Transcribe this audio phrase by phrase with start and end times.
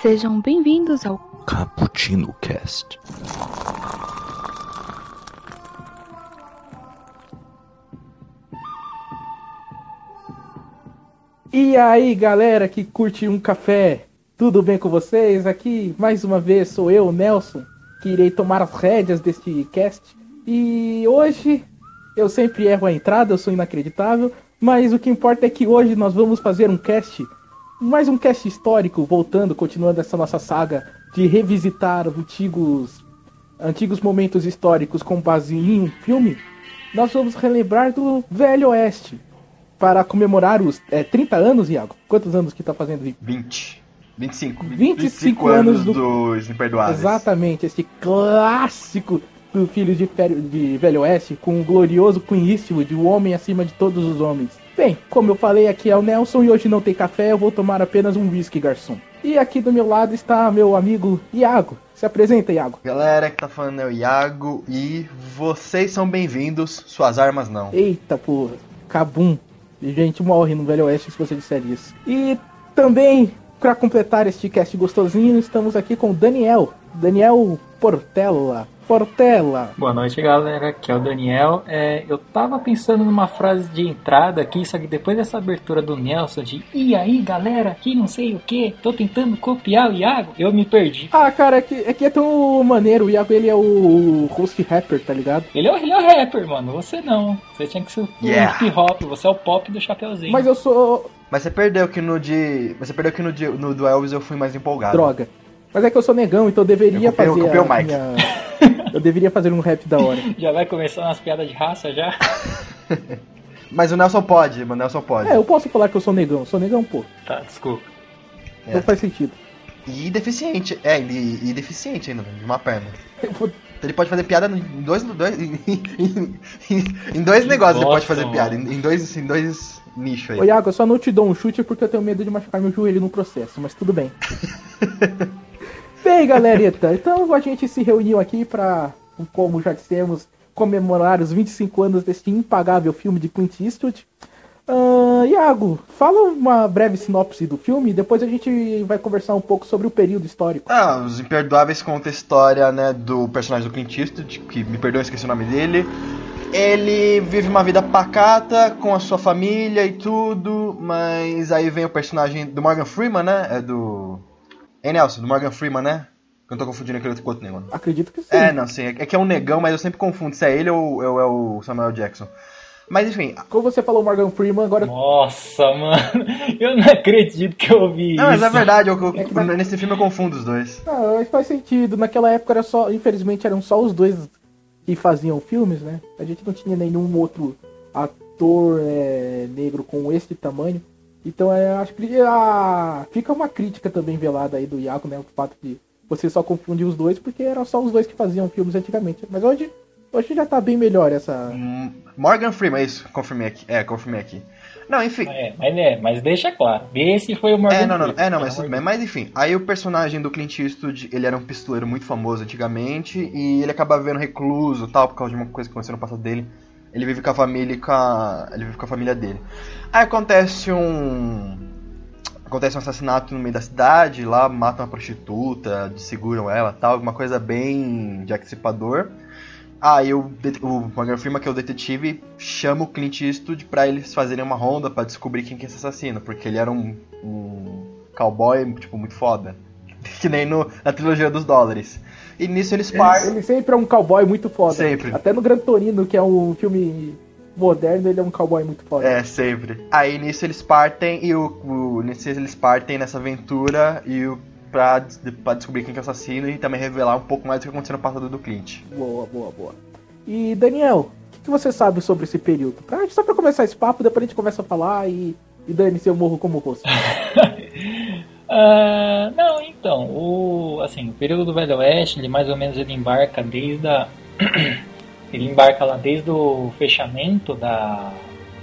[0.00, 3.00] Sejam bem-vindos ao Cappuccino Cast.
[11.52, 14.06] E aí, galera que curte um café,
[14.36, 15.48] tudo bem com vocês?
[15.48, 17.64] Aqui, mais uma vez, sou eu, Nelson,
[18.00, 20.16] que irei tomar as rédeas deste cast.
[20.46, 21.64] E hoje,
[22.16, 25.96] eu sempre erro a entrada, eu sou inacreditável, mas o que importa é que hoje
[25.96, 27.26] nós vamos fazer um cast,
[27.80, 33.04] mais um cast histórico, voltando, continuando essa nossa saga de revisitar antigos,
[33.60, 36.36] antigos momentos históricos com base em um filme.
[36.94, 39.20] Nós vamos relembrar do Velho Oeste,
[39.78, 41.94] para comemorar os é, 30 anos, Iago.
[42.08, 43.14] Quantos anos que tá fazendo?
[43.22, 43.82] 20.
[44.16, 44.66] 25.
[44.66, 45.92] 25 anos do-
[46.34, 46.98] dos Imperdoáveis.
[46.98, 49.22] Exatamente, esse clássico
[49.54, 53.64] do Filhos de, Fério- de Velho Oeste, com o glorioso Queen Eastwood, o homem acima
[53.64, 54.50] de todos os homens.
[54.78, 57.50] Bem, como eu falei, aqui é o Nelson e hoje não tem café, eu vou
[57.50, 58.96] tomar apenas um whisky, garçom.
[59.24, 61.76] E aqui do meu lado está meu amigo Iago.
[61.96, 62.78] Se apresenta, Iago.
[62.84, 65.04] Galera que tá falando é o Iago e
[65.36, 67.70] vocês são bem-vindos, suas armas não.
[67.72, 68.54] Eita porra,
[68.88, 69.36] cabum.
[69.82, 71.92] Gente morre no Velho Oeste se você disser isso.
[72.06, 72.38] E
[72.72, 76.72] também, para completar este cast gostosinho, estamos aqui com o Daniel.
[76.94, 78.68] Daniel Portela.
[78.88, 79.72] Portela.
[79.76, 80.68] Boa noite, galera.
[80.70, 81.62] Aqui é o Daniel.
[81.68, 85.94] É, eu tava pensando numa frase de entrada aqui, só que depois dessa abertura do
[85.94, 90.32] Nelson de E aí, galera, que não sei o que, tô tentando copiar o Iago,
[90.38, 91.10] eu me perdi.
[91.12, 93.04] Ah, cara, é que, é que é tão maneiro.
[93.04, 95.44] O Iago, ele é o host rapper, tá ligado?
[95.54, 96.72] Ele é, o- ele é o rapper, mano.
[96.72, 97.38] Você não.
[97.54, 98.56] Você tinha que ser o Yeah.
[98.64, 100.32] hip hop, você é o pop do Chapeuzinho.
[100.32, 101.10] Mas eu sou...
[101.30, 102.74] Mas você perdeu que no de.
[102.80, 104.96] Você perdeu que no, de, no do Elvis eu fui mais empolgado.
[104.96, 105.28] droga.
[105.72, 107.68] Mas é que eu sou negão, então eu deveria Eu eu fazer copiei a o
[107.68, 107.84] Mike.
[107.84, 108.14] minha...
[108.92, 110.18] Eu deveria fazer um rap da hora.
[110.38, 112.14] Já vai começar umas piadas de raça já?
[113.70, 115.28] Mas o Nelson pode, o Nelson pode.
[115.28, 116.46] É, eu posso falar que eu sou negão.
[116.46, 117.04] Sou negão, pô.
[117.26, 117.82] Tá, desculpa.
[118.66, 118.74] É.
[118.74, 119.30] Não faz sentido.
[119.86, 120.78] E deficiente.
[120.82, 122.86] É, e, e deficiente ainda, de uma perna.
[123.22, 123.50] Eu vou-
[123.82, 125.02] Ele pode fazer piada em dois.
[125.02, 128.32] dois em, em- em dois negócios ele pode fazer mano.
[128.32, 128.54] piada.
[128.54, 130.40] Em, em dois, em dois nichos aí.
[130.40, 132.60] Ô, Iago, eu só não te dou um chute porque eu tenho medo de machucar
[132.60, 134.10] meu joelho no processo, mas tudo bem.
[136.02, 138.92] bem, galerita, então a gente se reuniu aqui pra,
[139.32, 144.06] como já dissemos, comemorar os 25 anos deste impagável filme de Clint Eastwood.
[144.66, 149.66] Ah, Iago, fala uma breve sinopse do filme depois a gente vai conversar um pouco
[149.66, 150.70] sobre o período histórico.
[150.70, 155.00] Ah, Os Imperdoáveis conta a história, né, do personagem do Clint Eastwood, que me perdoe,
[155.00, 155.86] esqueci o nome dele.
[156.52, 161.90] Ele vive uma vida pacata com a sua família e tudo, mas aí vem o
[161.90, 163.46] personagem do Morgan Freeman, né?
[163.50, 164.18] É do.
[164.88, 166.06] Ei, Nelson, do Morgan Freeman, né?
[166.46, 167.62] Que eu não tô confundindo aquele outro negão.
[167.70, 168.28] Acredito que sim.
[168.30, 168.86] É, não, sim.
[168.86, 171.26] É que é um negão, mas eu sempre confundo se é ele ou, ou é
[171.26, 172.26] o Samuel Jackson.
[172.88, 173.34] Mas enfim.
[173.50, 175.98] Como você falou Morgan Freeman, agora Nossa, mano.
[176.58, 178.46] Eu não acredito que eu ouvi Não, mas isso.
[178.46, 179.14] é verdade, eu- eu-
[179.52, 180.80] É nesse filme eu confundo os dois.
[180.86, 181.98] Ah, mas faz sentido.
[181.98, 184.16] Naquela época era só, infelizmente, eram só os dois
[184.86, 186.00] que faziam filmes, né?
[186.18, 187.54] A gente não tinha nenhum outro
[187.92, 190.80] ator é, negro com esse tamanho.
[191.28, 195.18] Então é, acho que ah, fica uma crítica também velada aí do Iago, né?
[195.18, 195.76] O fato de
[196.08, 199.20] você só confundir os dois, porque eram só os dois que faziam filmes antigamente.
[199.28, 199.70] Mas hoje,
[200.10, 201.50] hoje já tá bem melhor essa.
[201.52, 203.64] Hum, Morgan Freeman, é isso, confirmei aqui.
[203.68, 204.42] É, confirmei aqui.
[204.88, 205.28] Não, enfim.
[205.28, 206.84] É, mas, é, mas deixa claro.
[206.94, 208.80] Esse foi o Morgan É, não, não, Freeman, é, não, mas tudo bem.
[208.80, 213.18] Mas enfim, aí o personagem do Clint Eastwood, ele era um pistoleiro muito famoso antigamente
[213.18, 216.00] e ele acaba vivendo recluso e tal, por causa de uma coisa que aconteceu no
[216.00, 216.46] passado dele.
[216.92, 218.48] Ele vive com a família com a...
[218.52, 219.40] ele vive com a família dele.
[219.92, 221.68] Aí acontece um
[222.44, 227.12] acontece um assassinato no meio da cidade, lá matam uma prostituta, desseguram ela, tal, alguma
[227.12, 229.10] coisa bem Jack Stripador.
[229.80, 230.32] Aí o,
[230.62, 234.56] o Morgan Freeman, que é o detetive, chama o Clint Eastwood pra eles fazerem uma
[234.56, 238.98] ronda pra descobrir quem que é esse assassino, porque ele era um, um cowboy, tipo,
[238.98, 239.54] muito foda.
[240.20, 242.00] Que nem no, na trilogia dos dólares.
[242.38, 243.30] E nisso eles partem.
[243.30, 244.74] Ele sempre é um cowboy muito foda.
[244.74, 245.14] Sempre.
[245.14, 247.16] Até no Gran Torino, que é um filme
[247.56, 249.06] moderno, ele é um cowboy muito foda.
[249.06, 249.84] É, sempre.
[249.90, 254.38] Aí nisso eles partem e o, o nisso eles partem nessa aventura e o
[254.70, 255.04] pra,
[255.42, 257.68] pra descobrir quem que é o assassino e também revelar um pouco mais do que
[257.70, 258.80] aconteceu no passado do Clint.
[258.96, 259.74] Boa, boa, boa.
[260.26, 262.82] E Daniel, o que, que você sabe sobre esse período?
[262.86, 265.34] Pra, só pra começar esse papo, depois a gente começa a falar e,
[265.66, 266.84] e dane-se eu morro como rosto.
[268.48, 272.92] Ah, não, então, o assim, o período do Velho Oeste, ele mais ou menos ele
[272.92, 274.08] embarca desde a
[275.32, 278.12] ele embarca lá desde o fechamento da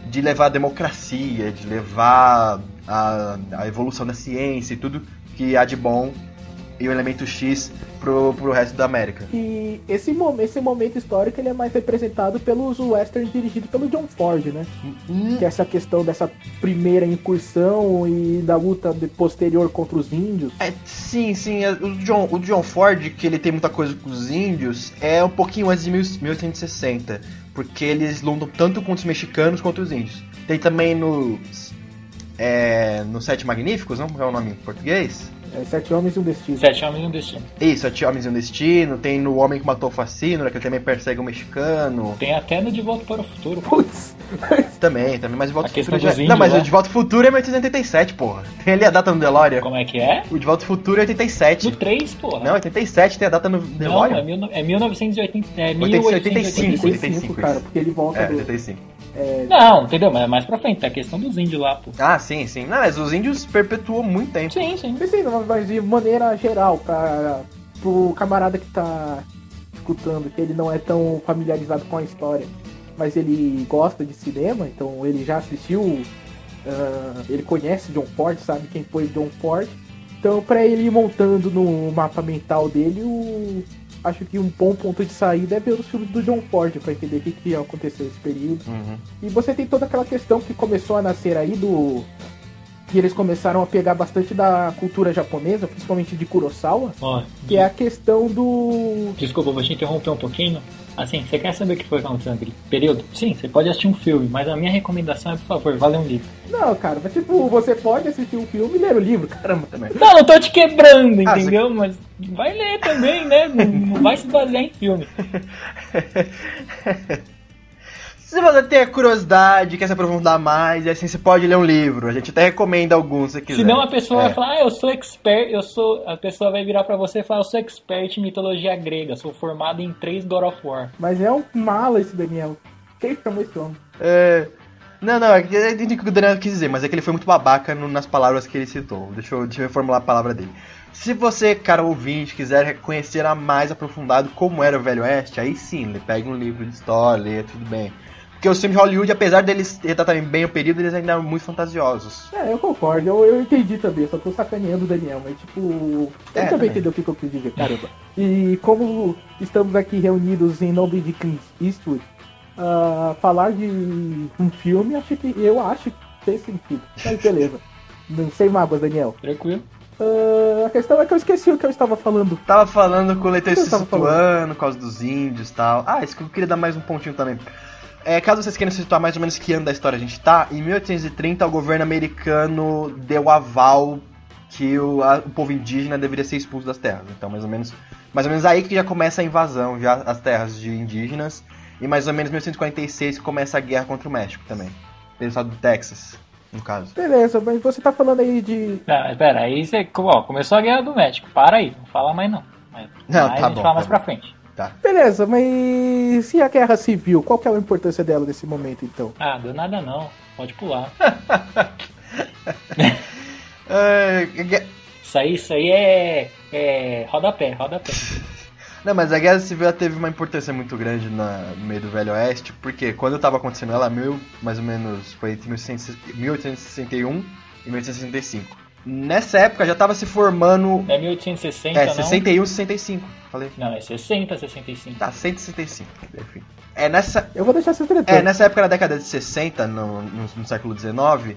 [0.08, 5.02] de levar a democracia, de levar a, a evolução da ciência e tudo
[5.36, 6.12] que há de bom
[6.78, 9.26] e o elemento X pro, pro resto da América.
[9.32, 14.06] E esse, mom esse momento histórico ele é mais representado pelos westerns dirigidos pelo John
[14.06, 14.66] Ford, né?
[15.38, 16.30] Que é essa questão dessa
[16.60, 20.52] primeira incursão e da luta posterior contra os índios.
[20.60, 21.64] É, sim, sim.
[21.64, 25.22] é, O John, o John Ford, que ele tem muita coisa com os índios, é
[25.24, 27.20] um pouquinho antes de mil- 1860.
[27.54, 30.22] Porque eles lutam tanto contra os mexicanos quanto os índios.
[30.46, 31.72] Tem também nos.
[32.38, 34.06] É, nos Sete Magníficos, não?
[34.18, 35.30] É o nome em português?
[35.54, 36.58] É, Sete Homens e um Destino.
[36.58, 37.42] Sete Homens e um Destino.
[37.60, 38.98] Isso, Sete Homens e um Destino.
[38.98, 42.14] Tem no Homem que Matou o Facínora, que ele também persegue um mexicano.
[42.18, 43.60] Tem até no De Volta para o Futuro.
[43.62, 44.14] Putz,
[44.80, 46.14] Também, também, mas o De Volta A ao questão Futuro já...
[46.14, 46.58] índios Não, mas lá.
[46.58, 48.42] o De Volta ao Futuro é 1887, porra.
[48.64, 49.60] Tem ali a data no DeLorean.
[49.60, 50.22] Como é que é?
[50.30, 51.66] O De Volta ao Futuro é 87.
[51.70, 52.44] No 3, porra.
[52.44, 54.18] Não, 87 tem a data no Não, DeLorean.
[54.18, 55.48] é, mil, é 1980.
[55.56, 56.86] É 85, 1885.
[56.86, 58.36] 85, cara, porque ele volta É, do...
[58.38, 58.78] 85.
[59.48, 60.10] Não, entendeu?
[60.10, 60.80] Mas é mais pra frente.
[60.80, 61.90] Tem a questão dos índios lá, pô.
[61.98, 62.62] Ah, sim, sim.
[62.62, 64.52] Não, mas os índios perpetuam muito tempo.
[64.52, 64.96] Sim, sim.
[64.98, 67.40] Mas sim, mas de maneira geral, pra,
[67.80, 69.22] pro camarada que tá
[69.74, 72.46] escutando, que ele não é tão familiarizado com a história,
[72.98, 76.02] mas ele gosta de cinema, então ele já assistiu,
[76.66, 79.68] ah, ele conhece John Ford, sabe quem foi John Ford.
[80.18, 83.62] Então, pra ele ir montando no mapa mental dele, o,
[84.06, 86.92] acho que um bom ponto de saída é ver os filmes do John Ford, pra
[86.92, 88.62] entender o que, que aconteceu nesse período.
[88.66, 88.96] Uhum.
[89.22, 92.04] E você tem toda aquela questão que começou a nascer aí do.
[92.88, 97.64] Que eles começaram a pegar bastante da cultura japonesa, principalmente de Kurosawa, Ó, que é
[97.64, 99.12] a questão do.
[99.18, 100.62] Desculpa, vou te interromper um pouquinho.
[100.96, 103.04] Assim, você quer saber o que foi acontecendo naquele período?
[103.12, 105.98] Sim, você pode assistir um filme, mas a minha recomendação é, por favor, vá ler
[105.98, 106.26] um livro.
[106.48, 109.66] Não, cara, mas tipo, você pode assistir um filme e ler o livro, caramba.
[109.70, 109.90] Também.
[109.94, 111.68] Não, não tô te quebrando, Ah, entendeu?
[111.68, 111.96] Mas
[112.30, 113.46] vai ler também, né?
[113.48, 115.06] Não, não vai se basear em filme.
[118.26, 121.64] Se você tem a curiosidade, quer se aprofundar mais, e assim você pode ler um
[121.64, 122.08] livro.
[122.08, 123.60] A gente até recomenda alguns se quiser.
[123.62, 124.24] Senão a pessoa É.
[124.24, 126.02] vai falar, ah, eu sou expert, eu sou.
[126.08, 129.32] A pessoa vai virar pra você e falar, eu sou expert em mitologia grega, sou
[129.32, 130.90] formado em três God of War.
[130.98, 132.56] Mas é um mala esse Daniel.
[132.98, 133.76] Quem chamou esse homem?
[134.00, 134.48] É...
[135.00, 136.96] Não, não, é que- eu entendi o que o Daniel quis dizer, mas é que
[136.96, 139.08] ele foi muito babaca no- nas palavras que ele citou.
[139.14, 140.50] Deixa eu, deixa eu reformular a palavra dele.
[140.92, 145.54] Se você, cara ouvinte, quiser conhecer a mais aprofundado como era o Velho Oeste, aí
[145.54, 147.92] sim, ele pega um livro de história, lê, tudo bem.
[148.36, 151.42] Porque os filmes de Hollywood, apesar deles retratarem bem o período, eles ainda eram muito
[151.42, 152.28] fantasiosos.
[152.34, 155.60] É, eu concordo, eu, eu entendi também, só tô sacaneando o Daniel, mas tipo.
[155.60, 156.68] Ele É, também também.
[156.70, 157.88] entendeu o que, eu quis dizer, caramba.
[158.16, 162.02] E como estamos aqui reunidos em nome de Clint Eastwood,
[162.58, 163.66] ah, falar de
[164.38, 166.82] um filme, acho que eu acho que tem sentido.
[167.04, 167.58] Mas beleza.
[168.08, 169.16] Não sei mágoas, Daniel.
[169.20, 169.62] Tranquilo.
[169.98, 172.38] Ah, a questão é que eu esqueci o que eu estava falando.
[172.46, 175.84] Tava falando com o leitor se situando, por causa dos índios e tal.
[175.86, 177.38] Ah, isso que eu queria dar mais um pontinho também.
[178.06, 180.18] É, caso vocês queiram se situar mais ou menos que ano da história a gente
[180.20, 183.98] tá, em 1830 o governo americano deu aval
[184.50, 187.02] que o, a- o povo indígena deveria ser expulso das terras.
[187.10, 187.74] Então, mais ou menos,
[188.14, 191.42] mais ou menos aí que já começa a invasão já as terras de indígenas
[191.80, 194.70] e mais ou menos 1846 que começa a guerra contra o México também.
[195.18, 196.16] Pelo estado do Texas,
[196.52, 196.94] no caso.
[196.94, 198.78] Beleza, mas você tá falando aí de.
[198.86, 199.88] Não, pera, aí você.
[199.96, 201.26] Ó, começou a guerra do México.
[201.34, 202.42] Para aí, não fala mais não.
[202.72, 203.90] Mas, Não, tá a gente bom, fala tá mais bom.
[203.90, 204.35] pra frente.
[204.56, 204.72] Tá.
[204.82, 207.22] Beleza, mas e a guerra civil?
[207.22, 209.12] Qual que é a importância dela nesse momento então?
[209.20, 210.08] Ah, deu nada não.
[210.36, 210.90] Pode pular.
[213.68, 214.28] É,
[215.02, 216.30] Isso aí, isso aí é.
[216.52, 217.06] É.
[217.10, 217.92] Rodapé, rodapé.
[218.84, 221.90] Não, mas a Guerra Civil ela teve uma importância muito grande na- no meio do
[221.90, 227.24] Velho Oeste, porque quando estava acontecendo ela, mil, mais ou menos, foi entre 1860 1861
[227.66, 228.56] e 1865.
[228.86, 230.84] Nessa época já estava se formando.
[230.88, 231.94] É 1860, É, não?
[231.94, 233.08] 61 e 65.
[233.32, 233.50] Falei.
[233.58, 234.96] Não, é 60, 65.
[234.98, 235.90] Tá, 165.
[236.16, 236.42] Enfim.
[236.74, 238.08] É nessa, Eu vou deixar tretando.
[238.08, 241.36] é, nessa época, na década de 60, no, no, no século 19,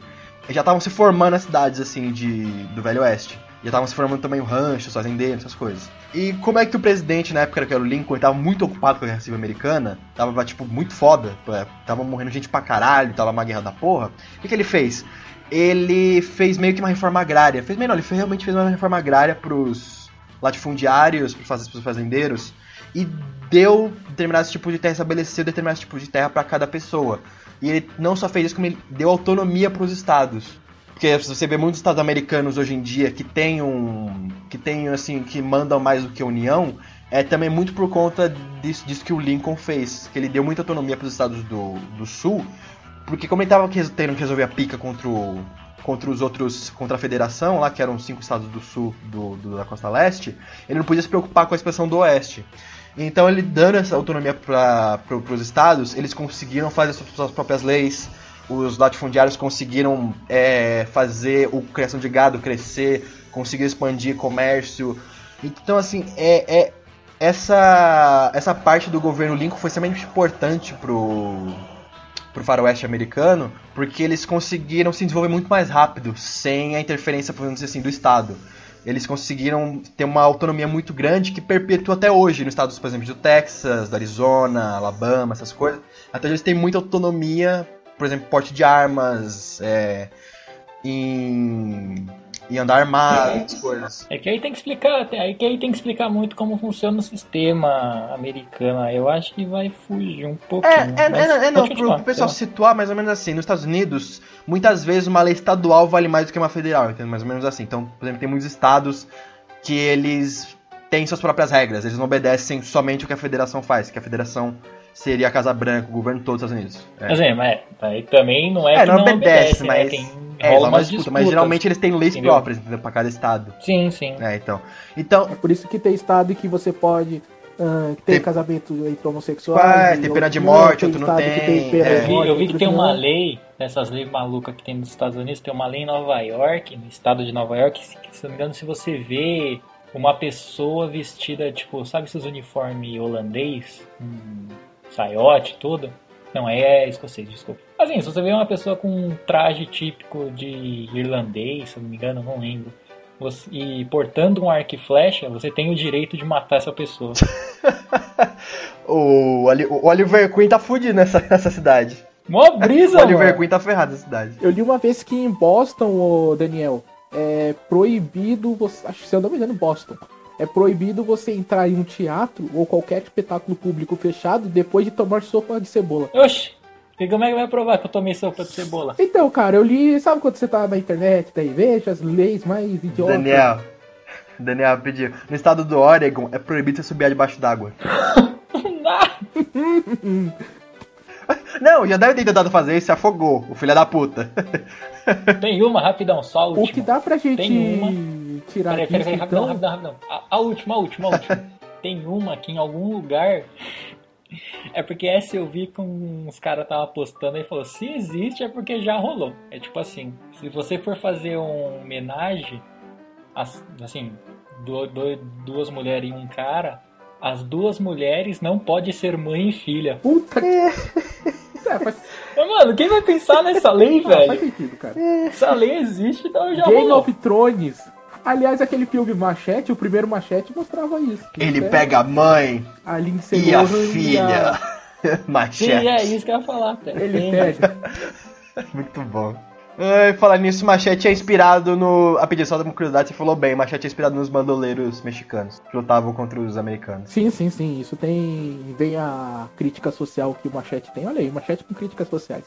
[0.49, 2.43] já estavam se formando as cidades, assim, de,
[2.75, 3.39] do Velho Oeste.
[3.61, 5.89] Já estavam se formando também o rancho, os fazendeiros, essas coisas.
[6.13, 8.63] E como é que o presidente, na época que era o Lincoln, ele tava muito
[8.63, 12.61] ocupado com a Guerra Civil Americana, tava, tipo, muito foda, é, tava morrendo gente pra
[12.61, 15.03] caralho, tava uma guerra da porra, o que, que ele fez?
[15.51, 17.61] Ele fez meio que uma reforma agrária.
[17.61, 20.09] Fez melhor, ele fez- realmente fez uma reforma agrária pros
[20.41, 22.53] latifundiários, pros pros fazendeiros,
[22.95, 23.07] e
[23.49, 27.19] deu determinados tipos de terra, estabeleceu determinados tipos de terra para cada pessoa.
[27.61, 30.59] E ele não só fez isso, como ele deu autonomia para os estados.
[30.99, 34.27] Porque você vê muitos estados americanos hoje em dia que tem um.
[34.49, 36.75] que tem assim, que mandam mais do que a União,
[37.09, 38.27] é também muito por conta
[38.61, 40.09] disso, disso que o Lincoln fez.
[40.11, 42.45] Que ele deu muita autonomia para os estados do, do sul
[43.05, 45.41] Porque como ele tava res- tendo que resolver a pica contra o,
[45.83, 49.55] contra os outros, contra a federação lá, que eram cinco estados do sul do, do-
[49.55, 50.35] da costa leste,
[50.67, 52.43] ele não podia se preocupar com a expansão do oeste.
[52.97, 54.99] Então ele dando essa autonomia para
[55.31, 58.09] os estados, eles conseguiram fazer suas, suas próprias leis,
[58.49, 64.97] os latifundiários conseguiram é, fazer a criação de gado crescer, conseguiram expandir comércio.
[65.43, 66.73] Então assim, é, é
[67.19, 71.53] essa, essa parte do governo Lincoln foi extremamente importante pro,
[72.33, 77.55] pro faroeste americano, porque eles conseguiram se desenvolver muito mais rápido, sem a interferência, vamos
[77.55, 78.37] dizer assim, do Estado.
[78.85, 83.05] Eles conseguiram ter uma autonomia muito grande que perpetua até hoje, nos estados, por exemplo,
[83.05, 85.81] do Texas, do Arizona, Alabama, essas coisas.
[86.13, 87.67] Até hoje eles têm muita autonomia,
[87.99, 90.07] por exemplo, porte de armas, é,
[90.83, 92.07] em,
[92.49, 94.07] em andar armado, essas coisas.
[94.09, 96.97] É que aí tem que explicar, é que aí tem que explicar muito como funciona
[96.97, 98.89] o sistema americano.
[98.89, 100.73] Eu acho que vai fugir um pouquinho.
[100.73, 103.65] É, é, é, é não, continuar, pro pessoal situar mais ou menos assim, nos Estados
[103.65, 107.07] Unidos, muitas vezes uma lei estadual vale mais do que uma federal, entendeu?
[107.07, 107.63] Mais ou menos assim.
[107.63, 109.05] Então, por exemplo, tem muitos estados
[109.61, 110.57] que eles
[110.89, 114.01] têm suas próprias regras, eles não obedecem somente o que a federação faz, que a
[114.01, 114.55] federação
[114.99, 116.87] seria a Casa Branca, o governo todo dos Estados Unidos.
[116.99, 117.07] É.
[117.09, 119.89] Mas é, mas aí também não é, É, que não não obedece, obedece, mas- né?
[119.89, 121.13] Tem, É, rola umas disputa, disputas.
[121.13, 122.31] mas geralmente eles têm leis entendeu?
[122.31, 122.79] próprias, entendeu?
[122.79, 123.53] Pra cada estado.
[123.61, 124.15] Sim, sim.
[124.19, 124.61] É, então.
[124.97, 127.21] Então, É por isso que tem estado que você pode
[128.05, 129.61] ter Tem- casamento entre homossexuais.
[129.61, 131.97] Vai, e tem pena outro de morte, outro não tem, é.
[131.97, 132.99] Eu vi, morte, eu vi que tem uma não.
[133.01, 136.77] lei, dessas leis malucas que tem nos Estados Unidos, tem uma lei em Nova York,
[136.77, 139.59] no estado de Nova York, que, se não me engano, se você vê
[139.93, 143.85] uma pessoa vestida, tipo, sabe esses uniformes holandês?
[143.99, 144.47] Um
[145.03, 145.89] saiote, tudo?
[146.33, 147.61] Não, aí é escocês, desculpa.
[147.79, 151.89] Assim, se você vê uma pessoa com um traje típico de irlandês, se eu não
[151.89, 152.71] me engano, não lembro,
[153.19, 157.13] você- e portando um arco e flecha, você tem o direito de matar essa pessoa.
[158.87, 161.97] o, o Oliver Queen tá fudido nessa, nessa cidade.
[162.27, 163.37] Mó brisa, o Oliver mano.
[163.37, 164.33] Queen tá ferrado nessa cidade.
[164.41, 168.85] Eu li uma vez que em Boston, ô Daniel, é proibido você.
[168.87, 169.95] Acho que se eu não me engano, Boston.
[170.39, 175.21] É proibido você entrar em um teatro ou qualquer espetáculo público fechado depois de tomar
[175.21, 176.09] sopa de cebola.
[176.13, 176.51] Oxi,
[176.99, 178.95] e como é que vai provar que eu tomei sopa de cebola?
[178.99, 179.99] Então, cara, eu li.
[179.99, 183.15] Sabe quando você tá na internet, daí veja as leis mais idiotas?
[183.15, 183.59] Daniel.
[184.39, 185.11] Daniel pediu.
[185.29, 187.73] No estado do Oregon é proibido você subir debaixo d'água.
[191.61, 194.31] Não, já deve ter tentado fazer isso e se afogou, o filho da puta.
[195.39, 196.65] Tem uma, rapidão, só a última.
[196.65, 197.91] O que dá pra gente Tem uma.
[198.39, 199.95] Tirar Peraí, peraí, peraí, rapidão, então, rapidão, rapidão.
[200.09, 201.45] A, a última, a última, a última.
[201.81, 203.43] Tem uma que em algum lugar.
[204.73, 208.47] É porque essa eu vi que uns caras estavam postando e falou: se existe é
[208.49, 209.33] porque já rolou.
[209.49, 212.61] É tipo assim: se você for fazer um homenagem,
[213.33, 214.11] as- assim,
[214.63, 216.79] du- du- duas mulheres e um cara,
[217.19, 219.99] as duas mulheres não pode ser mãe e filha.
[220.03, 220.45] Puta que.
[220.47, 220.71] É,
[221.79, 222.01] faz,
[222.37, 224.39] Mas, mano, quem vai pensar nessa lei, ah, faz velho?
[224.41, 224.99] sentido, cara.
[225.27, 226.99] Essa lei existe, então já Game rolou.
[226.99, 227.81] of Thrones.
[228.23, 231.23] Aliás, aquele filme Machete, o primeiro Machete mostrava isso.
[231.37, 234.53] Ele É, pega a mãe a Lindsay e a Lohan filha.
[235.01, 235.87] Sim, Machete.
[235.87, 237.01] é isso que eu ia falar, cara.
[237.01, 237.77] Ele pega.
[238.73, 239.35] Muito bom.
[239.81, 242.17] Ai, falar nisso, Machete é inspirado no.
[242.19, 243.55] A pedir só uma curiosidade, você falou bem.
[243.55, 247.09] Machete é inspirado nos bandoleiros mexicanos que lutavam contra os americanos.
[247.09, 247.79] Sim, sim, sim.
[247.79, 248.75] Isso tem.
[248.77, 251.07] Vem a crítica social que o Machete tem.
[251.07, 252.43] Olha aí, Machete com críticas sociais.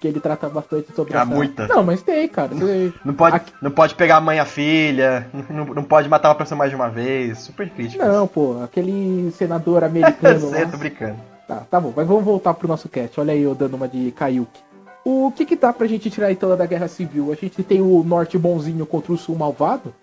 [0.00, 1.26] Que ele trata bastante sobre Ah, essa...
[1.26, 1.66] muita.
[1.66, 2.48] Não, mas tem, cara.
[2.54, 6.08] Você- Não pode, Aqui- não pode pegar a mãe e a filha, não, não pode
[6.08, 7.38] matar uma pessoa mais de uma vez.
[7.38, 8.04] Super crítico.
[8.04, 10.66] Não, pô, aquele senador americano lá.
[10.66, 11.16] tô brincando.
[11.48, 13.18] Tá, tá bom, mas vamos voltar pro nosso cast.
[13.18, 14.60] Olha aí eu dando uma de Kaiuki.
[15.04, 17.32] O que que dá pra gente tirar então da Guerra Civil?
[17.32, 19.94] A gente tem o norte bonzinho contra o sul malvado.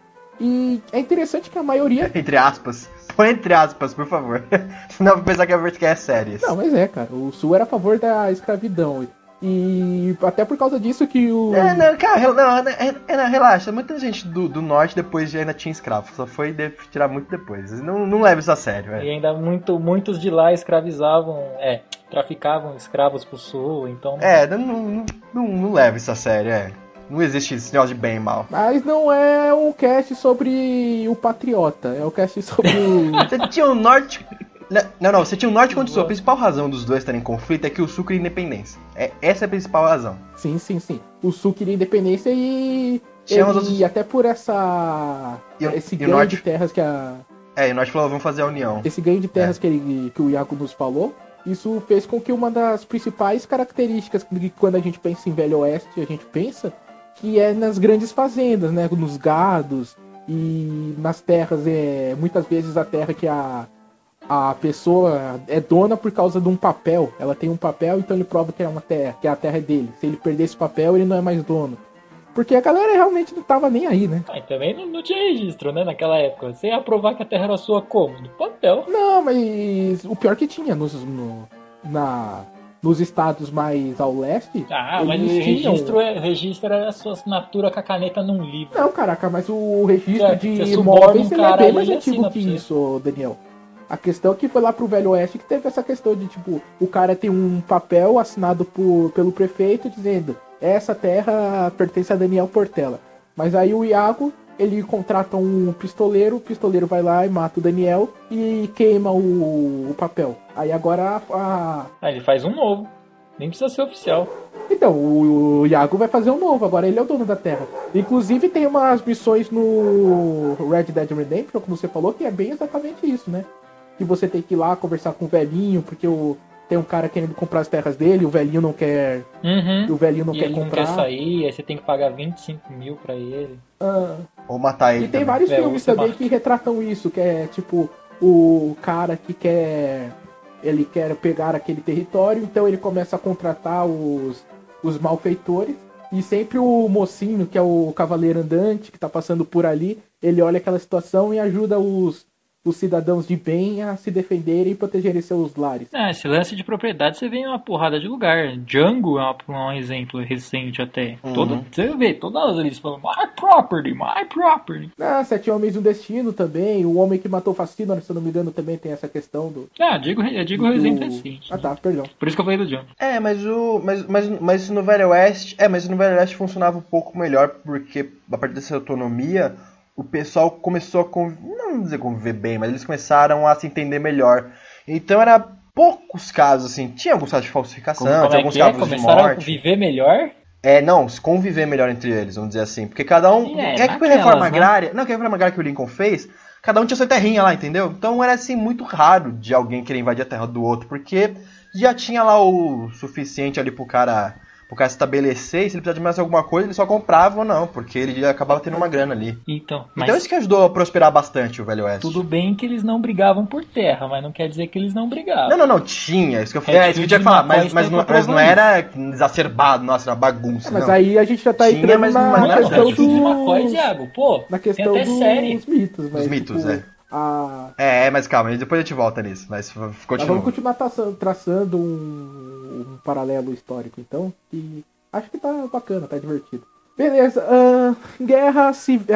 [0.42, 2.12] E é interessante que a maioria.
[2.16, 2.90] Entre aspas.
[3.16, 4.44] Põe entre aspas, por favor.
[4.90, 6.38] Senão eu vou pensar que a Vertical é série.
[6.42, 7.08] Não, mas é, cara.
[7.14, 9.08] O sul era a favor da escravidão.
[9.42, 11.54] E até por causa disso que o.
[11.54, 12.76] É, não, cara, não, né,
[13.08, 13.72] é, não, relaxa.
[13.72, 16.08] Muita gente do, do norte depois já ainda tinha escravo.
[16.16, 17.72] Só foi de- tirar muito depois.
[17.82, 19.12] Não, não leva isso a sério, E velho.
[19.12, 24.18] ainda muito, muitos de lá escravizavam, é, traficavam escravos pro sul, então.
[24.22, 26.72] É, não, não, não, não leva isso a sério, é.
[27.08, 28.48] Não existe esse negócio de bem e mal.
[28.50, 33.12] Mas não é um cast sobre o patriota, é um cast sobre o.
[33.30, 34.26] Você tinha o norte.
[35.00, 36.02] Não, não, você tinha o norte contra o sul.
[36.04, 38.80] A principal razão dos dois estarem em conflito é que o sul queria independência.
[38.96, 40.18] É, essa é a principal razão.
[40.36, 41.00] sim, sim, sim.
[41.22, 43.02] O sul queria independência e.
[43.30, 45.38] Ele, outros- até por essa.
[45.60, 47.16] E esse e ganho norte- de terras que a.
[47.56, 48.82] É, e o norte falou, vamos fazer a união.
[48.84, 49.30] Esse ganho de É.
[49.30, 53.46] terras que, ele, que o Iago nos falou, isso fez com que uma das principais
[53.46, 56.74] características que quando a gente pensa em Velho Oeste, a gente pensa
[57.16, 58.90] que é nas grandes fazendas, né?
[58.92, 59.96] Nos gados
[60.28, 63.66] e nas terras, é, muitas vezes a terra que a,
[64.28, 67.12] a pessoa é dona por causa de um papel.
[67.20, 69.62] Ela tem um papel, então ele prova que é uma terra, que a terra é
[69.62, 69.90] dele.
[70.00, 71.78] Se ele perder esse papel, ele não é mais dono.
[72.34, 74.22] Porque a galera realmente não tava nem aí, né?
[74.28, 76.54] Ah, e também não, não tinha registro, né, naquela época.
[76.54, 78.20] Você ia provar que a terra era sua como?
[78.20, 78.84] No papel.
[78.90, 81.48] Não, mas o pior que tinha nos, no,
[81.82, 82.44] na,
[82.84, 84.66] nos estados mais ao leste.
[84.70, 88.78] Ah, mas o registro, é, registro era a sua assinatura com a caneta num livro.
[88.78, 92.30] Não, caraca, mas o registro É, de imóveis um ele é cara bem mais antigo
[92.30, 93.38] que isso, Daniel.
[93.90, 96.62] A questão é que foi lá pro Velho Oeste que teve essa questão de, tipo,
[96.80, 102.48] o cara tem um papel assinado por, pelo prefeito dizendo essa terra pertence a Daniel
[102.48, 103.00] Portela.
[103.36, 107.64] Mas aí o Iago, ele contrata um pistoleiro, o pistoleiro vai lá e mata o
[107.64, 110.36] Daniel e queima o, o papel.
[110.56, 112.88] Aí agora a- Ah, ele faz um novo.
[113.38, 114.28] Nem precisa ser oficial.
[114.72, 117.68] então, o, o Iago vai fazer um novo, agora ele é o dono da Terra.
[117.94, 123.06] Inclusive tem umas missões no Red Dead Redemption, como você falou, que é bem exatamente
[123.06, 123.44] isso, né?
[123.98, 126.36] Que você tem que ir lá conversar com o velhinho, porque o,
[126.68, 129.24] tem um cara querendo comprar as terras dele, o velhinho não quer.
[129.44, 129.94] Uhum.
[129.94, 130.86] O velhinho não e quer ele não comprar.
[130.86, 133.58] quer sair, aí você tem que pagar 25 mil pra ele.
[133.80, 135.06] Ah, Ou matar ele.
[135.06, 135.26] e tem também.
[135.26, 136.18] vários É, filmes também mata.
[136.18, 137.90] que retratam isso, que é tipo
[138.22, 140.12] o cara que quer.
[140.64, 144.44] Ele quer pegar aquele território, então ele começa a contratar os,
[144.82, 145.76] os malfeitores.
[146.12, 150.42] E sempre o mocinho, que é o cavaleiro andante, que tá passando por ali, ele
[150.42, 152.26] olha aquela situação e ajuda os,
[152.66, 155.88] os cidadãos de bem a se defenderem e protegerem seus lares.
[155.94, 158.58] Ah, esse lance de propriedade você vê em uma porrada de lugar.
[158.58, 161.18] Django é um exemplo recente até.
[161.24, 161.34] Uhum.
[161.34, 164.90] Todo, você vê, todas eles falam My property, my property.
[165.00, 168.22] Ah, Sete Homens e um Destino também, o Homem que Matou Fascino, se eu não
[168.22, 169.70] me engano, também tem essa questão do...
[169.80, 171.54] Ah, digo, eu digo o do- exemplo recente.
[171.54, 172.06] Ah tá, perdão.
[172.18, 172.88] Por isso que eu falei do Django.
[173.00, 173.80] É, mas o.
[173.84, 175.56] Mas, mas, mas no Velho Oeste.
[175.60, 179.56] É, mas no Velho Oeste funcionava um pouco melhor, porque a partir dessa autonomia,
[179.96, 181.42] o pessoal começou a conviver.
[181.42, 184.52] Não dizer conviver bem, mas eles começaram a se entender melhor.
[184.88, 185.40] Então era
[185.74, 186.88] poucos casos, assim.
[186.90, 188.60] Tinha alguns casos de falsificação, Como, tinha é alguns é?
[188.60, 189.46] casos de Começaram a morte.
[189.46, 190.30] viver melhor?
[190.64, 192.88] É, não, se conviver melhor entre eles, vamos dizer assim.
[192.88, 193.60] Porque cada um.
[193.60, 194.48] É, É, que a reforma né?
[194.48, 194.92] agrária.
[194.94, 196.28] Não, que a reforma agrária que o Lincoln fez,
[196.62, 197.94] cada um tinha sua terrinha lá, entendeu?
[197.96, 201.34] Então era assim muito raro de alguém querer invadir a terra do outro, porque
[201.76, 204.36] já tinha lá o suficiente ali pro cara.
[204.68, 207.38] Pro cara se estabelecer, e se ele precisar de mais alguma coisa, ele só comprava
[207.40, 209.38] ou não, porque ele acabava tendo uma grana ali.
[209.48, 212.02] Então, mas Então isso que ajudou a prosperar bastante o Velho Oeste.
[212.02, 215.08] tudo bem que eles não brigavam por terra, mas não quer dizer que eles não
[215.08, 215.50] brigavam.
[215.50, 217.72] Não, não, não, tinha, isso que eu, é, isso que eu tinha que falar, mas,
[217.72, 218.80] mas, não, mas não era
[219.14, 220.94] exacerbado, nossa, era bagunça, Mas não.
[220.94, 223.64] aí a gente já tá Tinha, entrando mas- na mas não era questão de McCoy,
[223.66, 223.70] do...
[223.70, 225.62] Thiago, pô, Na tem questão até dos série.
[225.68, 226.84] mitos, mas, Dos mitos, tipo, é.
[227.12, 227.70] A...
[227.78, 230.28] É, é, mas calma, depois a gente volta nisso, mas f- Mas continua.
[230.28, 236.18] vamos continuar traçando, traçando um, um paralelo histórico, então, que acho que tá bacana, tá
[236.18, 236.64] divertido.
[236.98, 239.08] Beleza, ahn, guerra civil,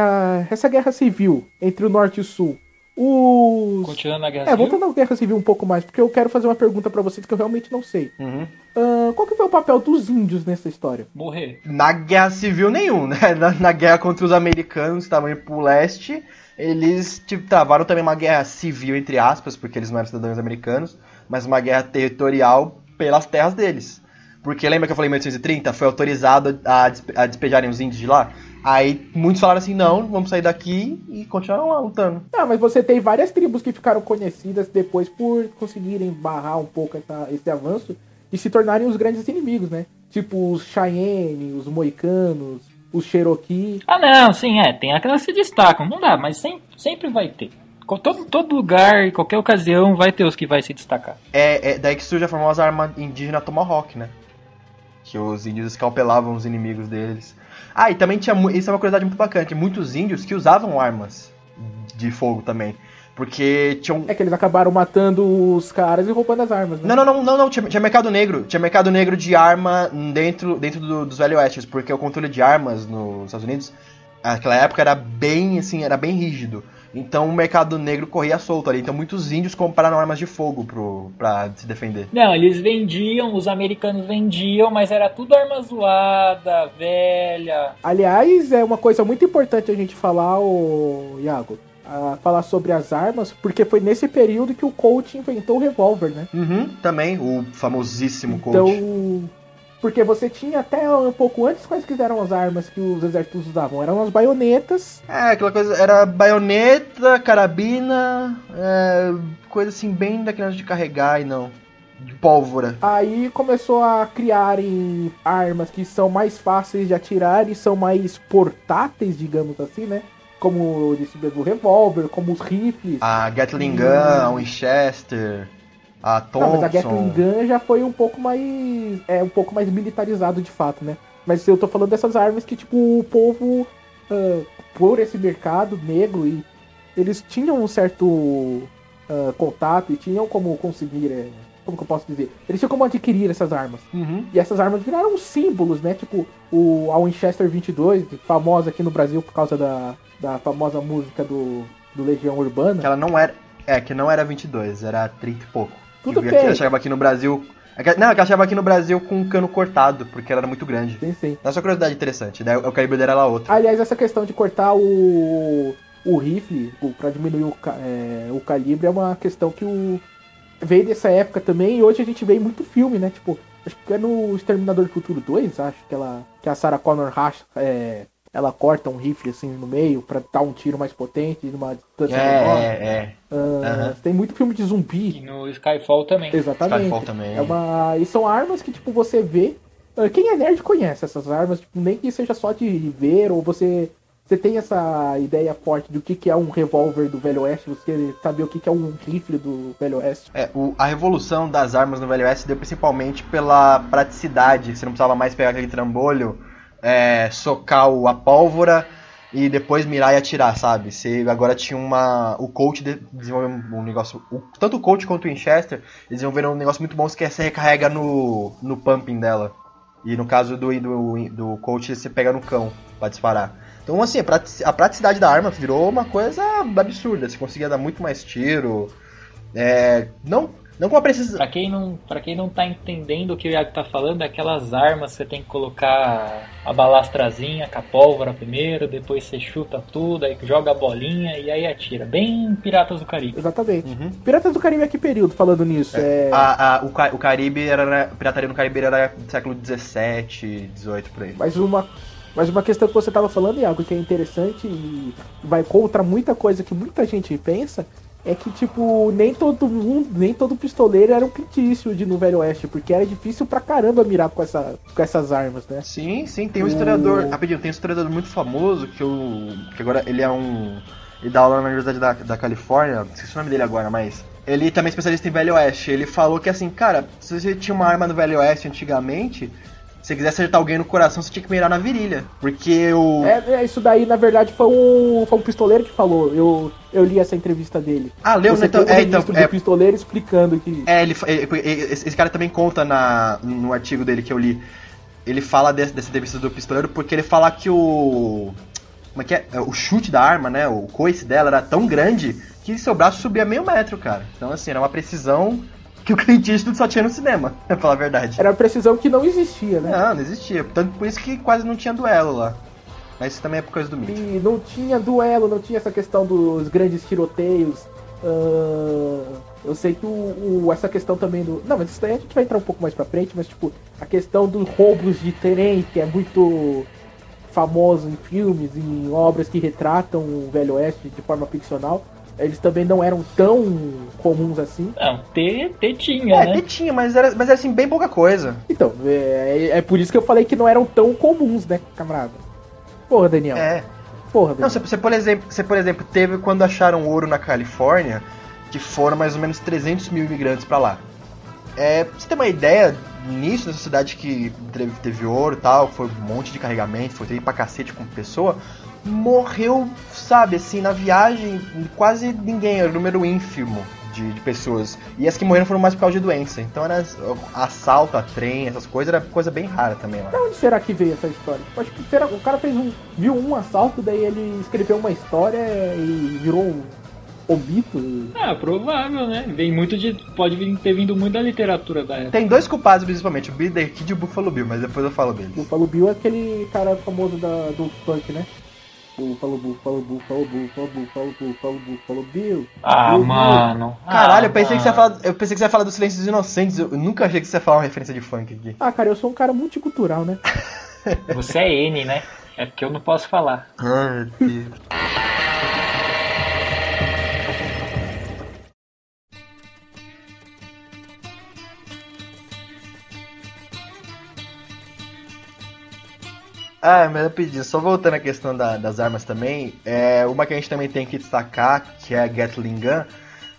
[0.50, 2.58] essa guerra civil entre o norte e o sul,
[3.02, 3.86] os...
[3.86, 4.58] Continuando na Guerra É, Civil.
[4.68, 7.26] voltando à guerra civil um pouco mais, porque eu quero fazer uma pergunta pra vocês
[7.26, 8.12] que eu realmente não sei.
[8.20, 8.46] Uhum.
[8.76, 11.08] Ahn, qual que foi o papel dos índios nessa história?
[11.16, 11.62] Morrer.
[11.66, 13.18] Na guerra civil nenhum, né?
[13.40, 16.22] Na, na guerra contra os americanos que estavam indo pro leste,
[16.58, 20.98] eles tipo, travaram também uma guerra civil, entre aspas, porque eles não eram cidadãos americanos,
[21.30, 24.02] mas uma guerra territorial pelas terras deles.
[24.44, 25.74] Porque lembra que eu falei em 1830?
[25.74, 28.32] Foi autorizado a, despe- a despejarem os índios de lá?
[28.64, 32.22] Aí muitos falaram assim, não, vamos sair daqui e continuaram lá lutando.
[32.34, 36.98] Ah, mas você tem várias tribos que ficaram conhecidas depois por conseguirem barrar um pouco
[36.98, 37.96] essa- esse avanço
[38.32, 39.86] e se tornarem os grandes inimigos, né?
[40.10, 42.62] Tipo os Cheyenne, os Moicanos,
[42.94, 43.82] os Cherokee.
[43.88, 44.74] Ah, não, sim, é.
[44.74, 45.88] Tem aquelas que se destacam.
[45.88, 47.50] Não dá, mas sempre, sempre vai ter.
[47.98, 51.18] Todo, todo lugar, em qualquer ocasião, vai ter os que vai se destacar.
[51.34, 54.10] É, é daí que surge a famosa arma indígena Tomahawk, né?
[55.04, 57.36] Que os índios escalpelavam os inimigos deles.
[57.74, 58.36] Ah, e também tinha.
[58.52, 61.34] Isso é uma curiosidade muito bacana: tinha muitos índios que usavam armas
[61.96, 62.76] de fogo também.
[63.16, 64.06] Porque tinham.
[64.08, 65.26] É que eles acabaram matando
[65.56, 66.88] os caras e roubando as armas, né?
[66.88, 67.50] Não, não, não, não, não.
[67.50, 68.44] Tinha, tinha mercado negro.
[68.44, 72.42] Tinha mercado negro de arma dentro, dentro do- dos Velho Oestes, porque o controle de
[72.42, 73.74] armas nos Estados Unidos,
[74.24, 76.64] naquela época, era bem assim, era bem rígido.
[76.94, 78.80] Então o mercado negro corria solto ali.
[78.80, 82.08] Então muitos índios compraram armas de fogo pro, pra se defender.
[82.12, 87.72] Não, eles vendiam, os americanos vendiam, mas era tudo arma zoada, velha.
[87.84, 91.58] Aliás, é uma coisa muito importante a gente falar, o Iago.
[91.86, 96.10] a falar sobre as armas, porque foi nesse período que o Colt inventou o revólver,
[96.12, 96.28] né?
[96.34, 98.56] Uhum, também, o famosíssimo Colt.
[98.56, 99.30] Então,
[99.82, 103.48] porque você tinha até um pouco antes quais que eram as armas que os exércitos
[103.48, 103.82] usavam?
[103.82, 109.14] Eram as baionetas, É, aquela coisa, era baioneta, carabina, é,
[109.50, 111.50] coisa assim bem daquelas de carregar e não,
[112.00, 112.78] de pólvora.
[112.82, 119.18] aí começou a criarem armas que são mais fáceis de atirar e são mais portáteis,
[119.18, 120.02] digamos assim, né?
[120.40, 122.98] como eu disse o revólver, como os rifles.
[123.02, 125.48] A Gatling Gun, Winchester,
[126.02, 126.40] a Thompson.
[126.40, 129.02] Não, mas a Gatling Gun já foi um pouco mais.
[129.08, 130.98] É um pouco mais militarizado de fato, né?
[131.26, 133.68] Mas eu tô falando dessas armas que, tipo, o povo,
[134.10, 134.42] ah,
[134.74, 136.44] por esse mercado negro, e
[136.96, 138.64] eles tinham um certo
[139.10, 141.12] ah, contato e tinham como conseguir.
[141.12, 141.28] é,
[141.66, 142.32] como que eu posso dizer?
[142.48, 143.80] Eles tinham como adquirir essas armas.
[143.94, 144.26] Uhum.
[144.34, 145.94] E essas armas viraram símbolos, né?
[145.94, 151.24] Tipo, o, a Winchester 22, famosa aqui no Brasil por causa da, da famosa música
[151.24, 151.64] do,
[151.96, 152.80] do Legião Urbana.
[152.80, 153.36] Que ela não era.
[153.68, 155.74] É, que não era 22, era 30 e pouco.
[156.04, 156.36] Tudo bem.
[156.36, 157.46] Ela chegava aqui no Brasil.
[157.76, 160.48] é Não, é ela chegava aqui no Brasil com um cano cortado, porque ela era
[160.48, 160.98] muito grande.
[161.00, 161.38] Sim, sim.
[161.44, 162.58] Essa curiosidade interessante, né?
[162.58, 163.54] O calibre dela era outra.
[163.54, 168.90] Aliás, essa questão de cortar o, o rifle pra diminuir o, é, o calibre é
[168.90, 170.00] uma questão que o,
[170.62, 173.10] veio dessa época também e hoje a gente vê muito filme, né?
[173.10, 176.78] Tipo, acho que é no Exterminador do Futuro 2, acho que ela que a Sarah
[176.80, 180.94] Connor racha, é, ela corta um rifle assim no meio pra dar um tiro mais
[180.94, 182.58] potente numa distância menor.
[182.62, 183.96] É, é, aham.
[184.04, 185.22] Tem muito filme de E zumbi.
[185.22, 186.34] no Skyfall também.
[186.36, 186.82] Exatamente.
[186.82, 187.36] Skyfall também.
[187.36, 187.98] É uma...
[187.98, 189.56] E são armas que, tipo, você vê.
[189.98, 192.68] ah, Quem é nerd conhece essas armas, tipo, nem que seja só de
[193.00, 193.90] ver, ou você.
[194.28, 198.14] Você tem essa ideia forte do que, que é um revólver do Velho Oeste, você
[198.22, 200.30] saber o que, que é um rifle do Velho Oeste.
[200.36, 204.78] É, o- a revolução das armas no Velho Oeste deu principalmente pela praticidade.
[204.78, 206.38] Você não precisava mais pegar aquele trambolho,
[206.82, 208.88] é, socar a pólvora
[209.32, 210.92] e depois mirar e atirar, sabe?
[210.92, 212.36] Você agora tinha uma.
[212.40, 214.22] O coach de- desenvolveu um negócio.
[214.32, 217.90] o- tanto o coach quanto o Winchester desenvolveram um negócio muito bom que você recarrega
[217.90, 219.54] no, no pumping dela.
[220.04, 223.54] E no caso do, do, do coach você pega no cão pra disparar.
[223.84, 224.20] Então assim,
[224.64, 226.42] a praticidade da arma virou uma coisa
[226.76, 227.28] absurda.
[227.30, 228.88] Você conseguia dar muito mais tiro.
[229.54, 231.38] É, não, não com a precisão.
[231.38, 234.26] Pra quem, não, pra quem não tá entendendo o que o Iago tá falando, é
[234.26, 239.40] aquelas armas que você tem que colocar a balastrazinha com a pólvora primeiro, depois você
[239.40, 242.06] chuta tudo, aí joga a bolinha e aí atira.
[242.06, 243.38] Bem Piratas do Caribe.
[243.38, 243.88] Exatamente.
[243.90, 244.10] Uhum.
[244.24, 245.98] Piratas do Caribe é que período, falando nisso?
[245.98, 246.30] É.
[246.32, 248.08] A- a- o, Ca- o Caribe era.
[248.18, 251.36] Pirataria no Caribe era do século 17, 18 por aí.
[251.38, 251.88] Mas uma,
[252.36, 255.14] mas uma questão que você estava falando, Iago, que é interessante e
[255.44, 257.86] vai contra muita coisa que muita gente pensa,
[258.26, 262.40] é que, tipo, nem todo mundo, nem todo pistoleiro era um pitício de no Velho
[262.40, 265.82] Oeste, porque era difícil pra caramba mirar com, essa, com essas armas, né?
[265.84, 267.28] Sim, sim, tem um O- historiador.
[267.30, 269.54] Rapidinho, tem um historiador muito famoso que eu.
[269.76, 270.78] que agora ele é um.
[271.22, 274.24] Ele dá aula na Universidade da, da Califórnia, esqueci o nome dele agora, mas.
[274.48, 275.92] Ele também é especialista em Velho Oeste.
[275.92, 279.52] Ele falou que assim, cara, se você tinha uma arma no Velho Oeste antigamente,
[280.10, 282.26] você quisesse acertar alguém no coração, você tinha que mirar na virilha.
[282.42, 283.24] Porque o.
[283.26, 286.34] É, é, isso daí, na verdade, foi um, foi um pistoleiro que falou.
[286.34, 288.12] Eu, eu li essa entrevista dele.
[288.24, 288.66] Ah, leu, né?
[288.66, 290.84] Então, um é, então, é, pistoleiro explicando que.
[290.88, 291.16] É, ele,
[291.92, 294.60] esse cara também conta na, no artigo dele que eu li.
[295.28, 298.52] Ele fala desse- dessa entrevista do pistoleiro porque ele fala que o.
[299.14, 299.46] Como é que é?
[299.54, 300.68] É, O chute da arma, né?
[300.68, 304.26] O coice dela era tão grande que seu braço subia meio metro, cara.
[304.36, 305.64] Então, assim, era uma precisão
[306.10, 308.40] que o Clint Eastwood só tinha no cinema, pra falar a verdade.
[308.40, 309.92] Era uma precisão que não existia, né?
[309.92, 310.64] Não, não existia.
[310.74, 312.56] Tanto por isso que quase não tinha duelo lá.
[313.20, 314.12] Mas isso também é por causa do mito.
[314.14, 317.80] E não tinha duelo, não tinha essa questão dos grandes tiroteios.
[318.24, 319.24] ah,
[319.66, 321.62] eu sei que o, o- essa questão também do.
[321.68, 323.72] Não, mas isso daí a gente vai entrar um pouco mais pra frente, mas tipo,
[324.00, 326.86] a questão dos roubos de trem, que é muito
[327.52, 332.04] famoso em filmes, em obras que retratam o Velho Oeste de forma ficcional.
[332.40, 334.94] Eles também não eram tão comuns assim.
[335.00, 336.52] Não, T, T tinha, É, né?
[336.52, 338.56] até tinha, mas era, mas era assim, bem pouca coisa.
[338.70, 342.32] Então, é, é por isso que eu falei que não eram tão comuns, né, camarada?
[343.10, 343.58] Porra, Daniel.
[343.58, 343.84] É.
[344.32, 344.62] Porra, Daniel.
[344.62, 348.24] Não, você, você, por exemplo, você, por exemplo, teve quando acharam ouro na Califórnia,
[348.72, 350.98] que foram mais ou menos 300 mil imigrantes pra lá.
[351.76, 352.96] É, pra você ter uma ideia,
[353.28, 357.28] nisso, nessa cidade que teve, teve ouro e tal, foi um monte de carregamento, foi
[357.28, 358.58] ter pra cacete com pessoa,
[359.06, 361.60] morreu, sabe, assim, na viagem,
[361.96, 363.82] quase ninguém, era um número ínfimo
[364.14, 364.98] de, de pessoas.
[365.18, 366.62] E as que morreram foram mais por causa de doença.
[366.62, 367.04] Então era
[367.54, 370.30] assalto a trem, essas coisas, era coisa bem rara também lá.
[370.30, 371.62] De onde será que veio essa história?
[371.64, 372.92] Tipo, acho que será, o cara fez um.
[373.18, 375.58] viu um assalto, daí ele escreveu uma história
[375.96, 376.82] e virou um,
[377.68, 378.28] mito.
[378.36, 379.46] Ah, provável, né?
[379.56, 380.14] Vem muito de.
[380.36, 382.32] Pode vir- ter vindo muito da literatura da época.
[382.32, 385.34] Tem dois culpados, principalmente, o Billy Kid e o Buffalo Bill, mas depois eu falo
[385.34, 385.52] deles.
[385.54, 388.46] O Buffalo Bill é aquele cara famoso da, do funk, né?
[389.20, 390.02] O Buffalo Bill, Buffalo
[390.46, 392.68] Bill, Buffalo Bill, Buffalo Bill.
[392.82, 393.98] Ah, mano.
[394.10, 395.18] Caralho, Ah, eu pensei que você ia falar.
[395.24, 396.80] Eu pensei que você ia falar do Silêncio dos Inocentes.
[396.80, 398.76] Eu nunca achei que você ia falar uma referência de funk aqui.
[398.80, 400.38] Ah, cara, eu sou um cara multicultural, né?
[401.36, 402.24] Você é N, né?
[402.58, 403.68] É porque eu não posso falar.
[403.78, 404.80] Ai, meu Deus.
[416.82, 420.54] Ah, mas eu pedi, só voltando à questão da- das armas também, é, uma que
[420.54, 423.04] a gente também tem que destacar, que é a Gatling Gun,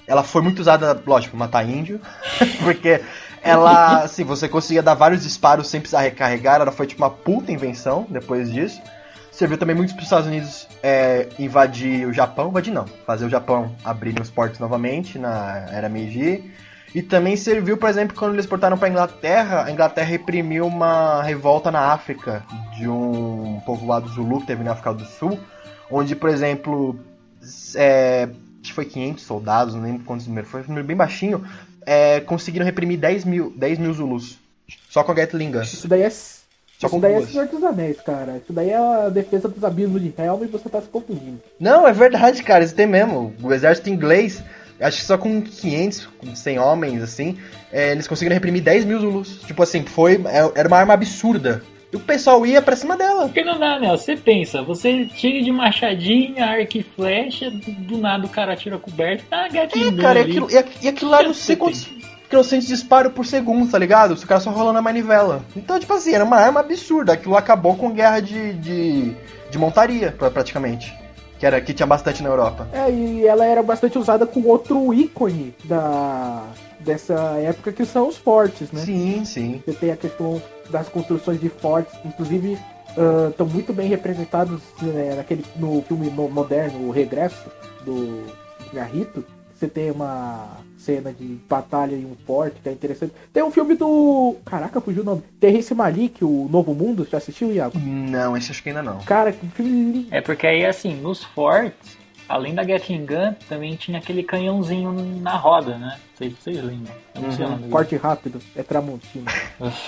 [0.06, 2.00] ela foi muito usada, lógico, pra matar índio,
[2.64, 3.00] porque
[3.42, 7.52] ela, assim, você conseguia dar vários disparos sem precisar recarregar, ela foi tipo uma puta
[7.52, 8.80] invenção depois disso.
[9.30, 13.30] Serviu também muito para os Estados Unidos é, invadir o Japão, invadir não, fazer o
[13.30, 16.50] Japão abrir os portos novamente na era Meiji.
[16.94, 21.70] E também serviu, por exemplo, quando eles exportaram para Inglaterra, a Inglaterra reprimiu uma revolta
[21.70, 22.44] na África
[22.76, 25.38] de um povoado Zulu que teve na África do Sul,
[25.90, 26.98] onde, por exemplo,
[27.76, 28.28] é,
[28.60, 31.44] acho que foi 500 soldados, não lembro quantos números, foi um número bem baixinho,
[31.86, 34.38] é, conseguiram reprimir 10 mil, 10 mil Zulus.
[34.88, 35.62] Só com a Gatling Gun.
[35.62, 36.10] Isso daí é.
[36.10, 37.30] Só isso daí é duas.
[37.30, 38.36] Senhor dos Anéis, cara.
[38.36, 41.40] Isso daí é a defesa dos abismos de Helm e você tá se confundindo.
[41.58, 43.34] Não, é verdade, cara, isso tem mesmo.
[43.42, 44.42] O exército inglês,
[44.80, 47.36] acho que só com 500, com 100 homens, assim,
[47.72, 49.40] é, eles conseguiram reprimir 10 mil Zulus.
[49.46, 51.62] Tipo assim, foi, é- era uma arma absurda.
[51.92, 53.24] E o pessoal ia pra cima dela.
[53.24, 53.90] Porque não dá, né?
[53.90, 58.78] Você pensa, você tira de machadinha, arco e flecha, do, do nada o cara tira
[58.78, 59.96] coberto, tá É, gatinho.
[59.96, 60.30] cara, e ali.
[60.30, 61.88] aquilo, e aqu- aquilo lá não sei quantos
[62.28, 64.12] quilocentes de disparo por segundo, tá ligado?
[64.14, 65.44] Os caras só rolando a manivela.
[65.56, 67.14] Então, tipo assim, era uma arma absurda.
[67.14, 69.12] Aquilo acabou com guerra de, de,
[69.50, 70.94] de montaria, pra- praticamente.
[71.40, 72.68] Que, era, que tinha bastante na Europa.
[72.70, 76.44] É, e ela era bastante usada com outro ícone da
[76.78, 78.80] dessa época que são os fortes, né?
[78.82, 79.62] Sim, sim.
[79.66, 82.58] Você tem a questão das construções de fortes, inclusive
[83.30, 87.50] estão muito bem representados né, naquele, no filme no- moderno, O Regresso,
[87.84, 88.24] do
[88.72, 89.24] Garrito.
[89.54, 90.48] Você tem uma
[90.80, 93.12] cena de batalha em um forte que é interessante.
[93.32, 94.36] Tem um filme do.
[94.44, 95.22] Caraca, fugiu o nome.
[95.38, 97.06] Terrence Malick, O Novo Mundo.
[97.10, 97.78] Já assistiu, Iago?
[97.78, 98.98] Não, esse acho que ainda não.
[99.00, 100.08] Cara, que filme lindo.
[100.10, 101.96] É porque aí, assim, nos fortes,
[102.28, 105.98] além da Gatling Gun, também tinha aquele canhãozinho na roda, né?
[105.98, 106.94] Não sei se vocês lembram.
[107.14, 107.72] Eu não sei o nome dele.
[107.72, 109.30] Corte rápido, é Tramontina.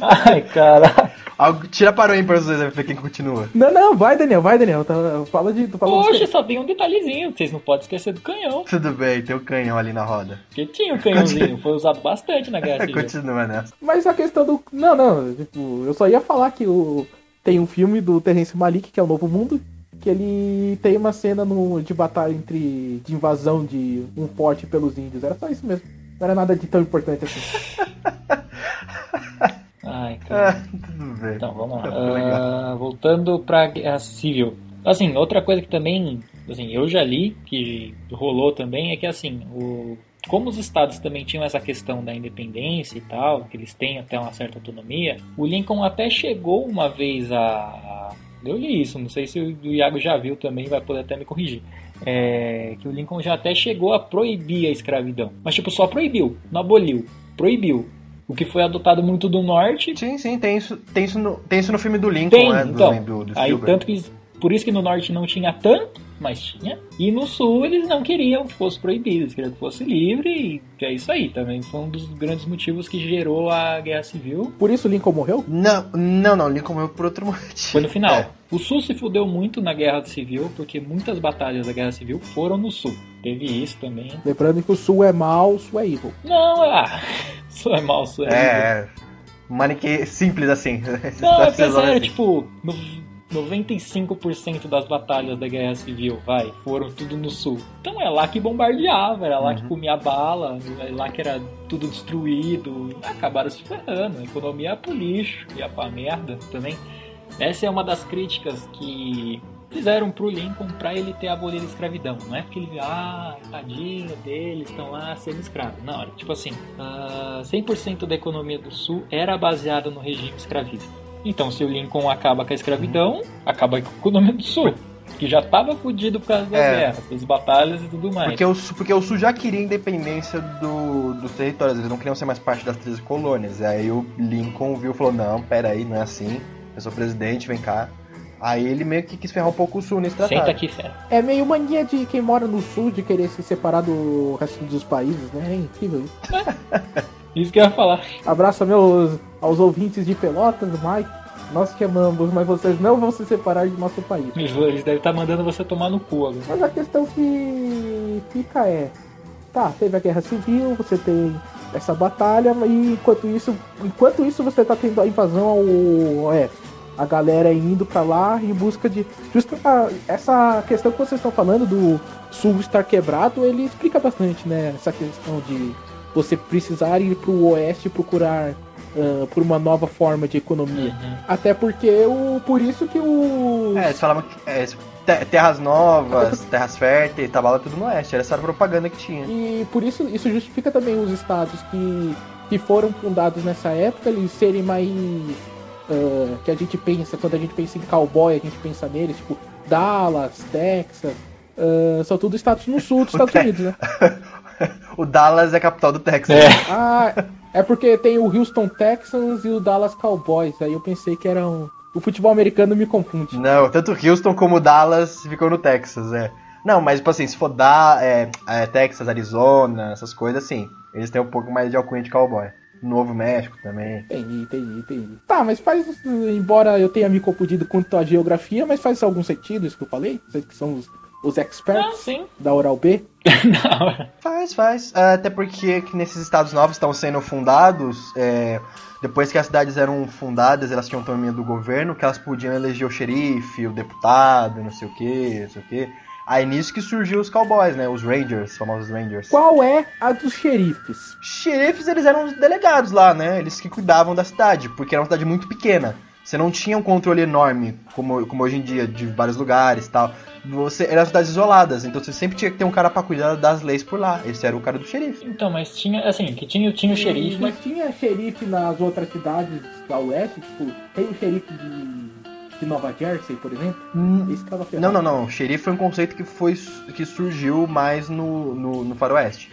[0.00, 1.11] Ai, cara.
[1.42, 3.48] Algo, tira para o aí pra vocês ver quem continua.
[3.52, 4.84] Não, não, vai, Daniel, vai, Daniel.
[4.84, 4.94] Tá,
[5.28, 5.66] fala de.
[5.66, 8.62] Poxa, só tem um detalhezinho, vocês não podem esquecer do canhão.
[8.62, 10.38] Tudo bem, tem o canhão ali na roda.
[10.46, 12.86] Porque tinha o canhãozinho, foi usado bastante na Guerra.
[12.86, 13.74] Continua nessa.
[13.82, 14.62] Mas a questão do.
[14.72, 17.04] Não, não, tipo, eu só ia falar que o...
[17.42, 19.60] tem um filme do Terrence Malick, que é o Novo Mundo,
[20.00, 21.82] que ele tem uma cena no...
[21.82, 23.02] de batalha entre.
[23.04, 25.24] de invasão de um forte pelos índios.
[25.24, 25.82] Era só isso mesmo.
[26.20, 27.40] Não era nada de tão importante assim.
[29.84, 30.50] Ai, cara.
[30.50, 31.34] Ah, tudo bem.
[31.36, 31.84] Então, vamos lá.
[31.84, 34.56] Ah, voltando pra Guerra Civil.
[34.84, 39.42] Assim, outra coisa que também, assim, eu já li, que rolou também, é que assim,
[39.54, 39.96] o,
[40.28, 44.18] como os estados também tinham essa questão da independência e tal, que eles têm até
[44.18, 48.10] uma certa autonomia, o Lincoln até chegou uma vez a.
[48.44, 51.16] Eu li isso, não sei se o o Iago já viu também, vai poder até
[51.16, 51.62] me corrigir.
[52.04, 55.32] É, que o Lincoln já até chegou a proibir a escravidão.
[55.44, 57.06] Mas, tipo, só proibiu, não aboliu.
[57.36, 57.88] Proibiu.
[58.32, 61.60] O que foi adotado muito do norte Sim, sim, tem isso, tem isso, no, tem
[61.60, 62.64] isso no filme do Lincoln, tem, né?
[62.64, 63.02] Do, então.
[63.02, 64.02] do, do aí tanto que
[64.40, 66.78] por isso que no norte não tinha tanto, mas tinha.
[66.98, 70.84] E no sul eles não queriam que fosse proibido, eles queriam que fosse livre e
[70.84, 71.28] é isso aí.
[71.28, 74.52] Também foi um dos grandes motivos que gerou a guerra civil.
[74.58, 75.44] Por isso Lincoln morreu?
[75.46, 77.52] Não, não, não, Lincoln morreu por outro motivo.
[77.54, 78.14] Foi no final.
[78.14, 78.28] É.
[78.52, 82.56] O sul se fudeu muito na guerra civil porque muitas batalhas da guerra civil foram
[82.58, 82.94] no sul.
[83.22, 84.12] Teve isso também.
[84.24, 86.12] Lembrando que o Sul é mal, o Sul é evil.
[86.22, 87.00] Não, ah,
[87.48, 88.62] sul é mal, sul é, É, evil.
[88.62, 88.88] é.
[89.48, 90.82] Manique simples assim.
[91.20, 92.00] Não, é é sério, assim.
[92.00, 92.74] tipo, no-
[93.32, 97.58] 95% das batalhas da Guerra Civil, vai, foram tudo no sul.
[97.80, 101.88] Então é lá que bombardeava, era lá que comia bala, é lá que era tudo
[101.88, 102.90] destruído.
[103.02, 106.76] Acabaram se ferrando, a economia ia pro lixo, ia pra merda também.
[107.38, 112.18] Essa é uma das críticas que fizeram pro Lincoln pra ele ter abolido a escravidão.
[112.28, 115.82] Não é porque ele, ah, tadinho deles, estão lá sendo escravos.
[115.82, 120.88] Não, era tipo assim, ah, 100% da economia do Sul era baseada no regime escravista.
[121.24, 124.74] Então, se o Lincoln acaba com a escravidão, acaba com a economia do Sul.
[125.18, 126.76] Que já tava fudido por causa das É.
[126.76, 128.28] guerras, das batalhas e tudo mais.
[128.30, 132.14] Porque o, Sul- porque o Sul já queria independência do, dos territórios, eles não queriam
[132.14, 133.60] ser mais parte das 13 colônias.
[133.60, 136.40] E aí o Lincoln viu e falou: Não, pera aí, não é assim.
[136.74, 137.88] Eu sou presidente, vem cá.
[138.40, 140.40] Aí ele meio que quis ferrar um pouco o Sul nesse tratado.
[140.40, 140.92] Senta aqui, fera.
[141.08, 144.82] É meio mania de quem mora no Sul de querer se separar do resto dos
[144.82, 145.52] países, né?
[145.52, 146.18] É incrível isso.
[147.34, 148.02] Isso que eu ia falar.
[148.26, 151.08] Abraço meus, aos ouvintes de Pelotas, Mike.
[151.52, 154.26] Nós te amamos, mas vocês não vão se separar de nosso país.
[154.34, 156.44] Eles eles devem estar mandando você tomar no cu agora.
[156.48, 158.90] Mas a questão que fica é,
[159.52, 161.34] tá, teve a guerra civil, você tem
[161.74, 163.54] essa batalha, e enquanto isso,
[163.84, 166.48] enquanto isso você tá tendo a invasão ao é,
[166.98, 171.30] a galera indo pra lá em busca de justa a- essa questão que vocês estão
[171.32, 171.98] falando do
[172.30, 175.74] sul estar quebrado, ele explica bastante, né, essa questão de
[176.14, 178.52] você precisar ir pro oeste procurar
[178.94, 180.90] ah, por uma nova forma de economia.
[181.02, 181.16] Uhum.
[181.26, 184.66] Até porque o por isso que o É, eles falavam que é,
[185.06, 188.14] te- terras novas, terras férteis, tava lá tudo no oeste.
[188.14, 189.24] Era essa a propaganda que tinha.
[189.26, 192.16] E por isso isso justifica também os estados que,
[192.48, 194.88] que foram fundados nessa época eles serem mais
[195.90, 199.16] ah, que a gente pensa quando a gente pensa em cowboy a gente pensa neles
[199.16, 199.36] tipo
[199.66, 201.12] Dallas, Texas,
[201.58, 203.74] ah, são tudo estados no sul dos Estados Unidos, né?
[204.96, 206.36] o Dallas é a capital do Texas.
[206.36, 206.48] É.
[206.68, 207.24] Ah,
[207.54, 210.54] é porque tem o Houston Texans e o Dallas Cowboys.
[210.60, 211.68] Aí eu pensei que era um.
[211.94, 213.38] O futebol americano me confunde.
[213.38, 216.30] Não, tanto Houston como Dallas ficou no Texas, é.
[216.64, 221.10] Não, mas tipo assim, se for dar é, é, Texas, Arizona, essas coisas, assim, eles
[221.10, 222.48] têm um pouco mais de alcunha de cowboy.
[222.82, 224.00] Novo México também.
[224.00, 225.18] Entendi, entendi, entendi.
[225.26, 225.86] Tá, mas faz.
[226.04, 229.88] Embora eu tenha me confundido quanto à geografia, mas faz algum sentido isso que eu
[229.88, 230.20] falei?
[230.28, 230.86] Vocês que são os,
[231.22, 232.26] os Não, experts sim.
[232.40, 233.04] da Oral B?
[233.44, 234.08] Não.
[234.20, 234.92] Faz, faz.
[234.96, 238.60] É, Até porque que nesses estados novos estão sendo fundados, é,
[239.02, 242.86] depois que as cidades eram fundadas, elas tinham autonomia do governo, que elas podiam eleger
[242.86, 245.88] o xerife, o deputado, não sei o que, não sei o que.
[246.24, 247.88] Aí nisso que surgiu os cowboys, né?
[247.88, 249.28] Os Rangers, os famosos Rangers.
[249.28, 251.16] Qual é a dos xerifes?
[251.20, 253.40] Xerifes, eles eram os delegados lá, né?
[253.40, 255.96] Eles que cuidavam da cidade, porque era uma cidade muito pequena.
[256.24, 259.90] Você não tinha um controle enorme, como, como hoje em dia, de vários lugares e
[259.90, 260.12] tal.
[260.44, 263.62] Você, eram cidades isoladas, então você sempre tinha que ter um cara pra cuidar das
[263.62, 264.20] leis por lá.
[264.24, 265.24] Esse era o cara do xerife.
[265.26, 267.40] Então, mas tinha, assim, que tinha, tinha o xerife.
[267.40, 270.40] Mas tinha xerife nas outras cidades da oeste?
[270.40, 273.82] Tipo, tem o xerife de, de Nova Jersey, por exemplo?
[274.64, 274.92] Ferrado.
[274.92, 275.28] Não, não, não.
[275.28, 276.54] Xerife foi um conceito que, foi,
[276.94, 279.50] que surgiu mais no, no, no faroeste.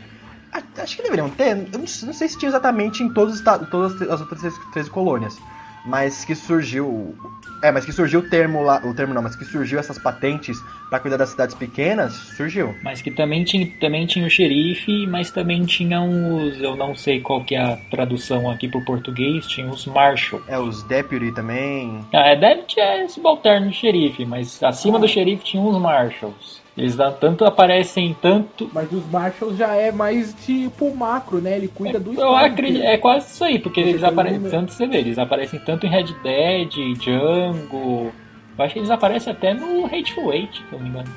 [0.78, 1.67] Acho que deveriam ter.
[1.72, 5.38] Eu não sei se tinha exatamente em todos todas as outras três, três colônias.
[5.86, 7.15] Mas que surgiu.
[7.63, 8.82] É, mas que surgiu o termo lá.
[8.86, 10.57] O termo não, mas que surgiu essas patentes
[10.89, 12.75] pra cuidar das cidades pequenas, surgiu.
[12.82, 16.59] Mas que também tinha, também tinha o xerife, mas também tinha os.
[16.61, 20.41] Eu não sei qual que é a tradução aqui pro português, tinha os marshal.
[20.47, 22.05] É, os deputy também.
[22.13, 26.59] Ah, é, deve ter subalterno do xerife, mas acima do xerife tinha os marshals.
[26.80, 28.69] Eles dá- tanto aparecem tanto.
[28.73, 31.57] Mas os Marshals já é mais tipo macro, né?
[31.57, 34.97] Ele cuida do Eu acredito, é quase isso aí, porque eles aparecem, tanto você vê,
[34.97, 38.11] eles aparecem tanto em Red Dead, Django.
[38.57, 41.07] Eu acho que eles aparecem até no Hateful Eight, se não me engano.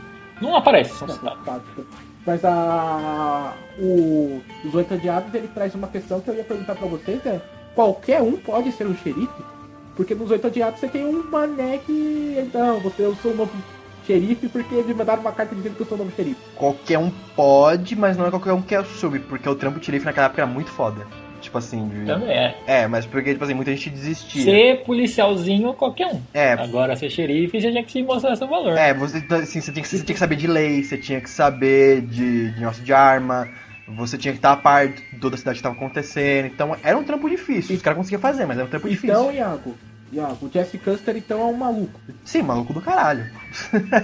[0.40, 1.44] Não aparecem, são Não, cidades.
[1.44, 1.82] tá, tá.
[2.26, 3.52] Mas a.
[3.78, 7.40] O, os oito odiados ele traz uma questão que eu ia perguntar pra vocês: é
[7.74, 9.42] qualquer um pode ser um xerife?
[9.96, 12.36] Porque nos oito odiados você tem um mané que.
[12.38, 13.50] Então, você, eu sou novo
[14.06, 16.40] xerife porque me mandaram uma carta dizendo que eu sou o novo xerife.
[16.56, 19.86] Qualquer um pode, mas não é qualquer um que é sub, porque o trampo de
[19.86, 21.06] xerife naquela época era muito foda.
[21.42, 22.06] Tipo assim, de...
[22.06, 22.56] Também é.
[22.66, 24.44] É, mas porque, tipo assim, muita gente desistia.
[24.44, 26.20] Ser policialzinho, qualquer um.
[26.32, 28.78] É, Agora, ser xerife, você tinha que se mostrar seu valor.
[28.78, 31.28] É, você, assim, você, tinha que, você tinha que saber de lei, você tinha que
[31.28, 33.48] saber de, de negócio de arma,
[33.88, 36.46] você tinha que estar a par de toda a cidade que estava acontecendo.
[36.46, 37.74] Então era um trampo difícil.
[37.74, 39.10] Os caras conseguiam fazer, mas era um trampo difícil.
[39.10, 39.74] Então, Iago,
[40.12, 41.98] Iago, o Jesse Custer então é um maluco.
[42.24, 43.24] Sim, maluco do caralho.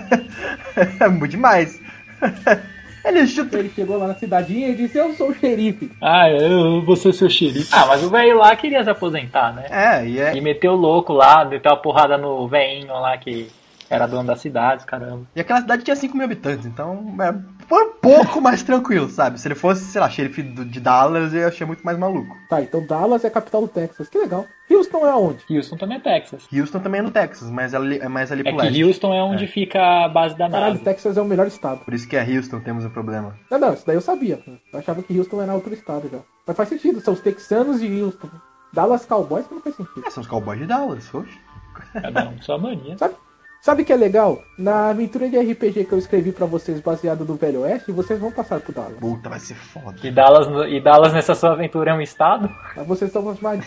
[1.00, 1.80] é muito demais.
[3.04, 3.58] Ele chuta.
[3.58, 5.90] Ele chegou lá na cidadinha e disse: Eu sou o xerife.
[6.02, 7.68] Ah, eu vou ser seu xerife.
[7.72, 9.66] Ah, mas o velho lá queria se aposentar, né?
[9.70, 10.36] É, e é.
[10.36, 13.48] E meteu o louco lá, meteu a porrada no veinho lá que
[13.88, 15.22] era dono da cidade, caramba.
[15.34, 17.34] E aquela cidade tinha 5 mil habitantes, então é,
[17.68, 19.38] foi um pouco mais tranquilo, sabe?
[19.40, 22.34] Se ele fosse, sei lá, xerife de Dallas, eu achei muito mais maluco.
[22.48, 24.08] Tá, então Dallas é a capital do Texas.
[24.08, 24.46] Que legal.
[24.70, 25.44] Houston é onde?
[25.50, 26.46] Houston também é Texas.
[26.52, 28.74] Houston também é no Texas, mas ali- é mais ali É pro leste.
[28.74, 30.84] que Houston é onde fica a base da Caralho, nave.
[30.84, 31.84] Texas é o melhor estado.
[31.84, 33.34] Por isso que é Houston, temos um problema.
[33.50, 34.42] Não, não, isso daí eu sabia.
[34.72, 36.18] Eu achava que Houston era outro estado já.
[36.46, 38.28] Mas faz sentido, são os texanos de Houston.
[38.72, 40.02] Dallas Cowboys que não faz sentido.
[40.06, 41.38] É, são os cowboys de Dallas, oxe.
[41.92, 42.98] Cada um com sua mania.
[42.98, 43.14] Sabe?
[43.60, 44.42] Sabe o que é legal?
[44.56, 48.30] Na aventura de RPG que eu escrevi pra vocês baseado no Velho Oeste, vocês vão
[48.30, 48.98] passar por Dallas.
[48.98, 49.96] Puta, vai ser foda.
[50.02, 52.48] E Dallas, e Dallas nessa sua aventura é um estado?
[52.76, 53.64] Mas vocês são os mais.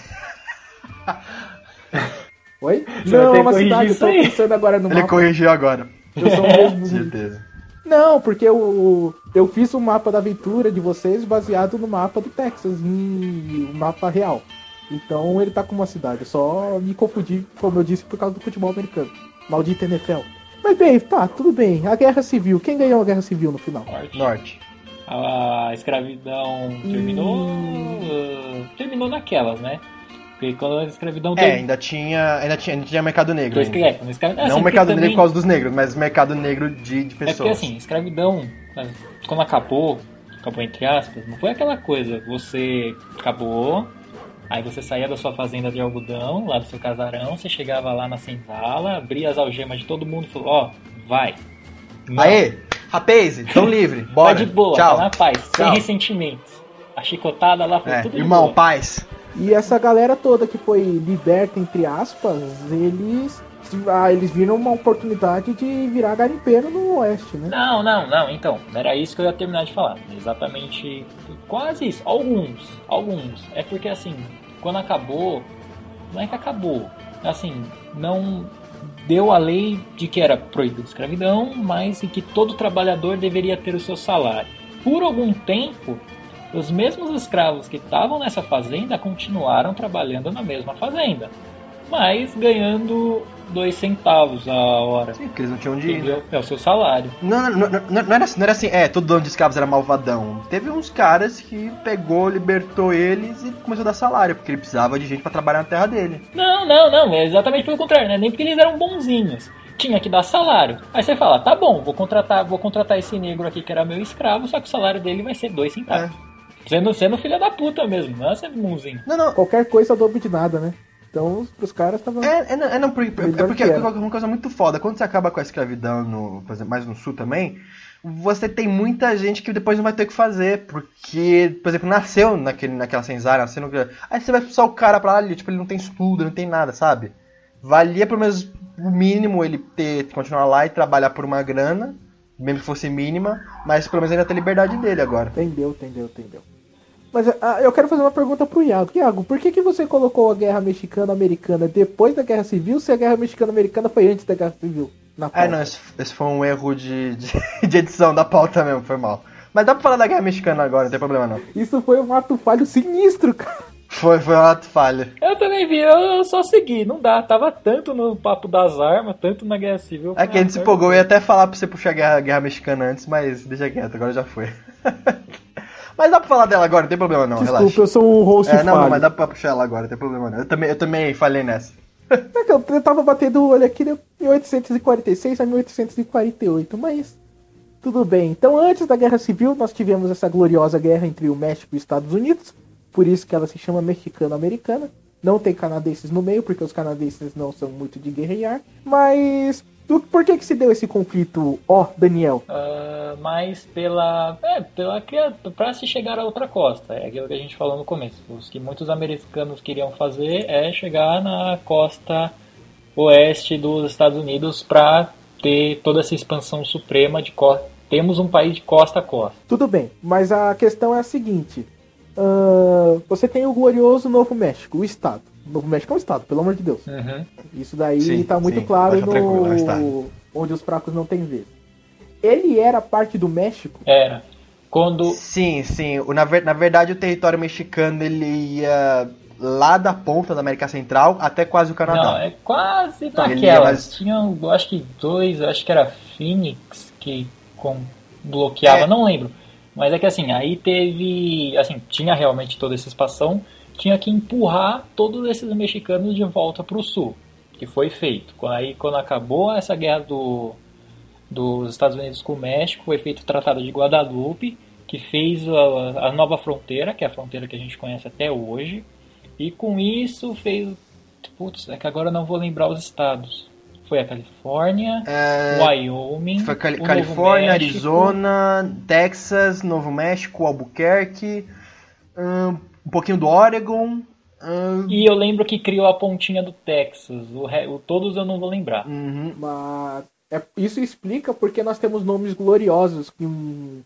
[2.62, 2.86] Oi?
[3.06, 5.08] Você não, é uma cidade, eu tô pensando agora no Ele mapa.
[5.08, 5.90] corrigiu agora.
[6.16, 6.86] Eu sou o Com mesmo.
[6.86, 7.46] certeza.
[7.84, 12.30] Não, porque eu, eu fiz o mapa da aventura de vocês baseado no mapa do
[12.30, 14.42] Texas, em um mapa real.
[14.90, 16.22] Então ele tá com uma cidade.
[16.22, 19.10] Eu só me confundi, como eu disse, por causa do futebol americano.
[19.50, 20.20] Maldito NFL.
[20.64, 21.88] Mas bem, tá, tudo bem.
[21.88, 22.60] A guerra civil.
[22.60, 23.84] Quem ganhou a guerra civil no final?
[23.86, 24.18] Norte.
[24.18, 24.60] Norte.
[25.08, 27.48] A escravidão terminou.
[27.50, 29.80] uh, terminou naquelas, né?
[30.34, 33.60] Porque quando a escravidão É, ainda tinha, ainda tinha, ainda tinha mercado negro.
[33.60, 33.78] ainda.
[33.78, 36.34] É, quando a escra- assim, Não mercado também- negro por causa dos negros, mas mercado
[36.34, 37.52] negro de, de É porque pessoas.
[37.52, 38.48] assim, escravidão,
[39.28, 40.00] quando acabou,
[40.40, 43.88] acabou entre aspas, não foi aquela coisa, você acabou,
[44.52, 48.08] aí você saía da sua fazenda de algodão, lá do seu casarão, você chegava lá
[48.08, 50.70] na senzala, abria as algemas de todo mundo e falou, ó,
[51.08, 51.36] vai.
[52.10, 52.58] Não, Aê,
[52.90, 54.36] rapaz, tão livre, bora.
[54.36, 54.98] Vai de boa, Tchau.
[54.98, 55.74] tá na paz, sem Tchau.
[55.74, 56.52] ressentimentos.
[56.96, 58.54] A chicotada lá foi É, tudo de irmão, boa.
[58.54, 59.08] paz.
[59.38, 62.38] E essa galera toda que foi liberta, entre aspas,
[62.70, 63.42] eles,
[63.88, 67.48] ah, eles viram uma oportunidade de virar garimpeiro no oeste, né?
[67.50, 69.98] Não, não, não, então, era isso que eu ia terminar de falar.
[70.18, 71.06] Exatamente,
[71.48, 72.02] quase isso.
[72.04, 73.42] Alguns, alguns.
[73.56, 74.14] É porque assim,
[74.62, 75.42] quando acabou,
[76.14, 76.90] não é que acabou.
[77.24, 77.64] Assim,
[77.96, 78.46] não
[79.08, 83.58] deu a lei de que era proibida a escravidão, mas em que todo trabalhador deveria
[83.58, 84.50] ter o seu salário.
[84.84, 86.00] Por algum tempo,
[86.54, 91.30] os mesmos escravos que estavam nessa fazenda continuaram trabalhando na mesma fazenda,
[91.90, 95.14] mas ganhando dois centavos a hora.
[95.14, 96.02] Sim, porque eles não tinham dinheiro.
[96.04, 96.24] Entendeu?
[96.32, 97.12] É o seu salário.
[97.22, 99.56] Não, não, não, não, não era, assim- não era assim, é, todo dono de escravos
[99.58, 100.42] era malvadão.
[100.50, 104.98] Teve uns caras que pegou, libertou eles e começou a dar salário, porque ele precisava
[104.98, 106.22] de gente pra trabalhar na terra dele.
[106.34, 108.18] Não, não, não, é exatamente pelo contrário, né?
[108.18, 109.50] Nem porque eles eram bonzinhos.
[109.78, 110.78] Tinha que dar salário.
[110.94, 114.00] Aí você fala, tá bom, vou contratar, vou contratar esse negro aqui que era meu
[114.00, 116.12] escravo, só que o salário dele vai ser dois centavos.
[116.68, 119.02] Sendo, sendo filha da puta mesmo, não é sendo bonzinho.
[119.08, 119.34] Não, não.
[119.34, 120.74] Qualquer coisa dobro de nada, né?
[121.12, 122.24] Então, os caras estavam.
[122.24, 124.80] É, é, não, é, não, porque, é porque que é uma coisa muito foda.
[124.80, 127.60] Quando você acaba com a escravidão, no, por exemplo, mais no sul também,
[128.02, 130.66] você tem muita gente que depois não vai ter o que fazer.
[130.68, 133.70] Porque, por exemplo, nasceu naquele, naquela senzala, nasceu no...
[134.10, 136.32] Aí você vai expulsar o cara pra lá, ele, tipo, ele não tem estudo, não
[136.32, 137.12] tem nada, sabe?
[137.62, 141.94] Valia pelo menos o mínimo ele ter, continuar lá e trabalhar por uma grana,
[142.40, 145.30] mesmo que fosse mínima, mas pelo menos ele ia ter liberdade dele agora.
[145.30, 146.42] Entendeu, entendeu, entendeu.
[147.14, 148.92] Mas ah, eu quero fazer uma pergunta pro Iago.
[148.96, 152.96] Iago, por que, que você colocou a guerra mexicano-americana depois da guerra civil se a
[152.96, 154.90] guerra mexicano-americana foi antes da guerra civil?
[155.18, 155.48] Na Ah, pauta?
[155.50, 157.32] não, esse, esse foi um erro de, de,
[157.68, 159.24] de edição da pauta mesmo, foi mal.
[159.54, 161.42] Mas dá pra falar da guerra mexicana agora, não tem problema não.
[161.54, 163.58] Isso foi um ato falho sinistro, cara.
[163.90, 165.12] Foi, foi um ato falha.
[165.22, 167.22] Eu também vi, eu só segui, não dá.
[167.22, 170.14] Tava tanto no papo das armas, tanto na guerra civil.
[170.16, 172.20] É que a gente se empolgou, eu ia até falar pra você puxar a guerra,
[172.22, 174.48] guerra mexicana antes, mas deixa quieto, agora já foi.
[176.02, 177.80] mas dá pra falar dela agora, não tem problema não, Desculpa, relaxa.
[177.82, 178.82] eu sou um host É, não, falho.
[178.82, 180.40] não, mas dá pra puxar ela agora, não tem problema não.
[180.40, 181.74] Eu também, eu também falhei nessa.
[182.10, 187.16] É que eu, eu tava batendo o olho aqui de 1846 a 1848, mas
[187.84, 188.32] tudo bem.
[188.32, 191.84] Então, antes da Guerra Civil, nós tivemos essa gloriosa guerra entre o México e os
[191.84, 192.54] Estados Unidos,
[192.92, 194.90] por isso que ela se chama mexicano-americana.
[195.22, 198.60] Não tem canadenses no meio, porque os canadenses não são muito de guerrear.
[198.84, 199.64] Mas
[200.00, 202.44] do- por que que se deu esse conflito, ó, Daniel?
[202.48, 204.38] Ah, mas pela.
[204.44, 205.02] É, pela
[205.56, 206.94] pra se chegar a outra costa.
[206.94, 208.16] É aquilo que a gente falou no começo.
[208.30, 212.32] Os que muitos americanos queriam fazer é chegar na costa
[212.96, 215.10] oeste dos Estados Unidos pra
[215.42, 217.66] ter toda essa expansão suprema de costa.
[217.90, 219.38] Temos um país de costa a costa.
[219.48, 221.66] Tudo bem, mas a questão é a seguinte:
[222.18, 225.22] ah, você tem o glorioso Novo México, o Estado.
[225.52, 226.86] Novo México é um Estado, pelo amor de Deus.
[226.88, 227.26] Uhum.
[227.54, 231.46] Isso daí Sim, tá muito sim, claro no onde os fracos não têm vez.
[232.24, 233.80] Ele era parte do México.
[233.86, 234.24] Era.
[234.70, 235.12] Quando.
[235.12, 238.26] Sim, sim, o- na, ver- na verdade o território mexicano ele
[238.60, 242.04] ia lá da ponta da América Central até quase o Canadá.
[242.04, 243.40] Não, é quase Então, mais-
[243.96, 247.28] Tinha, eu acho que dois, acho que era Phoenix que
[247.58, 247.78] com,
[248.24, 248.88] bloqueava, É.
[248.88, 249.32] não lembro.
[249.76, 251.58] Mas é que assim, aí teve.
[251.58, 253.42] Assim, tinha realmente toda essa expansão,
[253.78, 257.16] tinha que empurrar todos esses mexicanos de volta para o sul,
[257.58, 258.34] que foi feito.
[258.48, 260.54] Aí quando acabou essa guerra do,
[261.30, 264.58] dos Estados Unidos com o México, foi feito o Tratado de Guadalupe,
[264.88, 268.30] que fez a, a nova fronteira, que é a fronteira que a gente conhece até
[268.30, 268.84] hoje.
[269.40, 270.76] E com isso fez.
[271.38, 273.51] Putz, é que agora eu não vou lembrar os estados.
[273.92, 281.46] Foi a Califórnia, É, Wyoming, Foi Cali- Califórnia, Arizona, Texas, Novo México, Albuquerque,
[282.86, 284.00] um pouquinho do Oregon.
[284.42, 287.28] ahn, E eu lembro que criou a pontinha do Texas.
[287.34, 288.88] O, re- o- todos eu não vou lembrar.
[288.88, 289.34] uhum.
[289.38, 293.82] Mas é- isso explica porque nós temos nomes gloriosos que um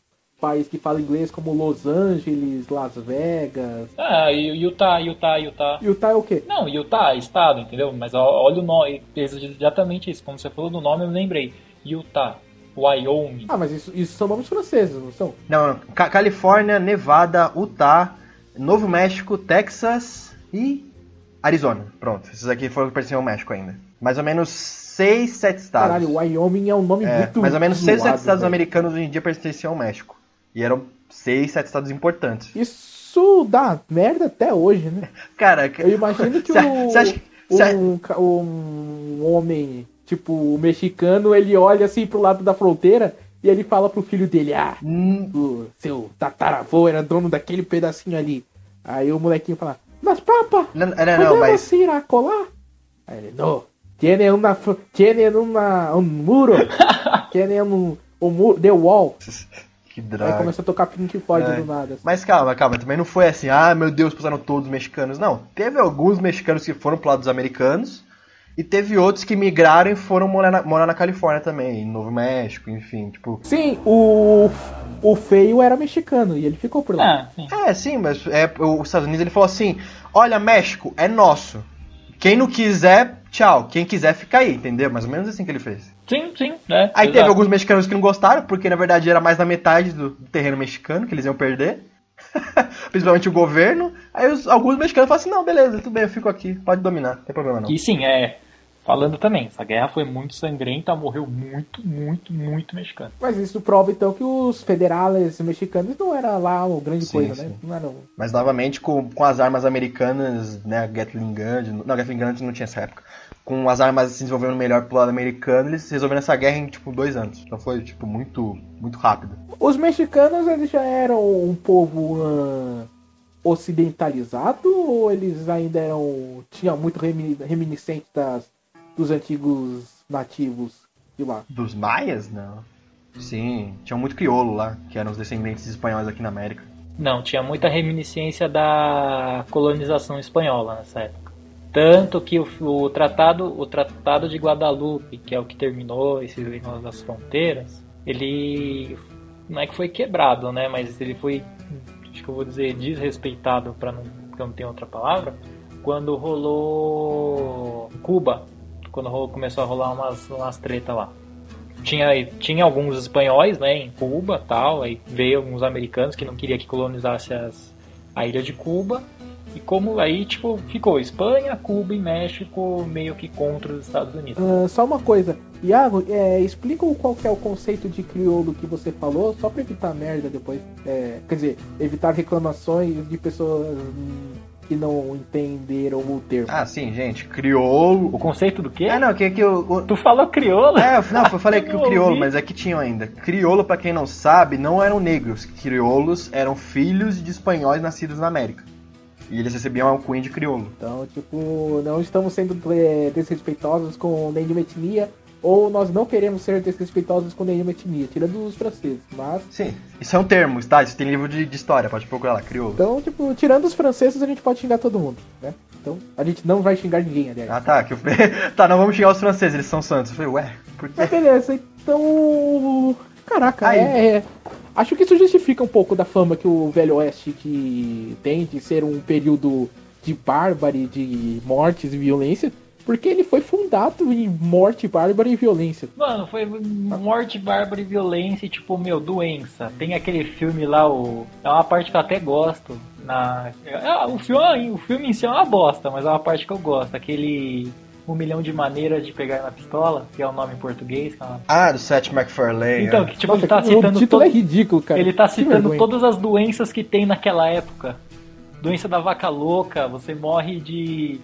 [0.45, 3.89] país que fala inglês como Los Angeles, Las Vegas.
[3.97, 5.79] Ah, e Utah, Utah, Utah.
[5.81, 6.43] Utah é o quê?
[6.47, 7.91] Não, Utah é estado, entendeu?
[7.91, 10.23] Mas olha o nome, exatamente isso.
[10.23, 11.53] Como você falou do nome, eu me lembrei.
[11.85, 12.37] Utah,
[12.77, 13.45] Wyoming.
[13.49, 15.33] Ah, mas isso, isso são nomes franceses, não são?
[15.47, 15.75] Não, não.
[15.93, 18.15] Ca- Califórnia, Nevada, Utah,
[18.57, 20.85] Novo México, Texas e
[21.41, 21.85] Arizona.
[21.99, 23.75] Pronto, esses aqui foram que pertenciam ao México ainda.
[24.01, 25.87] Mais ou menos 6, 7 estados.
[25.87, 28.47] Caralho, Wyoming é um nome É, muito mais ou menos 6, 7 zoado, estados velho.
[28.47, 30.14] americanos hoje em dia pertenciam ao México.
[30.55, 32.49] E eram 6, 7 estados importantes.
[32.55, 35.09] Isso dá merda até hoje, né?
[35.37, 37.15] Cara, Eu imagino que Cê- o, cê acha-
[37.51, 43.49] cê- um, um homem, tipo, o mexicano, ele olha assim pro lado da fronteira e
[43.49, 48.43] ele fala pro filho dele, ah, Hum, o seu tataravô era dono daquele pedacinho ali.
[48.83, 51.71] Aí o molequinho fala, mas papa, Não, não, não, mas.
[51.71, 52.47] ir a colar?
[53.07, 53.65] Aí ele, no,
[53.99, 56.55] tiene una, fr- tiene una, un muro,
[57.31, 59.15] tiene un, un muro, the wall.
[59.95, 61.55] Que Aí começou a tocar Pink Floyd É.
[61.55, 61.97] do nada.
[62.03, 65.17] Mas calma, calma, também não foi assim, ah, meu Deus, passaram todos mexicanos.
[65.17, 68.03] Não, teve alguns mexicanos que foram pro lado dos americanos,
[68.57, 72.11] e teve outros que migraram e foram morar na, morar na Califórnia também, em Novo
[72.11, 73.39] México, enfim, tipo.
[73.43, 74.49] Sim, o,
[75.01, 77.05] o feio era mexicano e ele ficou por lá.
[77.05, 77.47] Ah, sim.
[77.65, 79.77] É, sim, mas é, os Estados Unidos ele falou assim:
[80.13, 81.63] olha, México, é nosso.
[82.19, 83.67] Quem não quiser, tchau.
[83.69, 84.89] Quem quiser, fica aí, entendeu?
[84.89, 85.94] Mais ou menos assim que ele fez.
[86.07, 86.53] Sim, sim.
[86.69, 87.29] É, Aí teve exato.
[87.29, 91.07] alguns mexicanos que não gostaram, porque na verdade era mais da metade do terreno mexicano
[91.07, 91.79] que eles iam perder.
[92.91, 93.91] Principalmente o governo.
[94.13, 97.15] Aí os- alguns mexicanos falaram assim: não, beleza, tudo bem, eu fico aqui, pode dominar,
[97.15, 97.69] não tem problema não.
[97.69, 98.37] E sim, é.
[98.85, 103.11] Falando também, essa guerra foi muito sangrenta, morreu muito, muito, muito mexicano.
[103.19, 107.43] Mas isso prova então que os federales mexicanos não era lá uma grande Sim, coisa,
[107.43, 107.49] né?
[107.49, 107.67] sim.
[107.67, 107.95] Não eram.
[108.15, 112.53] Mas novamente com, com as armas americanas, né, a Gatling Gun, não, Gatling Gun não
[112.53, 113.01] tinha essa época.
[113.43, 116.91] Com as armas se desenvolvendo melhor pro lado americano, eles resolveram essa guerra em tipo
[116.91, 117.41] dois anos.
[117.45, 119.35] Então foi tipo muito, muito rápido.
[119.59, 122.85] Os mexicanos eles já eram um povo ah,
[123.43, 126.43] ocidentalizado ou eles ainda eram.
[126.51, 128.45] tinham muito remi- reminiscente das,
[128.97, 130.73] dos antigos nativos
[131.17, 131.43] de lá?
[131.49, 132.63] Dos maias, não.
[133.19, 136.63] Sim, tinha muito crioulo lá, que eram os descendentes espanhóis aqui na América.
[136.97, 141.33] Não, tinha muita reminiscência da colonização espanhola nessa época.
[141.71, 146.39] Tanto que o, o tratado, o tratado de Guadalupe, que é o que terminou esse
[146.39, 148.97] negócio das fronteiras, ele
[149.49, 150.69] não é que foi quebrado, né?
[150.69, 151.43] Mas ele foi,
[152.09, 155.35] acho que eu vou dizer, desrespeitado para não, porque eu não tenho outra palavra.
[155.83, 158.45] Quando rolou Cuba,
[158.95, 161.09] quando começou a rolar umas, umas treta lá
[161.83, 166.57] tinha, tinha alguns espanhóis, né, em Cuba tal, aí veio alguns americanos que não queria
[166.57, 167.73] que colonizasse as,
[168.15, 169.03] a ilha de Cuba,
[169.55, 174.43] e como aí, tipo, ficou Espanha, Cuba e México meio que contra os Estados Unidos.
[174.43, 178.65] Ah, só uma coisa, Iago, é, explica qual que é o conceito de crioulo que
[178.65, 180.59] você falou, só pra evitar merda depois.
[180.85, 184.33] É, quer dizer, evitar reclamações de pessoas hum,
[184.67, 186.47] que não entenderam o termo.
[186.49, 188.07] Ah, sim, gente, crioulo.
[188.13, 188.85] O conceito do quê?
[188.85, 190.77] É, não, que, que o, o- Tu falou crioulo?
[190.79, 193.07] É, não, eu falei que o Eu crioulo, mas é que tinham ainda.
[193.07, 195.45] Crioulo, pra quem não sabe, não eram negros.
[195.45, 198.63] Crioulos eram filhos de espanhóis nascidos na América.
[199.29, 200.67] E eles recebiam a alcunha de crioulo.
[200.77, 205.09] Então, tipo, não estamos sendo é, desrespeitosos com nenhuma etnia,
[205.41, 208.99] ou nós não queremos ser desrespeitosos com nenhuma etnia, tirando os franceses.
[209.15, 210.81] Mas, Sim, isso é um termo, tá?
[210.83, 212.73] Isso tem livro de, de história, pode procurar lá, crioulo.
[212.73, 215.53] então, tipo, tirando os franceses, a gente pode xingar todo mundo, né?
[215.81, 217.49] Então, a gente não vai xingar ninguém, aliás.
[217.51, 217.97] Ah, tá, que eu...
[218.55, 220.11] tá, não vamos xingar os franceses, eles são santos.
[220.11, 221.15] Eu falei, ué, por Mas quê?
[221.15, 222.95] beleza, então.
[223.25, 223.79] Caraca, Aí.
[223.79, 224.23] é, é-
[224.75, 228.59] Acho que isso justifica um pouco da fama que o Velho Oeste que tem de
[228.59, 229.69] ser um período
[230.03, 232.51] de bárbaro, de mortes e violência,
[232.85, 235.89] porque ele foi fundado em morte, bárbara e violência.
[235.97, 239.71] Mano, foi morte, bárbara e violência e, tipo, meu, doença.
[239.77, 241.25] Tem aquele filme lá, o...
[241.43, 242.77] é uma parte que eu até gosto.
[243.03, 243.51] Na...
[243.65, 246.53] é, o, filme, o filme em si é uma bosta, mas é uma parte que
[246.53, 246.95] eu gosto.
[246.95, 247.71] Aquele
[248.07, 251.15] Um Milhão de Maneiras de Pegar na Pistola, que é o nome em português.
[251.19, 252.85] é uma- Ah, do Seth MacFarlane.
[252.85, 253.05] Então, é.
[253.05, 253.99] que tipo, Nossa, ele tá o citando...
[253.99, 254.99] título to- é ridículo, cara.
[254.99, 255.77] Ele tá Que citando vergonha.
[255.79, 257.95] todas as doenças que tem naquela época.
[258.61, 261.19] Doença da vaca louca, você morre de,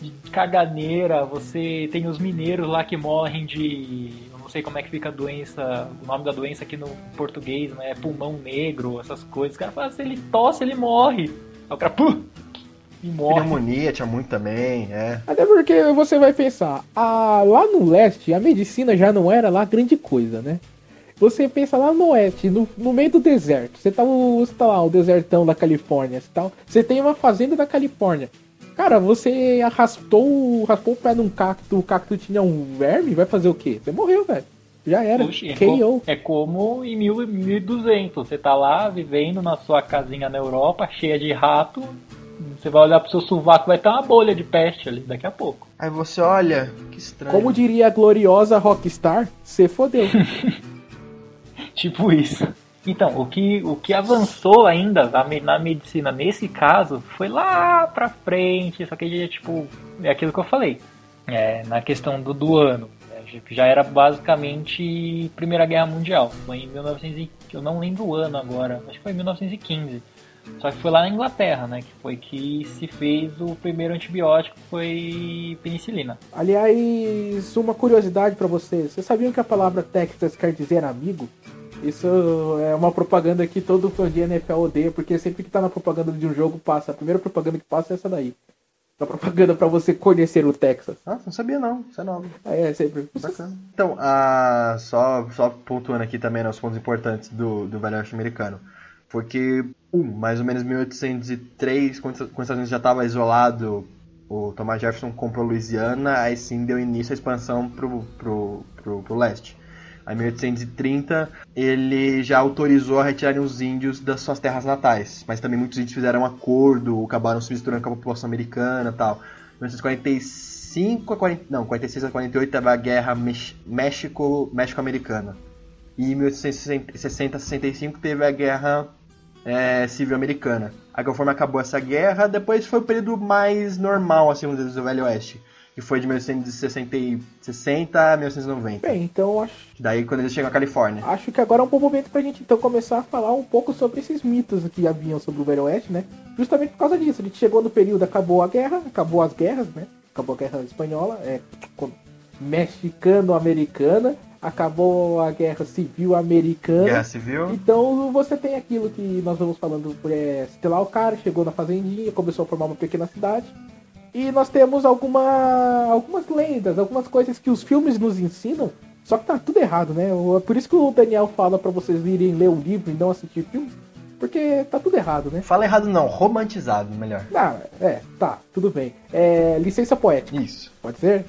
[0.00, 4.10] de caganeira, você tem os mineiros lá que morrem de.
[4.32, 6.88] Eu não sei como é que fica a doença, o nome da doença aqui no
[7.16, 7.90] português, né?
[7.90, 9.56] É pulmão negro, essas coisas.
[9.56, 11.30] O cara fala, se ele tosse, ele morre.
[11.68, 12.22] Aí o cara, puh!
[13.02, 13.40] E morre.
[13.42, 15.20] Pneumonia tinha muito também, é.
[15.26, 19.64] Até porque você vai pensar, ah, lá no leste a medicina já não era lá
[19.64, 20.58] grande coisa, né?
[21.16, 23.78] Você pensa lá no oeste, no, no meio do deserto.
[23.78, 26.20] Você tá, você tá lá, o desertão da Califórnia.
[26.20, 28.28] Você, tá, você tem uma fazenda da Califórnia.
[28.76, 33.48] Cara, você arrastou, raspou o pé num cacto, o cacto tinha um verme, vai fazer
[33.48, 33.80] o quê?
[33.82, 34.44] Você morreu, velho.
[34.86, 35.24] Já era.
[35.24, 35.78] Oxi, é, KO.
[35.78, 38.26] co- é como em mil- 1200.
[38.28, 41.82] Você tá lá vivendo na sua casinha na Europa, cheia de rato.
[42.60, 45.30] Você vai olhar pro seu sovaco, vai ter uma bolha de peste ali daqui a
[45.30, 45.66] pouco.
[45.78, 47.34] Aí você olha, que estranho.
[47.34, 50.06] Como diria a gloriosa Rockstar, você fodeu.
[51.74, 52.46] Tipo isso.
[52.86, 57.86] Então, o que, o que avançou ainda na, me- na medicina nesse caso foi lá
[57.86, 59.66] pra frente, só que tipo,
[60.02, 60.80] é aquilo que eu falei.
[61.26, 62.90] É, na questão do, do ano.
[63.08, 66.30] né, já- era basicamente Primeira Guerra Mundial.
[66.44, 70.02] Foi em 1900, e- eu não lembro o ano agora, acho que foi em 1915.
[70.58, 71.80] Só que foi lá na Inglaterra, né?
[71.80, 76.18] Que foi que se fez o primeiro antibiótico, foi penicilina.
[76.30, 78.92] Aliás, uma curiosidade pra vocês.
[78.92, 81.26] Vocês sabiam que a palavra Texas quer dizer amigo?
[81.84, 82.06] Isso
[82.60, 86.10] é uma propaganda que todo fã de NFL odeia, porque sempre que tá na propaganda
[86.10, 86.92] de um jogo passa.
[86.92, 88.34] A primeira propaganda que passa é essa daí.
[88.98, 90.96] da propaganda pra você conhecer o Texas.
[91.04, 92.26] Ah, não sabia não, isso é novo.
[92.44, 93.08] É, sempre.
[93.20, 93.52] Bacana.
[93.72, 98.14] Então, ah, só, só pontuando aqui também né, os pontos importantes do, do Velho Oeste
[98.14, 98.60] americano.
[99.08, 103.86] Foi que, um, mais ou menos 1803, quando, quando os Estados Unidos já estava isolado,
[104.28, 109.14] o Thomas Jefferson comprou Louisiana, aí sim deu início à expansão pro, pro, pro, pro
[109.14, 109.56] leste.
[110.08, 115.24] Em 1830, ele já autorizou a retirarem os índios das suas terras natais.
[115.26, 118.92] Mas também muitos índios fizeram um acordo, acabaram se misturando com a população americana e
[118.92, 119.22] tal.
[119.56, 123.14] Em 1945 a 40, não, 46 a 48 teve a guerra
[123.66, 125.36] México, México-Americana.
[125.96, 128.88] E em 1860 a 65 teve a guerra
[129.44, 130.72] é, civil americana.
[130.92, 135.40] Aí conforme acabou essa guerra, depois foi o período mais normal, assim, do Velho Oeste.
[135.74, 138.86] Que foi de 1960 a 1990.
[138.86, 141.04] Bem, então acho, Daí quando eles chegam à Califórnia.
[141.04, 143.72] acho que agora é um bom momento pra gente então começar a falar um pouco
[143.72, 146.04] sobre esses mitos que haviam sobre o Velho Oeste, né?
[146.38, 147.20] Justamente por causa disso.
[147.20, 149.86] A gente chegou no período, acabou a guerra, acabou as guerras, né?
[150.12, 151.40] Acabou a guerra espanhola, é,
[152.40, 156.84] mexicano-americana, acabou a guerra civil americana.
[156.84, 157.50] Guerra Civil.
[157.52, 161.50] Então você tem aquilo que nós vamos falando, é, sei lá, o cara chegou na
[161.50, 163.46] fazendinha, começou a formar uma pequena cidade.
[164.14, 168.70] E nós temos alguma, algumas lendas, algumas coisas que os filmes nos ensinam,
[169.04, 170.08] só que tá tudo errado, né?
[170.08, 173.10] É por isso que o Daniel fala pra vocês irem ler o livro e não
[173.10, 173.72] assistir filme,
[174.20, 175.42] porque tá tudo errado, né?
[175.42, 177.26] Fala errado não, romantizado, melhor.
[177.34, 178.94] Ah, é, tá, tudo bem.
[179.12, 180.40] É, licença poética.
[180.40, 180.72] Isso.
[180.80, 181.26] Pode ser?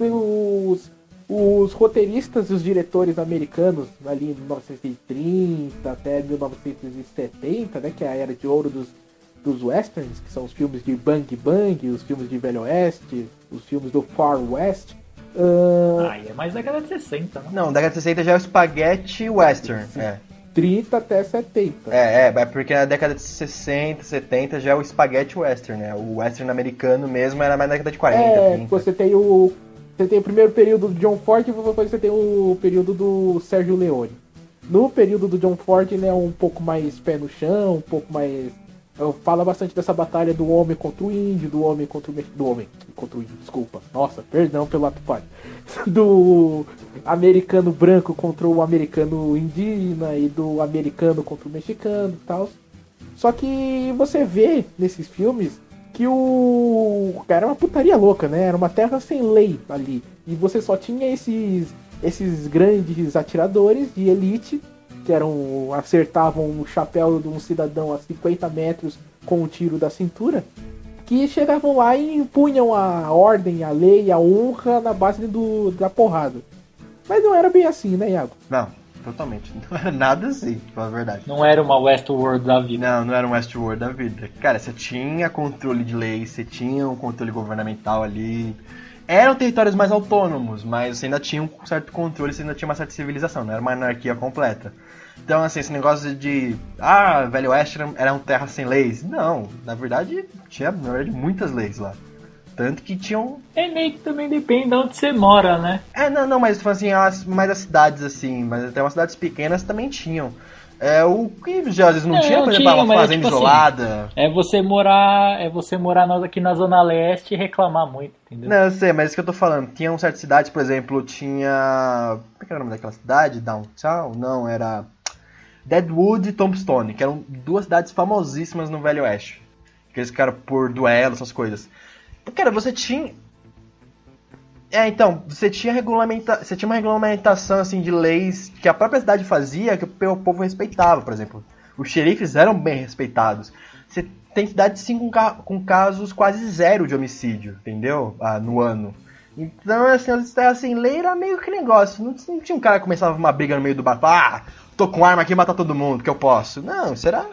[0.00, 0.90] Os,
[1.28, 7.92] os roteiristas e os diretores americanos ali em 1930 até 1970, né?
[7.94, 8.88] Que é a era de ouro dos,
[9.44, 13.62] dos westerns, que são os filmes de Bang Bang, os filmes de Velho Oeste, os
[13.64, 14.92] filmes do Far West.
[15.36, 17.46] ahn, Aí é mais década de 60, né?
[17.52, 19.84] Não, década de 60 já é o Spaghetti Western.
[19.96, 20.18] É.
[20.54, 21.74] 30 até 70.
[21.90, 25.94] É, é, é porque na década de 60, 70 já é o Spaghetti Western, né?
[25.94, 28.66] O Western americano mesmo era mais na década de 40, É, 30.
[28.68, 29.52] você tem o.
[29.96, 33.40] Você tem o primeiro período do John Ford e depois você tem o período do
[33.40, 34.10] Sérgio Leone.
[34.68, 38.12] No período do John Ford ele é um pouco mais pé no chão, um pouco
[38.12, 38.50] mais.
[39.24, 42.14] Fala bastante dessa batalha do homem contra o índio, do homem contra o.
[42.14, 43.82] Do homem contra o índio, desculpa.
[43.92, 45.24] Nossa, perdão pelo ato falho.
[45.84, 46.64] Do
[47.04, 52.48] americano branco contra o americano indígena e do americano contra o mexicano e tal.
[53.16, 55.60] Só que você vê nesses filmes
[55.92, 58.42] que o era uma putaria louca, né?
[58.42, 60.04] Era uma terra sem lei ali.
[60.24, 61.66] E você só tinha esses
[62.02, 64.60] esses grandes atiradores de elite
[65.04, 69.90] que eram acertavam o chapéu de um cidadão a 50 metros com um tiro da
[69.90, 70.44] cintura,
[71.06, 75.90] que chegavam lá e impunham a ordem, a lei, a honra na base do, da
[75.90, 76.40] porrada.
[77.08, 78.32] Mas não era bem assim, né, Iago?
[78.48, 78.68] Não,
[79.04, 79.52] totalmente.
[79.70, 81.22] Não era nada assim, pra falar a verdade.
[81.26, 82.98] Não era uma Westworld da vida.
[82.98, 84.30] Não, não era um Westworld da vida.
[84.40, 88.56] Cara, você tinha controle de lei, você tinha um controle governamental ali.
[89.06, 92.74] Eram territórios mais autônomos, mas você ainda tinha um certo controle, você ainda tinha uma
[92.74, 94.72] certa civilização, não era uma anarquia completa.
[95.22, 96.56] Então, assim, esse negócio de.
[96.78, 99.02] Ah, Velho Oeste era- era um terra sem leis.
[99.02, 101.92] Não, na verdade, tinha, na verdade, muitas leis lá.
[102.56, 103.40] Tanto que tinham.
[103.54, 105.80] É meio que também depende de onde você mora, né?
[105.92, 109.62] É, não, não, mas assim, as, mais as cidades, assim, mas até umas cidades pequenas
[109.62, 110.32] também tinham.
[110.86, 112.96] É, o que já às vezes não É, tinha, por não exemplo, tinha, uma mas
[112.98, 114.08] é fazenda tipo assim, isolada.
[114.14, 118.50] É você morar, é você morar nós aqui na zona leste e reclamar muito, entendeu?
[118.50, 119.72] Não, eu sei, mas é isso que eu tô falando.
[119.72, 122.18] Tinham certas cidades, por exemplo, tinha.
[122.18, 123.40] Como é que era o nome daquela cidade?
[123.40, 124.12] Downtown?
[124.14, 124.84] Não, era.
[125.64, 129.40] Deadwood e Tombstone, que eram duas cidades famosíssimas no Velho Oeste.
[129.94, 131.66] Que eles ficaram por duelo, essas coisas.
[132.34, 133.14] Cara, você tinha.
[134.74, 136.42] É, então, você tinha, regulamenta...
[136.42, 140.42] você tinha uma regulamentação assim, de leis que a própria cidade fazia que o povo
[140.42, 141.44] respeitava, por exemplo.
[141.78, 143.52] Os xerifes eram bem respeitados.
[143.88, 148.16] Você tem cidades sim com, ca- com casos quase zero de homicídio, entendeu?
[148.20, 148.94] Ah, no ano.
[149.36, 152.04] Então, assim, as terras sem lei era meio que negócio.
[152.04, 153.98] Não, não tinha um cara que começava uma briga no meio do bar.
[154.02, 154.42] Ah,
[154.76, 156.62] tô com arma aqui e matar todo mundo, que eu posso.
[156.62, 157.26] Não, era,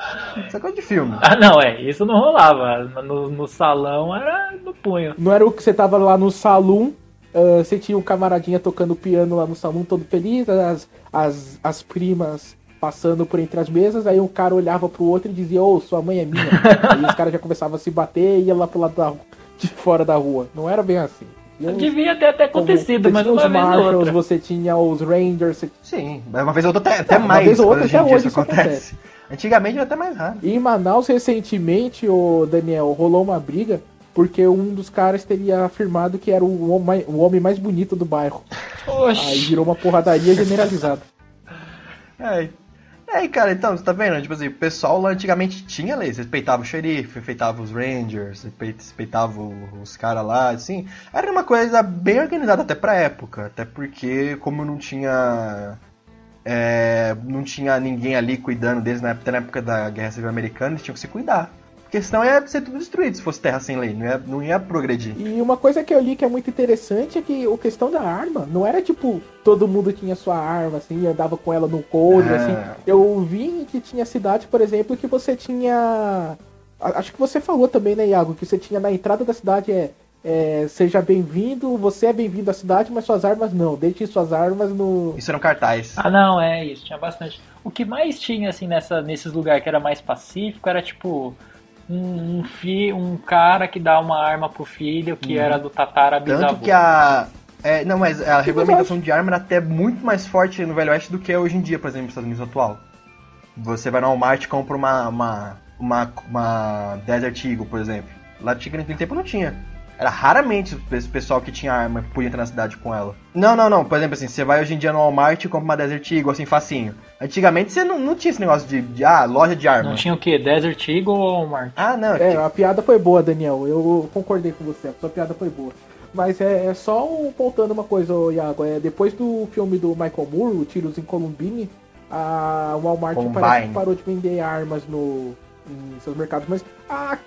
[0.47, 1.15] isso é coisa de filme.
[1.21, 2.85] Ah, não, é, isso não rolava.
[3.03, 5.13] No, no salão era no punho.
[5.17, 6.91] Não era o que você tava lá no salão,
[7.33, 11.81] ah, você tinha um camaradinha tocando piano lá no salão todo feliz, as, as, as
[11.83, 15.79] primas passando por entre as mesas, aí um cara olhava pro outro e dizia, ô,
[15.79, 16.49] sua mãe é minha.
[16.89, 19.13] aí os caras já começavam a se bater e ia lá pro lado da,
[19.59, 20.47] de fora da rua.
[20.55, 21.27] Não era bem assim.
[21.59, 25.57] E os- Devia ter até acontecido, você mas tinha uma os você tinha os Rangers,
[25.57, 27.45] você Sim, uma vez ou outra até, até Não, uma mais.
[27.45, 28.95] vez ou outra, até hoje isso acontece.
[29.31, 30.39] Antigamente era até mais raro.
[30.41, 33.79] E em Manaus, recentemente, o Daniel, rolou uma briga
[34.13, 38.05] porque um dos caras teria afirmado que era o homem, o homem mais bonito do
[38.05, 38.43] bairro.
[38.87, 39.45] Aí Oxi.
[39.45, 41.01] virou uma porradaria generalizada.
[42.23, 42.49] É,
[43.13, 44.21] É, cara, então, você tá vendo?
[44.21, 49.41] Tipo assim, o pessoal lá antigamente tinha leis, respeitava o xerife, respeitava os rangers, respeitava
[49.81, 50.87] os caras lá, assim.
[51.11, 55.77] Era uma coisa bem organizada até pra época, até porque como não tinha...
[56.45, 60.71] É, não tinha ninguém ali cuidando deles na época, na época da Guerra Civil Americana,
[60.71, 61.51] eles tinham que se cuidar.
[61.91, 64.57] Porque senão ia ser tudo destruído se fosse terra sem lei, não ia, não ia
[64.57, 65.13] progredir.
[65.19, 67.99] E uma coisa que eu li que é muito interessante é que a questão da
[67.99, 72.33] arma não era tipo todo mundo tinha sua arma, assim, andava com ela no coldre,
[72.33, 72.37] É.
[72.37, 72.57] assim.
[72.87, 76.37] Eu vi que tinha cidade, por exemplo, que você tinha.
[76.79, 79.91] Acho que você falou também, né, Iago, que você tinha na entrada da cidade é.
[80.23, 83.75] é, seja bem-vindo, você é bem-vindo à cidade, mas suas armas não.
[83.75, 85.13] Deixe suas armas no.
[85.17, 85.93] Isso era um cartaz.
[85.97, 87.41] Ah, não, é isso, tinha bastante.
[87.65, 91.35] O que mais tinha, assim, nessa, nesses lugares que era mais pacífico era tipo.
[91.91, 96.21] Um, um, fi, um cara que dá uma arma pro filho que era do Tatara
[96.21, 96.63] Tanto bisavô.
[96.63, 97.27] que a.
[97.61, 101.11] É, não, mas a regulamentação de arma era até muito mais forte no Velho Oeste
[101.11, 102.79] do que é hoje em dia, por exemplo, nos Estados Unidos atual.
[103.57, 108.09] Você vai no Walmart e compra uma, uma, uma, uma Desert Eagle, por exemplo.
[108.39, 109.53] Lá tinha naquele tempo não tinha.
[110.01, 113.13] Era raramente esse pessoal que tinha arma podia entrar na cidade com ela.
[113.35, 113.85] Não, não, não.
[113.85, 116.31] Por exemplo, assim, você vai hoje em dia no Walmart e compra uma Desert Eagle,
[116.31, 116.95] assim, facinho.
[117.21, 119.91] Antigamente você não, não tinha esse negócio de, de, ah, loja de arma.
[119.91, 120.39] Não tinha o que?
[120.39, 121.71] Desert Eagle ou Walmart?
[121.75, 122.15] Ah, não.
[122.15, 123.67] É, a piada foi boa, Daniel.
[123.67, 124.87] Eu concordei com você.
[124.87, 125.71] A sua piada foi boa.
[126.11, 128.65] Mas é, é só um, voltando uma coisa, ô, Iago.
[128.65, 131.69] É, depois do filme do Michael Moore, o Tiros em Columbine,
[132.09, 133.39] a Walmart Columbine.
[133.39, 135.35] parece que parou de vender armas no,
[135.69, 136.47] em seus mercados.
[136.49, 137.19] Mas a-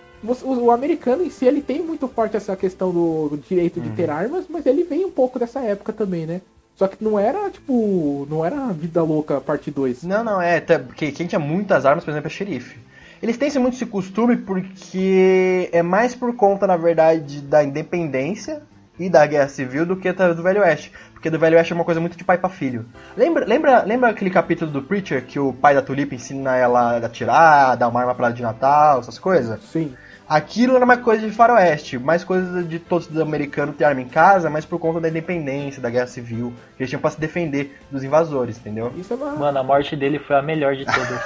[0.43, 3.95] o, americano em si, ele tem muito forte essa questão do, direito de Uhum.
[3.95, 6.41] ter armas, mas ele vem um pouco dessa época também, né?
[6.77, 10.03] Só que não era, tipo, não era Vida Louca parte 2.
[10.03, 12.79] Não, não, é, até porque quem tinha muitas armas, por exemplo, é xerife.
[13.23, 18.63] Eles têm muito esse costume porque é mais por conta, na verdade, da independência
[18.99, 20.93] e da guerra civil do que do Velho Oeste.
[21.13, 22.85] Porque do Velho Oeste é uma coisa muito de pai pra filho.
[23.17, 26.97] Lembra, lembra, lembra aquele capítulo do Preacher que o pai da Tulipa ensina ela a
[26.99, 29.59] atirar, dar uma arma pra ela de Natal, essas coisas?
[29.73, 29.95] Sim.
[30.29, 34.09] Aquilo era uma coisa de faroeste, mais coisa de todos os americanos ter arma em
[34.09, 37.79] casa, mas por conta da independência, da guerra civil, que eles tinham pra se defender
[37.91, 38.91] dos invasores, entendeu?
[38.97, 39.33] Isso é uma.
[39.33, 41.21] Mano, a morte dele foi a melhor de todas.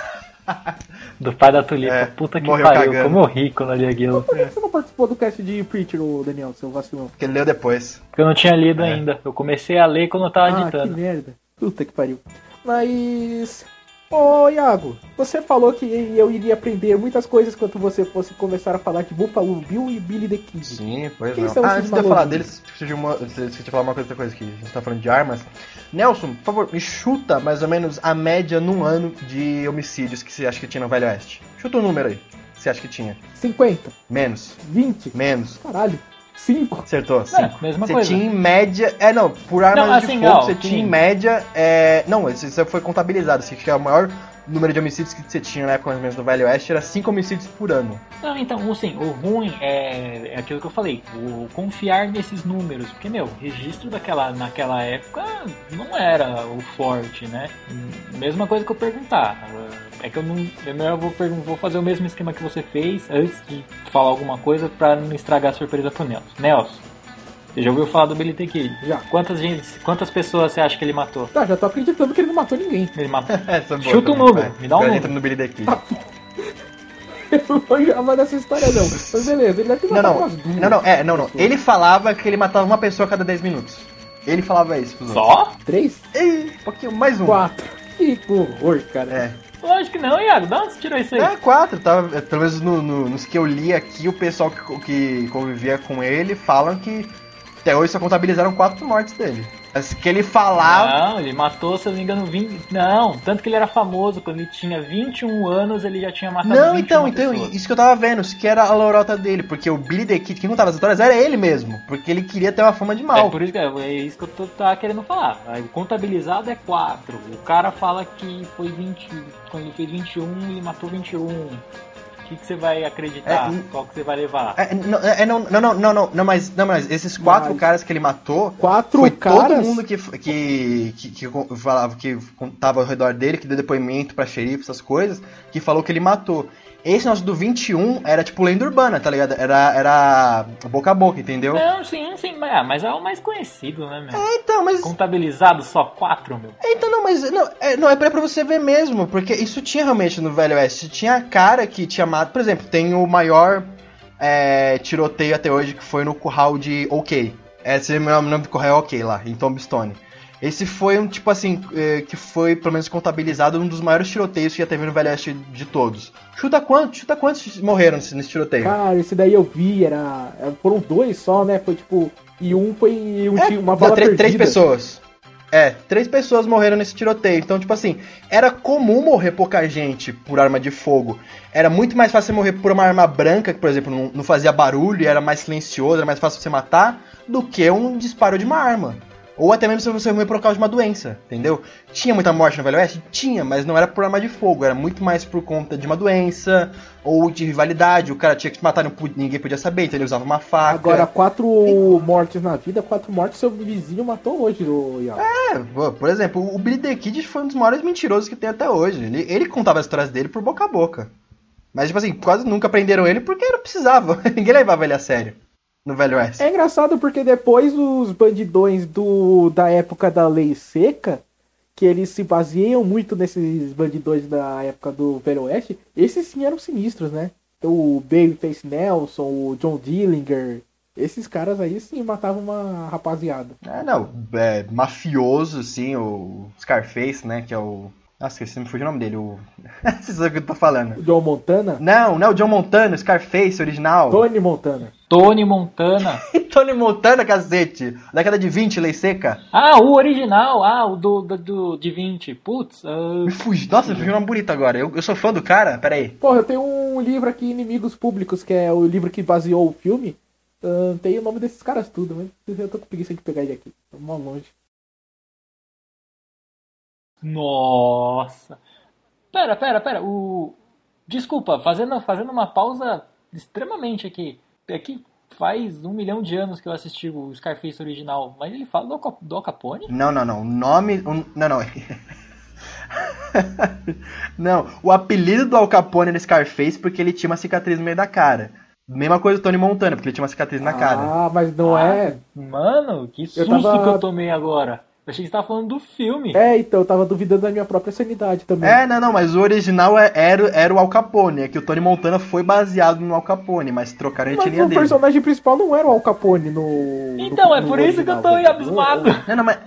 [1.20, 1.92] Do pai da Tulipa.
[1.94, 3.02] É, Puta que pariu, cagando.
[3.04, 4.22] como eu ri quando eu li aquilo.
[4.22, 7.08] Por que você não participou do cast de Preacher, ô Daniel, seu vacilão?
[7.08, 8.00] Porque ele leu depois.
[8.10, 8.94] Porque eu não tinha lido É.
[8.94, 9.20] ainda.
[9.22, 10.96] Eu comecei a ler quando eu tava Ah, que editando.
[10.96, 11.34] merda.
[11.60, 12.18] Puta que pariu.
[12.64, 13.66] Mas.
[14.10, 18.78] Ô, Iago, você falou que eu iria aprender muitas coisas quando você fosse começar a
[18.78, 20.64] falar de Buffalo Bill e Billy the Kid.
[20.66, 21.52] Sim, pois Quem não.
[21.52, 24.16] são Ah, antes de eu falar deles, esqueci uma, esqueci de falar uma coisa, outra
[24.16, 24.44] coisa aqui.
[24.44, 25.40] A gente tá falando de armas.
[25.92, 30.32] Nelson, por favor, me chuta mais ou menos a média num ano de homicídios que
[30.32, 31.42] você acha que tinha no Velho Oeste.
[31.58, 32.16] Chuta um número aí.
[32.54, 33.14] que Você acha que tinha?
[33.34, 34.54] 50, Menos.
[34.70, 35.58] 20, Menos.
[35.62, 35.98] caralho,
[36.38, 36.82] 5.
[36.82, 37.42] Acertou, sim.
[37.42, 38.08] É, mesma você coisa.
[38.08, 38.94] tinha em média.
[38.98, 41.44] É, não, por armas Não, de assim, fogo, ó, você tinha em média.
[41.54, 42.04] É...
[42.06, 43.44] Não, isso isso foi contabilizado.
[43.44, 44.08] Que é o maior
[44.48, 46.80] número de homicídios que você tinha na época mais ou menos do Velho Oeste era
[46.80, 47.98] 5 homicídios por ano.
[48.22, 52.88] Não, então, assim, o ruim é, é aquilo que eu falei, o confiar nesses números,
[52.90, 55.24] porque, meu, registro daquela, naquela época
[55.72, 57.48] não era o forte, né?
[58.16, 59.48] Mesma coisa que eu perguntar,
[60.02, 60.36] é que eu não,
[60.66, 61.12] é melhor eu vou,
[61.44, 65.14] vou fazer o mesmo esquema que você fez antes de falar alguma coisa pra não
[65.14, 66.26] estragar a surpresa pro Nelson.
[66.38, 66.78] Nelson,
[67.58, 68.74] você já ouviu falar do Billy the Kid?
[68.86, 68.96] Já.
[69.10, 71.26] Quantas, gente, quantas pessoas você acha que ele matou?
[71.28, 72.88] Tá, já tô acreditando que ele não matou ninguém.
[72.96, 73.36] Ele matou.
[73.46, 74.96] Essa é boa Chuta um também, número, me dá um número.
[74.96, 75.66] entra no Billy the Kid.
[77.30, 78.82] Eu não manjava dessa história, não.
[78.82, 80.56] Mas beleza, ele deve ter Não, matado não, umas duas.
[80.56, 81.30] não, não, é, não, não.
[81.34, 83.76] Ele falava que ele matava uma pessoa a cada 10 minutos.
[84.26, 85.26] Ele falava isso pros outros.
[85.26, 85.52] Só?
[85.66, 86.00] Três?
[86.14, 87.26] Ei, um pouquinho, mais um.
[87.26, 87.66] Quatro.
[87.98, 89.12] Que horror, cara.
[89.12, 89.32] É.
[89.62, 90.46] Lógico que não, Iago.
[90.46, 91.20] Da onde você tirou isso aí?
[91.20, 92.02] É, quatro, tá?
[92.14, 95.76] É, Pelo menos no- no- nos que eu li aqui, o pessoal que, que convivia
[95.76, 97.06] com ele falam que
[97.60, 99.46] até hoje só contabilizaram quatro mortes dele.
[99.74, 101.10] As que ele falava.
[101.12, 102.72] Não, ele matou, se eu não me engano, 20.
[102.72, 104.20] Não, tanto que ele era famoso.
[104.22, 107.54] Quando ele tinha 21 anos, ele já tinha matado Não, 21 então, então, pessoas.
[107.54, 110.18] isso que eu tava vendo, isso que era a lorota dele, porque o Billy the
[110.18, 113.02] Kid, quem contava as histórias era ele mesmo, porque ele queria ter uma fama de
[113.02, 113.30] É mal.
[113.30, 115.38] por isso que é isso que eu tô tá querendo falar.
[115.58, 117.18] O contabilizado é 4.
[117.34, 119.08] O cara fala que foi 20.
[119.50, 121.48] Quando ele fez 21, ele matou 21.
[122.28, 123.50] O que, que você vai acreditar?
[123.50, 124.52] É, e- Qual que você vai levar?
[124.58, 127.58] É, não, é, não, não, não, não, não, não, mas, não, mas esses quatro Mas-
[127.58, 129.48] caras que ele matou, Quatro foi caras.
[129.48, 132.18] todo mundo que, que, que, que falava que
[132.60, 136.00] tava ao redor dele, que deu depoimento pra xerife, essas coisas, que falou que ele
[136.00, 136.46] matou.
[136.84, 139.34] Esse nosso do 21 era tipo lenda urbana, tá ligado?
[139.36, 141.54] Era, era boca a boca, entendeu?
[141.54, 144.18] Não, sim, sim, mas, ah, mas é o mais conhecido, né, meu?
[144.18, 144.80] É, então, mas.
[144.80, 146.52] Contabilizado só 4, meu.
[146.64, 147.30] Então, não, mas.
[147.30, 150.88] Não, é, não, é pra você ver mesmo, porque isso tinha realmente no Velho Oeste.
[150.88, 152.32] Tinha cara que tinha matado.
[152.32, 153.64] Por exemplo, tem o maior
[154.18, 157.34] é, tiroteio até hoje que foi no curral de OK.
[157.64, 159.94] É, se o nome correto, ok lá, em Tombstone.
[160.40, 164.52] Esse foi um, tipo assim, é, que foi, pelo menos contabilizado, um dos maiores tiroteios
[164.52, 166.12] que já teve no Velho Oeste de todos.
[166.36, 168.64] Chuta quantos, chuta quantos morreram nesse, nesse tiroteio?
[168.64, 170.32] Cara, esse daí eu vi, era.
[170.62, 171.58] Foram dois só, né?
[171.58, 172.10] Foi tipo.
[172.40, 174.16] E um foi um, É, uma bala três, perdida.
[174.16, 175.00] três pessoas.
[175.50, 177.38] É, três pessoas morreram nesse tiroteio.
[177.38, 177.96] Então, tipo assim,
[178.30, 181.18] era comum morrer pouca gente por arma de fogo.
[181.52, 184.22] Era muito mais fácil você morrer por uma arma branca, que, por exemplo, não, não
[184.22, 188.38] fazia barulho e era mais silencioso, era mais fácil você matar, do que um disparo
[188.38, 188.96] de uma arma.
[189.38, 191.62] Ou até mesmo se você morrer por causa de uma doença, entendeu?
[191.92, 193.02] Tinha muita morte no Velho Oeste?
[193.12, 195.96] Tinha, mas não era por arma de fogo, era muito mais por conta de uma
[195.96, 196.72] doença
[197.04, 198.10] ou de rivalidade.
[198.10, 200.74] O cara tinha que te matar, não ninguém podia saber, então ele usava uma faca.
[200.74, 201.46] Agora, quatro
[202.04, 205.14] mortes na vida, quatro mortes seu vizinho matou hoje, o Ian.
[205.16, 208.68] É, por exemplo, o Billy the Kid foi um dos maiores mentirosos que tem até
[208.68, 209.04] hoje.
[209.04, 211.08] Ele, ele contava as histórias dele por boca a boca.
[211.72, 214.20] Mas, tipo assim, quase nunca prenderam ele porque não precisava.
[214.34, 215.34] Ninguém levava ele a sério
[215.88, 216.42] no Velho Oeste.
[216.42, 221.22] É engraçado porque depois os bandidões do, da época da lei seca,
[221.74, 226.58] que eles se baseiam muito nesses bandidões da época do Velho Oeste, esses sim eram
[226.58, 227.30] sinistros, né?
[227.64, 230.60] O Babyface Nelson, o John Dillinger,
[230.94, 233.48] esses caras aí sim matavam uma rapaziada.
[233.66, 237.90] É, não, é, mafioso, assim, o Scarface, né, que é o...
[238.20, 239.38] Nossa, esqueci, me fugiu o nome dele, o...
[240.00, 240.98] Você sabe o que eu tô falando.
[240.98, 244.10] O John Montana, Não, não, o John Montana, o Scarface original.
[244.10, 244.92] Tony Montana.
[245.08, 246.20] Tony Montana.
[246.50, 247.96] Tony Montana, cacete.
[248.12, 249.38] Década de 20, lei seca.
[249.52, 250.64] Ah, o original.
[250.64, 252.34] Ah, o do, do, do de 20.
[252.34, 252.84] Putz.
[252.84, 253.68] ah, Me fugiu.
[253.70, 254.76] Nossa, me fugiu um nome bonito agora.
[254.76, 256.08] Eu, eu sou fã do cara, peraí.
[256.08, 259.72] Porra, eu tenho um livro aqui, Inimigos Públicos, que é o livro que baseou o
[259.72, 260.16] filme.
[260.62, 263.52] Ahn, tem o nome desses caras tudo, mas eu tô com preguiça de pegar ele
[263.52, 263.72] aqui.
[263.92, 264.46] Tô mal longe.
[267.22, 268.58] Nossa.
[269.32, 270.02] Pera, pera, pera.
[270.02, 270.54] O...
[271.06, 274.38] Desculpa, fazendo, fazendo uma pausa extremamente aqui.
[274.68, 278.66] É que faz um milhão de anos que eu assisti o Scarface original, mas ele
[278.66, 279.86] fala do, do Al Capone?
[279.88, 280.40] Não, não, não.
[280.42, 280.98] O nome.
[281.00, 281.58] o- não, não.
[284.38, 287.96] não, o apelido do Al Capone era Scarface porque ele tinha uma cicatriz no meio
[287.96, 288.50] da cara.
[288.86, 291.00] Mesma coisa do Tony Montana, porque ele tinha uma cicatriz na cara.
[291.02, 292.18] Ah, mas não Ah, é.
[292.34, 294.82] Mano, que Eu susto tava- que eu tomei agora.
[295.08, 296.36] Achei que você tava falando do filme.
[296.36, 298.68] É, então, eu tava duvidando da minha própria sanidade também.
[298.68, 301.62] É, não, não, mas o original é- era, era o Al Capone, é que o
[301.62, 304.80] Tony Montana foi baseado no Al Capone, mas trocaram a mas etnia o dele.
[304.80, 307.16] personagem principal não era o Al Capone no.
[307.18, 309.04] Então, no- é no por isso que eu original, tô abismado.
[309.26, 309.58] Não, não, mas.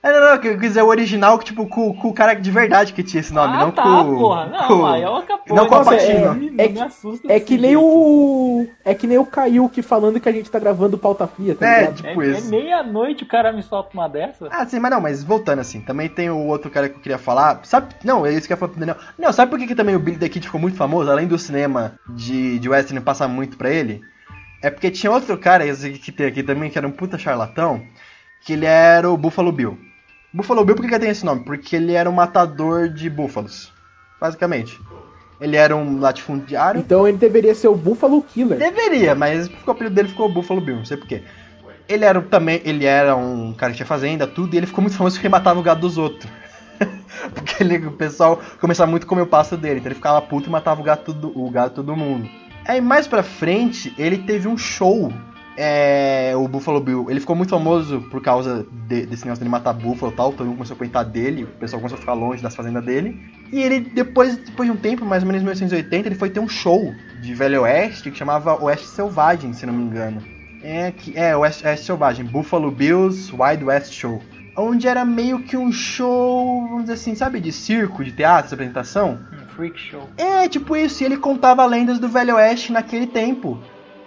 [0.00, 2.32] É, não, não, que eu quis dizer o original, que, tipo, com, com o cara
[2.34, 4.16] de verdade que tinha esse nome, ah, não tá, com.
[4.16, 4.46] porra.
[4.46, 4.86] Não, com...
[4.86, 5.56] aí é o Al Capone.
[5.60, 7.82] não com a me- É não me assusta É que nem jeito.
[7.84, 8.68] o.
[8.84, 11.78] É que nem o Kaiuki falando que a gente tá gravando pauta fria, tá É,
[11.80, 11.96] ligado?
[11.96, 12.48] tipo É, é isso.
[12.48, 14.46] meia-noite o cara me solta uma dessa.
[14.52, 17.18] Ah, sim, mas não, mas voltando assim, também tem o outro cara que eu queria
[17.18, 17.60] falar.
[17.64, 18.96] Sabe, não, é isso que eu ia falar pro Daniel.
[19.18, 21.36] Não, sabe por que, que também o Billy the Kid ficou muito famoso, além do
[21.36, 24.00] cinema de, de Western passar muito pra ele?
[24.62, 27.82] É porque tinha outro cara, esse que tem aqui também, que era um puta charlatão,
[28.42, 29.76] que ele era o Buffalo Bill.
[30.32, 31.42] Buffalo Bill, por que, que tem esse nome?
[31.44, 33.72] Porque ele era um matador de búfalos,
[34.20, 34.78] basicamente.
[35.40, 36.80] Ele era um latifundiário.
[36.80, 38.58] Então ele deveria ser o Buffalo Killer.
[38.58, 41.22] Deveria, mas o apelido dele ficou Buffalo Bill, não sei porquê.
[41.88, 44.96] Ele era também, ele era um cara que tinha fazenda, tudo, e ele ficou muito
[44.96, 46.30] famoso porque matava o gado dos outros.
[47.34, 50.48] porque ele, o pessoal começava muito a comer o pasto dele, então ele ficava puto
[50.48, 52.28] e matava o gado do, o gado de todo mundo.
[52.66, 55.10] Aí mais pra frente, ele teve um show,
[55.60, 57.06] é, o Buffalo Bill.
[57.10, 60.46] Ele ficou muito famoso por causa de- desse negócio dele matar búfalo e tal, todo
[60.46, 63.20] mundo começou a coitar dele, o pessoal começou a ficar longe das fazendas dele.
[63.52, 66.38] E ele, depois, depois de um tempo, mais ou menos em 1980, ele foi ter
[66.38, 70.22] um show de Velho Oeste que chamava Oeste Selvagem, se não me engano.
[70.62, 74.22] É, que, é Oeste, Oeste Selvagem, Buffalo Bills Wild West Show.
[74.56, 78.54] Onde era meio que um show, vamos dizer assim, sabe, de circo, de teatro, de
[78.54, 79.18] apresentação?
[79.32, 80.08] Um freak show.
[80.16, 83.58] É, tipo isso, e ele contava lendas do Velho Oeste naquele tempo.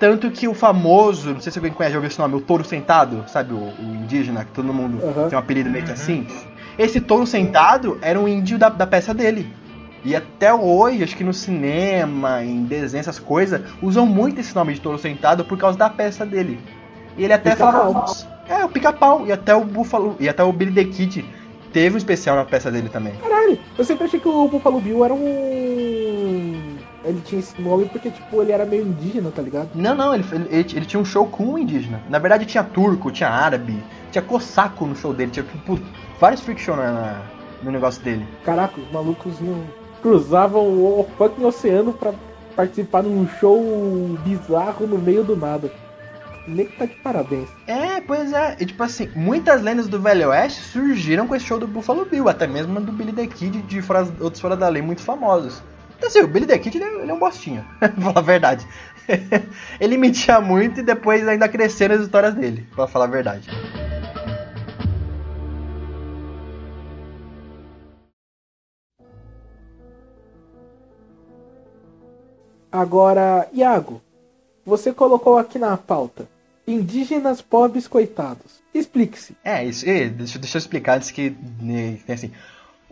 [0.02, 2.64] Tanto que o famoso, não sei se alguém conhece, já ouviu esse nome, o Touro
[2.66, 5.30] Sentado, sabe, o, o indígena, que todo mundo Aham.
[5.30, 6.26] tem um apelido meio que assim.
[6.76, 9.54] Esse Touro Sentado era um índio da, da peça dele.
[10.04, 14.74] E até hoje, acho que no cinema, em desenho, essas coisas, usam muito esse nome
[14.74, 16.60] de Touro Sentado por causa da peça dele.
[17.16, 17.93] E ele até Pica-pau.
[17.93, 18.06] falava.
[18.49, 19.28] É, o pica-pau.
[19.28, 20.16] E até o Buffalo.
[20.20, 21.24] E até o Billy the Kid
[21.72, 23.14] teve um especial na peça dele também.
[23.22, 26.51] Caralho, eu sempre achei que o Buffalo Bill era um.
[27.04, 29.70] Ele tinha esse nome porque, tipo, ele era meio indígena, tá ligado?
[29.74, 31.99] Não, não, ele, ele, ele tinha um show com um indígena.
[32.10, 33.82] Na verdade tinha turco, tinha árabe,
[34.12, 35.80] tinha cosaco no show dele, tinha tipo,
[36.20, 37.22] vários freak show na, na-
[37.64, 38.28] no negócio dele.
[38.45, 39.64] Caraca, os malucos iam,
[40.02, 42.14] cruzavam o fucking oceano pra
[42.56, 43.60] participar num show
[44.24, 45.72] bizarro no meio do nada.
[46.47, 47.47] Nem que tá de parabéns.
[47.68, 48.58] É, pois é.
[48.60, 52.28] E tipo assim, muitas lendas do Velho Oeste surgiram com esse show do Buffalo Bill,
[52.28, 55.62] até mesmo do Billy the Kid de fora, outros fora da lei muito famosos.
[56.02, 58.22] Então assim, o Billy the Kid ele é, ele é um bostinha, pra falar a
[58.22, 58.68] verdade.
[59.80, 63.47] ele mentia muito e depois ainda cresceram as histórias dele, pra falar a verdade.
[72.72, 74.02] Agora, Iago,
[74.66, 76.28] você colocou aqui na pauta
[76.68, 78.60] indígenas pobres coitados.
[78.74, 79.36] Explique-se.
[79.43, 79.86] É, isso.
[79.86, 81.36] Deixa, deixa eu explicar antes que.
[81.60, 82.32] né, assim.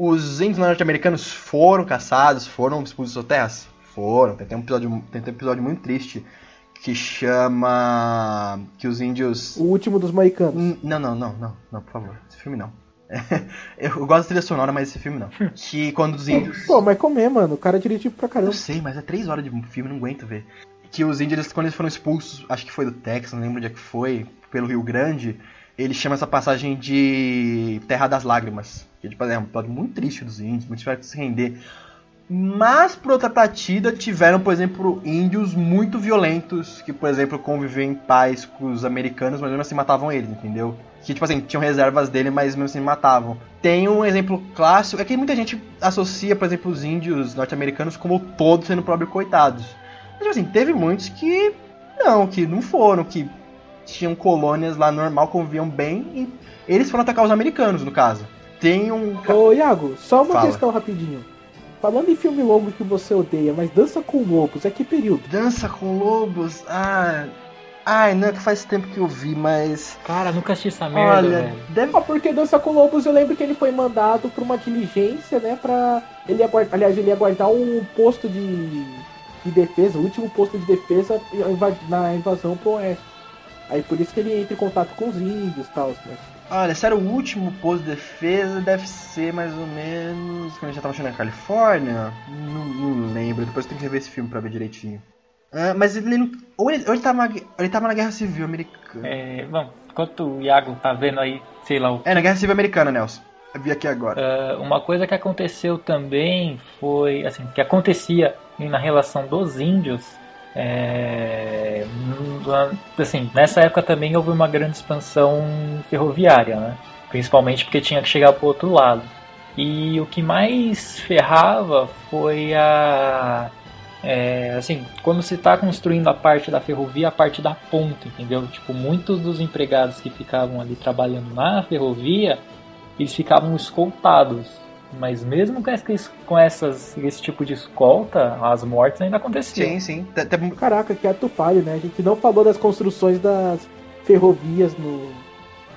[0.02, 3.68] Os índios norte-americanos foram caçados, foram expulsos das suas terras?
[3.94, 4.38] Foram.
[4.38, 6.26] Tem até um episódio, tem um episódio muito triste
[6.82, 8.62] que chama.
[8.78, 9.58] Que os índios.
[9.58, 10.56] O último dos moicanos.
[10.56, 12.18] Hum, Não, não, não, não, não, por favor.
[12.30, 12.72] Esse filme não.
[13.78, 15.30] Eu gosto da trilha sonora, mas esse filme não.
[15.54, 16.66] Que quando os índios.
[16.66, 17.56] Pô, mas comer, mano.
[17.56, 18.54] O cara dirigiu pra Eu caramba.
[18.54, 20.46] sei, mas é três horas de filme, não aguento ver.
[20.92, 23.68] Que os índios, quando eles foram expulsos, acho que foi do Texas, não lembro onde
[23.68, 25.38] é que foi, pelo Rio Grande,
[25.78, 28.88] eles chamam essa passagem de Terra das Lágrimas.
[29.02, 31.58] Que tipo, é um episódio muito triste dos índios, muito tiveram que se render.
[32.32, 37.96] Mas, por outra partida, tiveram, por exemplo, índios muito violentos, que, por exemplo, conviviam em
[37.96, 40.78] paz com os americanos, mas mesmo assim matavam eles, entendeu?
[41.02, 43.36] Que, tipo assim, tinham reservas dele, mas mesmo assim matavam.
[43.64, 48.20] Tem um exemplo clássico, é que muita gente associa, por exemplo, os índios norte-americanos como
[48.20, 49.66] todos sendo próprios coitados.
[50.12, 51.52] Mas, tipo assim, teve muitos que
[51.98, 53.28] não, que não foram, que
[53.88, 56.30] tinham colônias lá normal, conviviam bem, e
[56.72, 58.24] eles foram atacar os americanos, no caso.
[58.60, 59.18] Tem um...
[59.28, 60.48] Ô, Iago, só uma Fala.
[60.48, 61.24] questão rapidinho.
[61.82, 65.28] Falando em filme longo que você odeia, mas Dança com Lobos, é que período?
[65.30, 67.26] Dança com Lobos, ah...
[67.86, 69.98] Ai, não é que faz tempo que eu vi, mas...
[70.06, 71.56] Cara, nunca assisti essa merda, Olha, velho.
[71.70, 71.98] deve...
[71.98, 75.58] Ah, porque Dança com Lobos eu lembro que ele foi mandado pra uma diligência, né,
[75.60, 76.04] pra...
[76.28, 78.84] Ele ia guardar, aliás, ele ia guardar um posto de,
[79.46, 81.20] de defesa, o último posto de defesa
[81.88, 83.04] na invasão pro oeste.
[83.70, 86.18] Aí por isso que ele entra em contato com os índios e tal, né?
[86.52, 90.54] Olha, sério, o último posto de defesa deve ser mais ou menos.
[90.58, 92.12] Quando a gente já tava achando na Califórnia?
[92.28, 95.02] Não, não lembro, depois eu tenho que rever esse filme pra ver direitinho.
[95.54, 96.32] Ah, mas ele não.
[96.58, 99.08] Ou ele, ou ele, tava, na ele tava na Guerra Civil Americana.
[99.08, 102.54] É, É, bom, enquanto o Iago tá vendo aí, sei lá, o na Guerra Civil
[102.54, 103.22] Americana, Nelson.
[103.54, 104.20] Eu vi aqui agora.
[104.20, 110.19] Ah, uma coisa que aconteceu também foi, assim, que acontecia na relação dos índios,
[110.56, 111.86] é,
[112.98, 115.44] assim, nessa época também houve uma grande expansão
[115.90, 116.78] ferroviária, né?
[117.10, 119.02] Principalmente porque tinha que chegar para o outro lado.
[119.58, 123.50] E o que mais ferrava foi a
[124.02, 128.48] é, assim, quando se está construindo a parte da ferrovia, a parte da ponta, entendeu?
[128.48, 132.40] Tipo, muitos dos empregados que ficavam ali trabalhando na ferrovia,
[132.98, 134.48] eles ficavam escoltados.
[134.98, 139.70] Mas mesmo com, essa, com essas, esse tipo de escolta, as mortes ainda aconteciam.
[139.70, 140.08] Sim, sim.
[140.58, 141.74] Caraca, que ato falho, né?
[141.76, 143.60] A gente não falou das construções das
[144.04, 145.08] ferrovias no.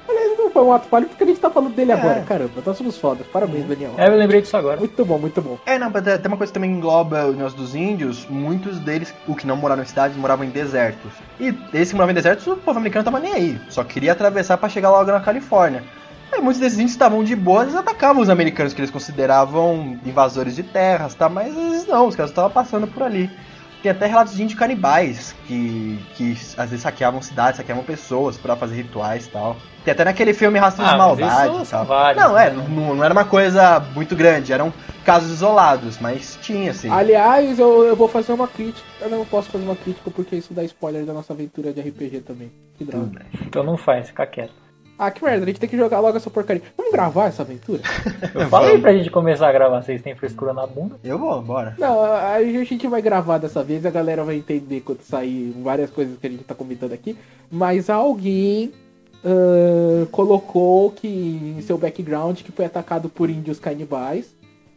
[0.09, 1.95] Aliás, não foi um ato falho porque a gente tá falando dele É.
[1.95, 2.23] agora.
[2.23, 3.27] Caramba, nós somos fodas.
[3.27, 3.93] Parabéns, Daniel.
[3.99, 4.79] É, eu lembrei disso agora.
[4.79, 5.59] Muito bom, muito bom.
[5.67, 8.27] É, não, mas tem uma coisa que também engloba o negócio dos índios.
[8.31, 11.13] Muitos deles, o que não moraram em cidades, moravam em desertos.
[11.39, 13.61] E esses que moravam em desertos, o povo americano tava nem aí.
[13.69, 15.85] Só queria atravessar pra chegar logo na Califórnia.
[16.33, 20.57] Aí muitos desses índios estavam de boa, eles atacavam os americanos, que eles consideravam invasores
[20.57, 21.28] de terras, tá?
[21.28, 23.30] Mas eles não, os caras estavam passando por ali.
[23.83, 28.55] Tem até relatos de índios canibais, que, que às vezes saqueavam cidades, saqueavam pessoas pra
[28.55, 29.57] fazer rituais e tal.
[29.85, 31.87] Tem até naquele filme Rastros de Ah, mas Maldade isso são tal.
[31.87, 32.64] vários, não, é, né?
[32.68, 34.72] não, não era uma coisa muito grande, eram
[35.05, 36.89] casos isolados, mas tinha, assim.
[36.89, 38.87] Aliás, eu, eu vou fazer uma crítica.
[39.01, 42.20] Eu não posso fazer uma crítica porque isso dá spoiler da nossa aventura de RPG
[42.20, 42.53] também.
[42.78, 43.07] Que droga.
[43.07, 43.26] Bem.
[43.45, 44.62] Então não faz, fica quieto.
[45.05, 46.63] Ah, que merda, a gente tem que jogar logo essa porcaria.
[46.77, 47.83] Vamos gravar essa aventura?
[48.33, 50.95] Eu falei pra gente começar a gravar, vocês têm frescura na bunda.
[51.03, 51.75] Eu vou, bora.
[51.77, 56.17] Não, a gente vai gravar dessa vez, a galera vai entender quando sair várias coisas
[56.21, 57.19] que a gente tá comentando aqui.
[57.51, 58.73] Mas alguém
[59.25, 64.33] ah, colocou que em seu background que foi atacado por índios canibais.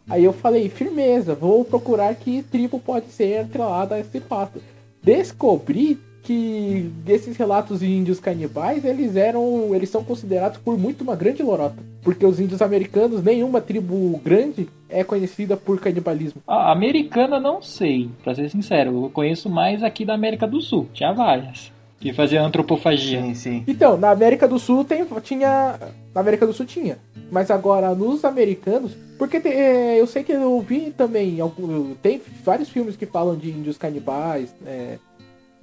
[0.10, 4.60] Aí eu falei, firmeza, vou procurar que tribo pode ser atrelada a esse fato.
[5.04, 11.16] Descobri que esses relatos de índios canibais, eles eram, eles são considerados por muito uma
[11.16, 16.42] grande lorota, porque os índios americanos, nenhuma tribo grande é conhecida por canibalismo.
[16.48, 19.04] A americana não sei, pra ser sincero.
[19.06, 20.88] Eu conheço mais aqui da América do Sul.
[20.94, 21.72] Tinha várias.
[22.00, 23.22] Que fazia antropofagia.
[23.22, 23.64] Sim, sim.
[23.68, 25.80] Então, na América do Sul tem, tinha.
[26.14, 26.98] Na América do Sul tinha.
[27.32, 28.92] Mas agora nos americanos.
[29.18, 31.40] Porque tem- é, eu sei que eu vi também.
[31.40, 34.98] algum- Tem vários filmes que falam de índios canibais, é,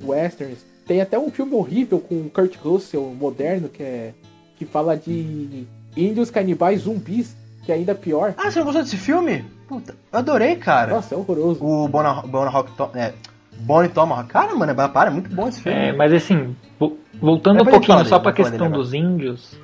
[0.03, 0.65] westerns.
[0.87, 4.15] Tem até um filme horrível com Kurt Russell, moderno, que é.
[4.59, 5.65] Que fala de
[5.97, 8.35] índios canibais zumbis, que é ainda pior.
[8.37, 9.45] Ah, você não gostou desse filme?
[9.69, 10.95] Puta, eu adorei, cara.
[10.95, 11.65] Nossa, é horroroso.
[11.65, 13.13] O Bona, Bona Rock Tom, é,
[13.61, 14.29] Bonnie Tomahawk.
[14.29, 15.79] Cara, mano, é, para, é muito bom esse filme.
[15.79, 19.57] É, mas assim, vo- voltando Depois um pouquinho só pra questão dos índios,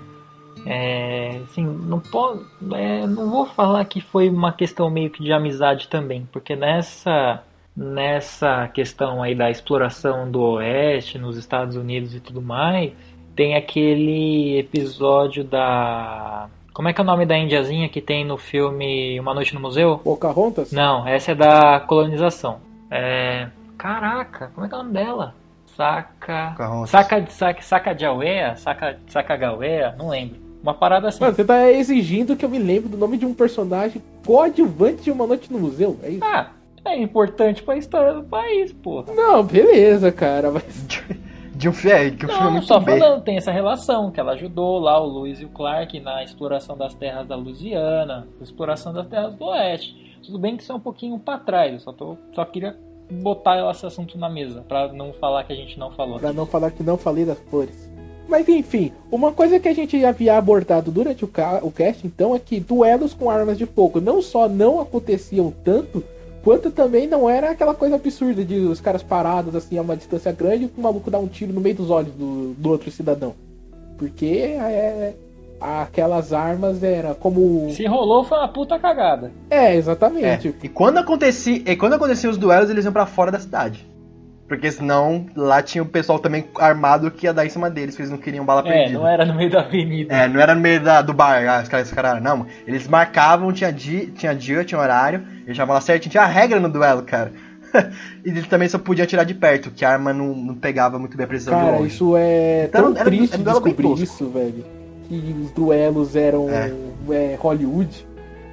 [0.66, 2.42] é, assim, não, po-
[2.74, 7.42] é, não vou falar que foi uma questão meio que de amizade também, porque nessa
[7.78, 12.92] nessa questão aí da exploração do Oeste nos Estados Unidos e tudo mais,
[13.36, 16.48] tem aquele episódio da.
[16.74, 19.60] Como é que é o nome da indiazinha que tem no filme Uma Noite no
[19.60, 19.98] Museu?
[19.98, 20.72] Pocahontas?
[20.72, 22.58] Não, essa é da colonização.
[22.90, 23.48] É.
[23.76, 25.34] Caraca, como é que é o nome dela?
[25.76, 26.50] Saca.
[26.50, 26.90] Pocahontas.
[26.90, 28.56] Saca, saca, saca de Auea?
[28.56, 29.94] Saca, saca Gauea?
[29.96, 30.40] Não lembro.
[30.60, 31.20] Uma parada assim.
[31.20, 35.12] Mano, você tá exigindo que eu me lembre do nome de um personagem coadjuvante de
[35.12, 35.96] uma noite no museu?
[36.02, 36.24] É isso?
[36.24, 36.50] Ah,
[36.88, 39.12] é importante pra história do país, porra.
[39.14, 40.64] Não, beleza, cara, mas.
[41.58, 43.00] De um filme, que o filme é Não, muito só bem.
[43.00, 46.76] falando, tem essa relação, que ela ajudou lá o Lewis e o Clark na exploração
[46.76, 50.16] das terras da Louisiana, na exploração das terras do Oeste.
[50.24, 52.76] Tudo bem que isso é um pouquinho pra trás, eu só, tô, só queria
[53.10, 56.20] botar esse assunto na mesa, pra não falar que a gente não falou.
[56.20, 57.90] Pra não falar que não falei das flores.
[58.28, 62.36] Mas enfim, uma coisa que a gente havia abordado durante o, ca- o cast, então,
[62.36, 66.04] é que duelos com armas de fogo não só não aconteciam tanto,
[66.48, 70.32] quanto também não era aquela coisa absurda de os caras parados assim a uma distância
[70.32, 73.34] grande e o maluco dar um tiro no meio dos olhos do, do outro cidadão.
[73.98, 75.12] Porque é,
[75.60, 77.68] aquelas armas era como.
[77.72, 79.30] Se rolou foi uma puta cagada.
[79.50, 79.76] É, É.
[79.76, 80.54] exatamente.
[80.62, 83.86] E quando acontecia, e quando aconteciam os duelos, eles iam pra fora da cidade.
[84.48, 88.00] Porque senão lá tinha o pessoal também armado que ia dar em cima deles, que
[88.00, 88.98] eles não queriam bala É, perdida.
[88.98, 90.14] não era no meio da avenida.
[90.14, 92.46] É, não era no meio da- do bar, ah, os caras, esse cara, não.
[92.66, 96.58] Eles marcavam, tinha dia, tinha dia, tinha horário, eles chamavam lá certinho, tinha a regra
[96.58, 97.30] no duelo, cara.
[98.24, 101.14] e eles também só podiam atirar de perto, que a arma não, não pegava muito
[101.14, 101.88] bem a precisão de Cara, longe.
[101.94, 104.64] isso é Então, tão era- triste era um duelo bem descobrir isso, velho.
[105.06, 106.72] Que os duelos eram É.
[107.10, 108.06] é, Hollywood.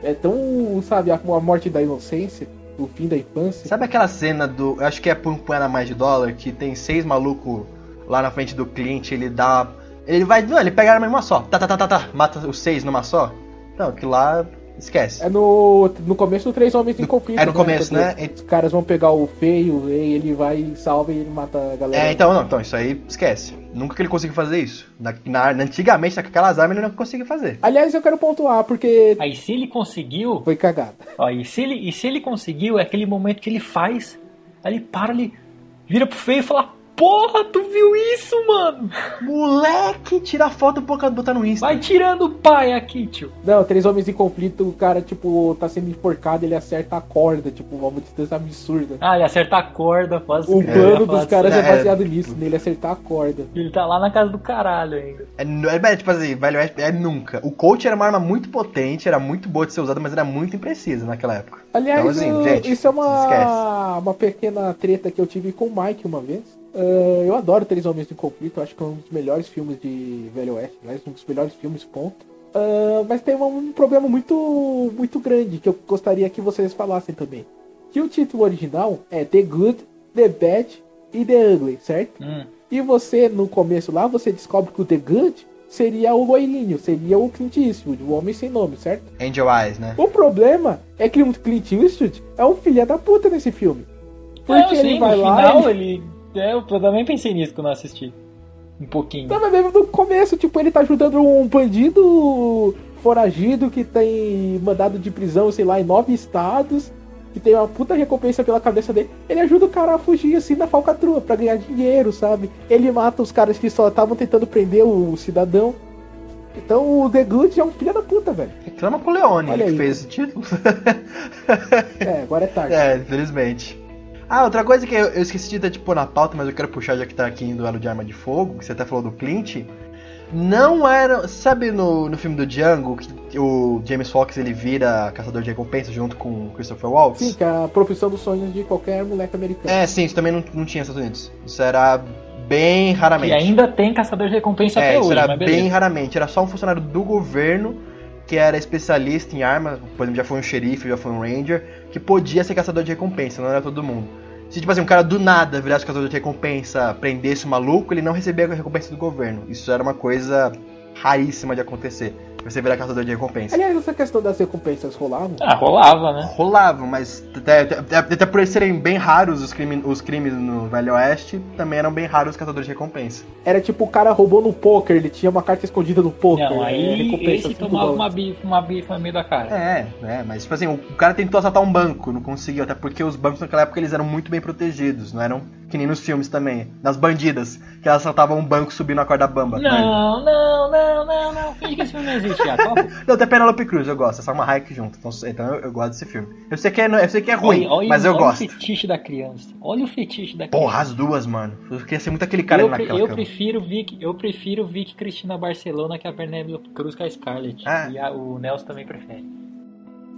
[0.04, 2.48] É tão, sabe, a, a morte da inocência,
[2.78, 3.68] o fim da infância.
[3.68, 4.78] Sabe aquela cena do.
[4.80, 7.64] Eu acho que é por um punhado a mais de dólar, que tem seis malucos
[8.08, 9.68] lá na frente do cliente, ele dá.
[10.08, 10.42] Ele vai.
[10.42, 11.42] Não, ele pega a arma em uma só.
[11.42, 12.10] Tá, tá, tá, tá, tá.
[12.14, 13.32] Mata os seis numa só.
[13.74, 14.46] Então, aquilo lá.
[14.78, 15.24] Esquece.
[15.24, 17.40] É no, no começo do Três Homens em Conflito.
[17.40, 18.30] É no começo, Quando né?
[18.36, 22.04] Os caras vão pegar o feio, e ele vai salva e ele mata a galera.
[22.04, 23.54] É, então, não, então, isso aí esquece.
[23.76, 24.90] Nunca que ele conseguiu fazer isso.
[24.98, 27.60] Na, na- antigamente, com aquelas armas, ele não conseguia fazer.
[27.62, 30.96] Aliás, eu quero pontuar, porque Aí se ele conseguiu, foi cagada.
[31.18, 34.18] ó, e se ele, e se ele conseguiu, é aquele momento que ele faz,
[34.64, 35.34] aí ele para, ele
[35.88, 38.90] vira pro feio e fala, porra, tu viu isso, mano?
[39.22, 41.66] Moleque, tira a foto e boca- botar no Insta.
[41.66, 43.32] Vai tirando o pai aqui, tio.
[43.44, 47.52] Não, Três Homens em Conflito, o cara, tipo, tá sendo enforcado, ele acerta a corda,
[47.52, 48.96] tipo, uma distância absurda.
[49.02, 51.76] Ah, ele acerta a corda, faz O plano falar dos caras é É.
[51.78, 53.46] baseado nisso, nele acertar a corda.
[53.54, 55.26] Ele tá lá na casa do caralho ainda.
[55.38, 57.40] É, é, tipo assim, velho, é, é nunca.
[57.44, 60.24] O coach era uma arma muito potente, era muito boa de ser usada, mas era
[60.24, 61.60] muito imprecisa naquela época.
[61.74, 64.02] Aliás, Então, assim, gente, isso é uma, esquece.
[64.02, 66.42] uma pequena treta que eu tive com o Mike uma vez.
[66.76, 70.30] Ah, eu adoro Três Homens em Conflito, acho que é um dos melhores filmes de
[70.36, 72.26] Velho Oeste, aliás, um dos melhores filmes, ponto.
[72.54, 77.16] Ah, mas tem um, um problema muito, muito grande que eu gostaria que vocês falassem
[77.16, 77.46] também.
[77.92, 79.78] Que o título original é The Good,
[80.14, 80.84] The Bad
[81.14, 82.22] e The Ugly, certo?
[82.22, 82.44] Hum.
[82.70, 87.18] E você, no começo lá, você descobre que o The Good seria o loirinho, seria
[87.18, 89.04] o Clint Eastwood, o homem sem nome, certo?
[89.22, 89.94] Angel Eyes, né?
[89.98, 93.86] O problema é que o Clint Eastwood é um filho da puta nesse filme.
[94.46, 95.84] Porque É, ele sim, vai no lá final ele...
[95.94, 96.04] ele...
[96.36, 98.14] É, eu também pensei nisso quando eu assisti.
[98.80, 99.30] Um pouquinho.
[99.30, 105.10] Tava mesmo no começo, tipo, ele tá ajudando um bandido foragido que tem mandado de
[105.10, 106.92] prisão, sei lá, em nove estados,
[107.34, 109.10] que tem uma puta recompensa pela cabeça dele.
[109.30, 112.50] Ele ajuda o cara a fugir assim na falcatrua pra ganhar dinheiro, sabe?
[112.70, 115.74] Ele mata os caras que só estavam tentando prender o cidadão.
[116.58, 118.52] Então o The Good é um filho da puta, velho.
[118.64, 119.78] Reclama com o Leone, Olha que aí.
[119.78, 120.44] fez esse título.
[122.00, 122.74] É, agora é tarde.
[122.74, 123.80] é, infelizmente.
[124.30, 126.98] Ah, outra coisa que eu, eu esqueci de pôr na pauta, mas eu quero puxar
[126.98, 129.12] já que tá aqui em duelo de arma de fogo, que você até falou do
[129.12, 129.64] Clint.
[130.34, 131.28] Não era.
[131.28, 132.98] Sabe no, no filme do Django,
[133.30, 137.20] que o James Fox ele vira caçador de recompensa junto com o Christopher Waltz?
[137.20, 139.70] Sim, que é a profissão dos sonhos de qualquer moleque americano.
[139.70, 141.32] É, sim, isso também não, não tinha nos Estados Unidos.
[141.46, 142.02] Isso era
[142.48, 143.32] bem raramente.
[143.32, 145.70] E ainda tem caçador de recompensa É, até isso hoje, era mas bem beleza.
[145.72, 146.18] raramente.
[146.18, 147.76] Era só um funcionário do governo
[148.28, 151.88] que era especialista em armas, por exemplo, já foi um xerife, já foi um ranger,
[151.92, 154.08] que podia ser caçador de recompensa, não era todo mundo.
[154.50, 158.02] Se, tipo assim, um cara do nada virasse caçador de recompensa, prendesse o maluco, ele
[158.02, 159.44] não recebia a recompensa do governo.
[159.50, 160.52] Isso era uma coisa
[160.96, 162.16] raríssima de acontecer.
[162.46, 163.56] Você virar caçador de recompensa.
[163.56, 165.36] Aliás, essa questão das recompensas rolavam?
[165.42, 166.30] Ah, rolava, né?
[166.36, 170.68] Rolavam, mas até, até, até por eles serem bem raros os, crime, os crimes no
[170.68, 173.26] Velho Oeste, também eram bem raros os caçadores de recompensa.
[173.44, 176.48] Era tipo o cara roubou no poker, ele tinha uma carta escondida no poker.
[176.48, 178.00] Não, é, aí recompensa esse cinco tomava dólares.
[178.00, 179.50] uma bifa, uma bifa no meio da cara.
[179.50, 183.04] É, é, mas tipo assim, o cara tentou assaltar um banco, não conseguiu, até porque
[183.04, 185.42] os bancos naquela época eles eram muito bem protegidos, não eram
[185.76, 186.68] que nem nos filmes também.
[186.82, 187.58] Nas bandidas.
[187.82, 189.60] Que elas saltavam um banco subindo a corda bamba.
[189.60, 191.54] Não, não, não, não, não.
[191.56, 192.64] Finge que esse filme não existe, Iago.
[193.06, 194.20] Não, tem Penelope Cruz, eu gosto.
[194.20, 194.98] É só uma Hayek junto.
[194.98, 196.28] Então, então eu, eu gosto desse filme.
[196.50, 198.46] Eu sei que é, eu sei que é ruim, Olha, olha, mas eu olha gosto.
[198.46, 199.50] o fetiche da criança.
[199.62, 200.92] Olha o fetiche da Porra, criança.
[200.92, 201.54] as duas, mano.
[201.70, 203.16] Eu queria ser muito aquele cara eu, naquela eu cama.
[203.16, 207.64] prefiro Vic, eu prefiro Vic Cristina Barcelona que a Penélope Cruz com a Scarlett.
[207.68, 207.90] Ah.
[207.92, 209.24] E a- o Nelson também prefere.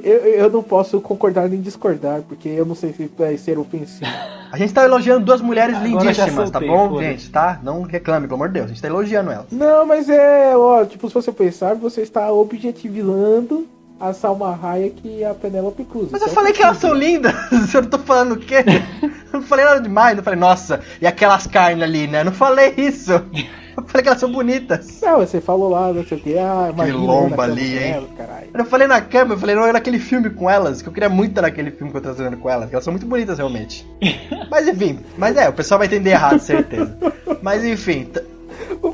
[0.04, 4.06] Eu, eu não posso concordar nem discordar, porque eu não sei se vai ser ofensivo.
[4.52, 7.30] A gente tá elogiando duas mulheres Agora já lindíssimas, tá bom, gente?
[7.30, 7.60] Tá?
[7.62, 8.66] Não reclame, pelo amor de Deus.
[8.68, 9.48] A gente tá elogiando elas.
[9.52, 13.68] Não, mas é, ó, tipo, se você pensar, você está objetivando
[14.00, 16.10] a Salma Hayek e a Penélope Cruz.
[16.12, 17.34] Mas eu é falei que elas são lindas.
[17.74, 18.64] Eu não tô falando o quê?
[19.34, 20.18] Eu não falei nada demais.
[20.18, 22.22] Eu falei, nossa, e aquelas carnes ali, né?
[22.22, 23.12] Eu não falei isso.
[23.78, 25.00] Eu falei que elas são bonitas.
[25.02, 27.92] Não, você falou lá, não sei o que, ah, imagina lomba ali, hein?
[27.92, 28.48] ela, caralho.
[28.54, 31.40] Eu falei na cama, eu falei não, naquele filme com elas, que eu queria muito
[31.42, 33.88] naquele filme que eu tô fazendo com elas, que elas são muito bonitas realmente.
[34.50, 36.98] Mas enfim, mas é, o pessoal vai entender errado, certeza.
[37.42, 38.10] Mas enfim,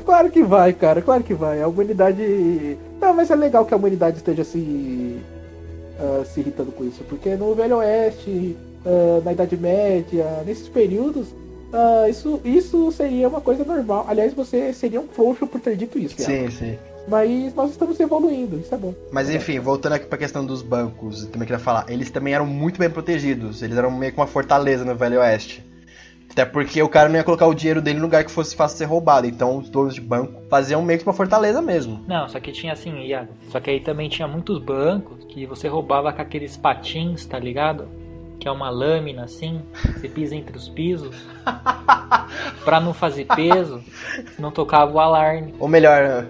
[0.04, 1.62] Claro que vai, cara, claro que vai.
[1.62, 2.78] A humanidade.
[3.00, 5.18] Não, mas é legal que a humanidade esteja se.
[5.98, 7.02] ah, se irritando com isso.
[7.04, 11.28] Porque no Velho Oeste, ah, na Idade Média, nesses períodos,
[11.74, 14.06] ah, isso, isso seria uma coisa normal.
[14.08, 16.78] Aliás, você seria um frouxo por ter dito isso, sim, sim.
[17.08, 18.94] Mas nós estamos evoluindo, isso é bom.
[19.10, 22.46] Mas enfim, voltando aqui pra questão dos bancos, eu também queria falar, eles também eram
[22.46, 25.64] muito bem protegidos, eles eram meio que uma fortaleza no Velho Oeste.
[26.30, 28.78] Até porque o cara não ia colocar o dinheiro dele em lugar que fosse fácil
[28.78, 32.02] ser roubado, então os donos de banco faziam meio que uma fortaleza mesmo.
[32.08, 33.32] Não, só que tinha assim, Iago.
[33.50, 37.86] Só que aí também tinha muitos bancos que você roubava com aqueles patins, tá ligado?
[38.44, 39.62] Que é uma lâmina assim,
[39.96, 41.16] você pisa entre os pisos.
[42.62, 43.82] pra não fazer peso,
[44.38, 45.54] não tocava o alarme.
[45.58, 46.26] Ou melhor,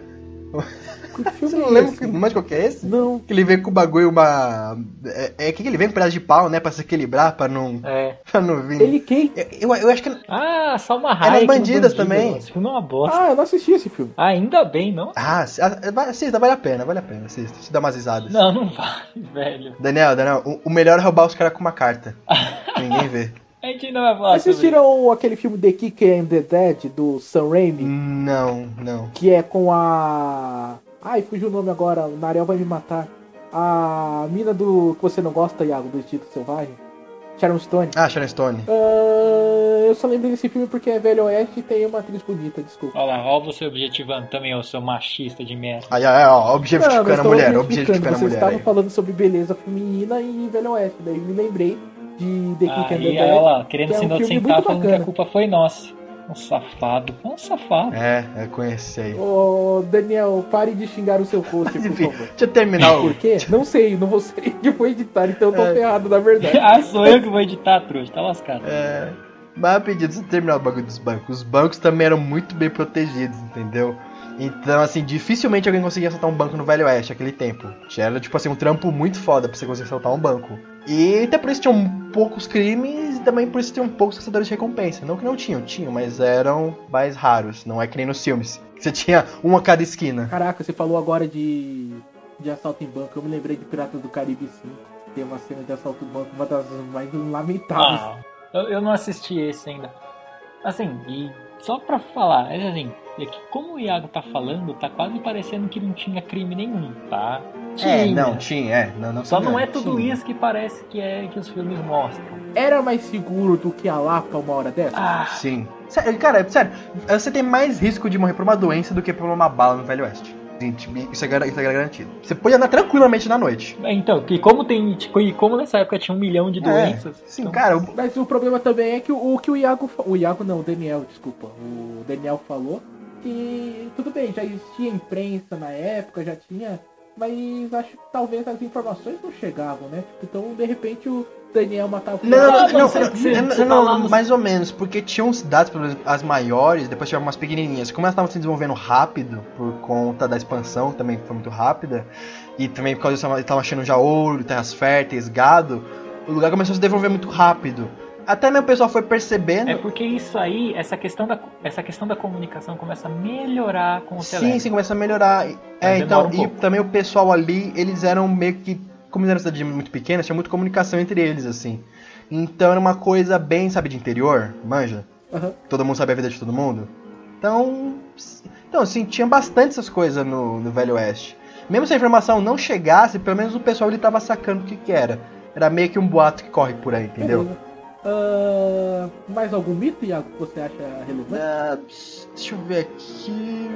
[1.22, 1.98] Que você filme não é lembra esse?
[1.98, 2.86] que, que é esse?
[2.86, 3.18] Não.
[3.20, 4.76] Que ele vem com o bagulho, uma.
[5.06, 6.58] É, é que ele vem com um pedaço de pau, né?
[6.60, 8.16] Pra se equilibrar, pra não, É.
[8.30, 8.80] pra não vir.
[8.80, 9.32] Ele quem?
[9.36, 10.16] Eu, eu, eu acho que.
[10.28, 11.40] Ah, Salma É nas Hayek.
[11.42, 11.96] no Bandidas Bandido.
[11.96, 12.36] também.
[12.38, 13.16] Esse filme é uma bosta.
[13.18, 14.12] Ah, eu não assisti esse filme.
[14.16, 15.12] Ainda bem, não?
[15.14, 17.56] Ah, assi- assista, vale a pena, vale a pena, assista.
[17.60, 18.32] Se dá umas risadas.
[18.32, 19.74] Não, não vale, velho.
[19.78, 22.16] Daniel, Daniel, o, o melhor é roubar os caras com uma carta.
[22.78, 23.30] Ninguém vê.
[23.62, 27.18] A gente não vai falar sobre Assistiram aquele filme The Kick and the Dead do
[27.20, 27.82] Sam Raimi?
[27.82, 29.08] Não, não.
[29.14, 30.74] Que é com a.
[31.04, 33.06] Ai, fugiu o nome agora, o Narel vai me matar.
[33.52, 34.94] A mina do.
[34.96, 36.74] que você não gosta, Iago, do Instinto Selvagem.
[37.38, 37.90] Sharon Stone.
[37.96, 38.64] Ah, Sharon Stone.
[38.68, 42.62] Ah, eu só lembrei desse filme porque é Velho Oeste e tem uma atriz bonita,
[42.62, 42.96] desculpa.
[42.98, 45.86] Olha lá, olha você objetivando também, ô seu machista de merda.
[45.90, 47.60] Aí, aí, ó, objetificando a mulher, objetificando.
[47.60, 48.34] objetificando a Vocês mulher.
[48.34, 48.62] estavam aí.
[48.62, 50.96] falando sobre beleza feminina e Velho Oeste.
[51.00, 51.78] Daí me lembrei
[52.18, 54.64] de The and the Aí, olha lá, querendo que é se um filme inocentar, muito
[54.64, 55.04] falando que a bacana.
[55.04, 55.88] culpa foi nossa.
[56.28, 57.14] Um safado.
[57.22, 57.94] É um safado.
[57.94, 59.14] É, eu conheci aí.
[59.14, 62.26] Ô, Daniel, pare de xingar o seu host, por Enfim, favor.
[62.28, 62.94] deixa eu terminar.
[62.96, 63.36] Por quê?
[63.48, 65.74] Não sei, não vou ser que vou editar, então eu tô É.
[65.74, 66.56] ferrado, na verdade.
[66.62, 68.12] ah, sou eu que vou editar, trouxa.
[68.12, 68.62] Tá lascado.
[68.66, 69.10] É,
[69.56, 71.38] mas deixa eu terminar o bagulho dos bancos.
[71.38, 73.94] Os bancos também eram muito bem protegidos, entendeu?
[74.38, 77.68] Então, assim, dificilmente alguém conseguia assaltar um banco no Velho Oeste naquele tempo.
[77.96, 80.58] Era, tipo assim, um trampo muito foda pra você conseguir assaltar um banco.
[80.88, 85.04] E até por isso tinham poucos crimes também por isso tinham poucos caçadores de recompensa.
[85.04, 87.64] Não que não tinham, tinham, mas eram mais raros.
[87.64, 88.60] Não é que nem nos filmes.
[88.78, 90.26] Você tinha um a cada esquina.
[90.28, 91.90] Caraca, você falou agora de,
[92.38, 93.12] de assalto em banco.
[93.16, 94.74] Eu me lembrei de Piratas do Caribe 5.
[95.14, 98.00] Tem uma cena de assalto em banco, uma das mais lamentáveis.
[98.00, 98.18] Ah,
[98.52, 99.90] eu, eu não assisti esse ainda.
[100.62, 101.30] Assim, e
[101.64, 105.68] só pra falar, é assim, é que como o Iago tá falando, tá quase parecendo
[105.68, 107.40] que não tinha crime nenhum, tá?
[107.80, 108.14] É, Tinha.
[108.14, 108.92] não, tinha, é.
[108.98, 110.12] Não, não Só não é tudo tinha.
[110.14, 112.24] isso que parece que é que os filmes mostram.
[112.54, 114.96] Era mais seguro do que a Lapa uma hora dessa?
[114.96, 115.66] Ah, Sim.
[115.88, 116.70] Sério, cara, sério,
[117.08, 119.84] você tem mais risco de morrer por uma doença do que por uma bala no
[119.84, 120.33] Velho Oeste.
[120.60, 122.10] Gente, Isso é, isso é garantido.
[122.22, 123.76] Você pode andar tranquilamente na noite.
[123.84, 124.94] então, e como tem.
[124.94, 127.16] tipo, E como nessa época tinha um milhão de doenças.
[127.20, 129.56] É, sim, então- cara, o- Mas o problema também é que o, o que o
[129.56, 129.90] Iago.
[130.06, 131.46] O Iago não, o Daniel, desculpa.
[131.46, 132.80] O Daniel falou
[133.22, 136.78] que tudo bem, já existia imprensa na época, já tinha.
[137.16, 140.02] Mas acho que talvez as informações não chegavam, né?
[140.22, 142.50] Então, de repente, o Daniel matava o Não, cara.
[142.50, 146.22] não, não, não, você- não, tá mais ou menos, porque tinham cidades, pelo menos as
[146.22, 147.90] maiores, depois tinha umas pequenininhas.
[147.92, 152.04] Como elas estavam se desenvolvendo rápido, por conta da expansão, que também foi muito rápida,
[152.58, 155.82] e também por causa disso, eles estavam achando já ouro, terras férteis, gado,
[156.26, 157.88] o lugar começou a se desenvolver muito rápido.
[158.26, 159.70] Até mesmo o pessoal foi percebendo.
[159.70, 164.16] É porque isso aí, essa questão da, essa questão da comunicação começa a melhorar com
[164.16, 164.60] o Sim, telefone.
[164.60, 165.46] sim, começa a melhorar.
[165.80, 166.56] É, então, um e pouco.
[166.58, 168.80] também o pessoal ali, eles eram meio que.
[169.14, 171.78] Como eram cidade muito pequena, tinha muita comunicação entre eles, assim.
[172.28, 175.06] Então era uma coisa bem, sabe, de interior, manja?
[175.32, 175.52] Aham.
[175.68, 176.88] Todo mundo sabe a vida de todo mundo.
[177.38, 177.94] Então.
[178.68, 181.38] Então, assim, tinha bastante essas coisas no, no Velho Oeste.
[181.70, 184.74] Mesmo se a informação não chegasse, pelo menos o pessoal ele tava sacando o que,
[184.74, 185.20] que era.
[185.54, 187.48] Era meio que um boato que corre por aí, entendeu?
[188.04, 191.40] Ah, mais algum mito, Iago, que você acha relevante?
[191.40, 191.78] É,
[192.34, 193.70] deixa eu ver aqui.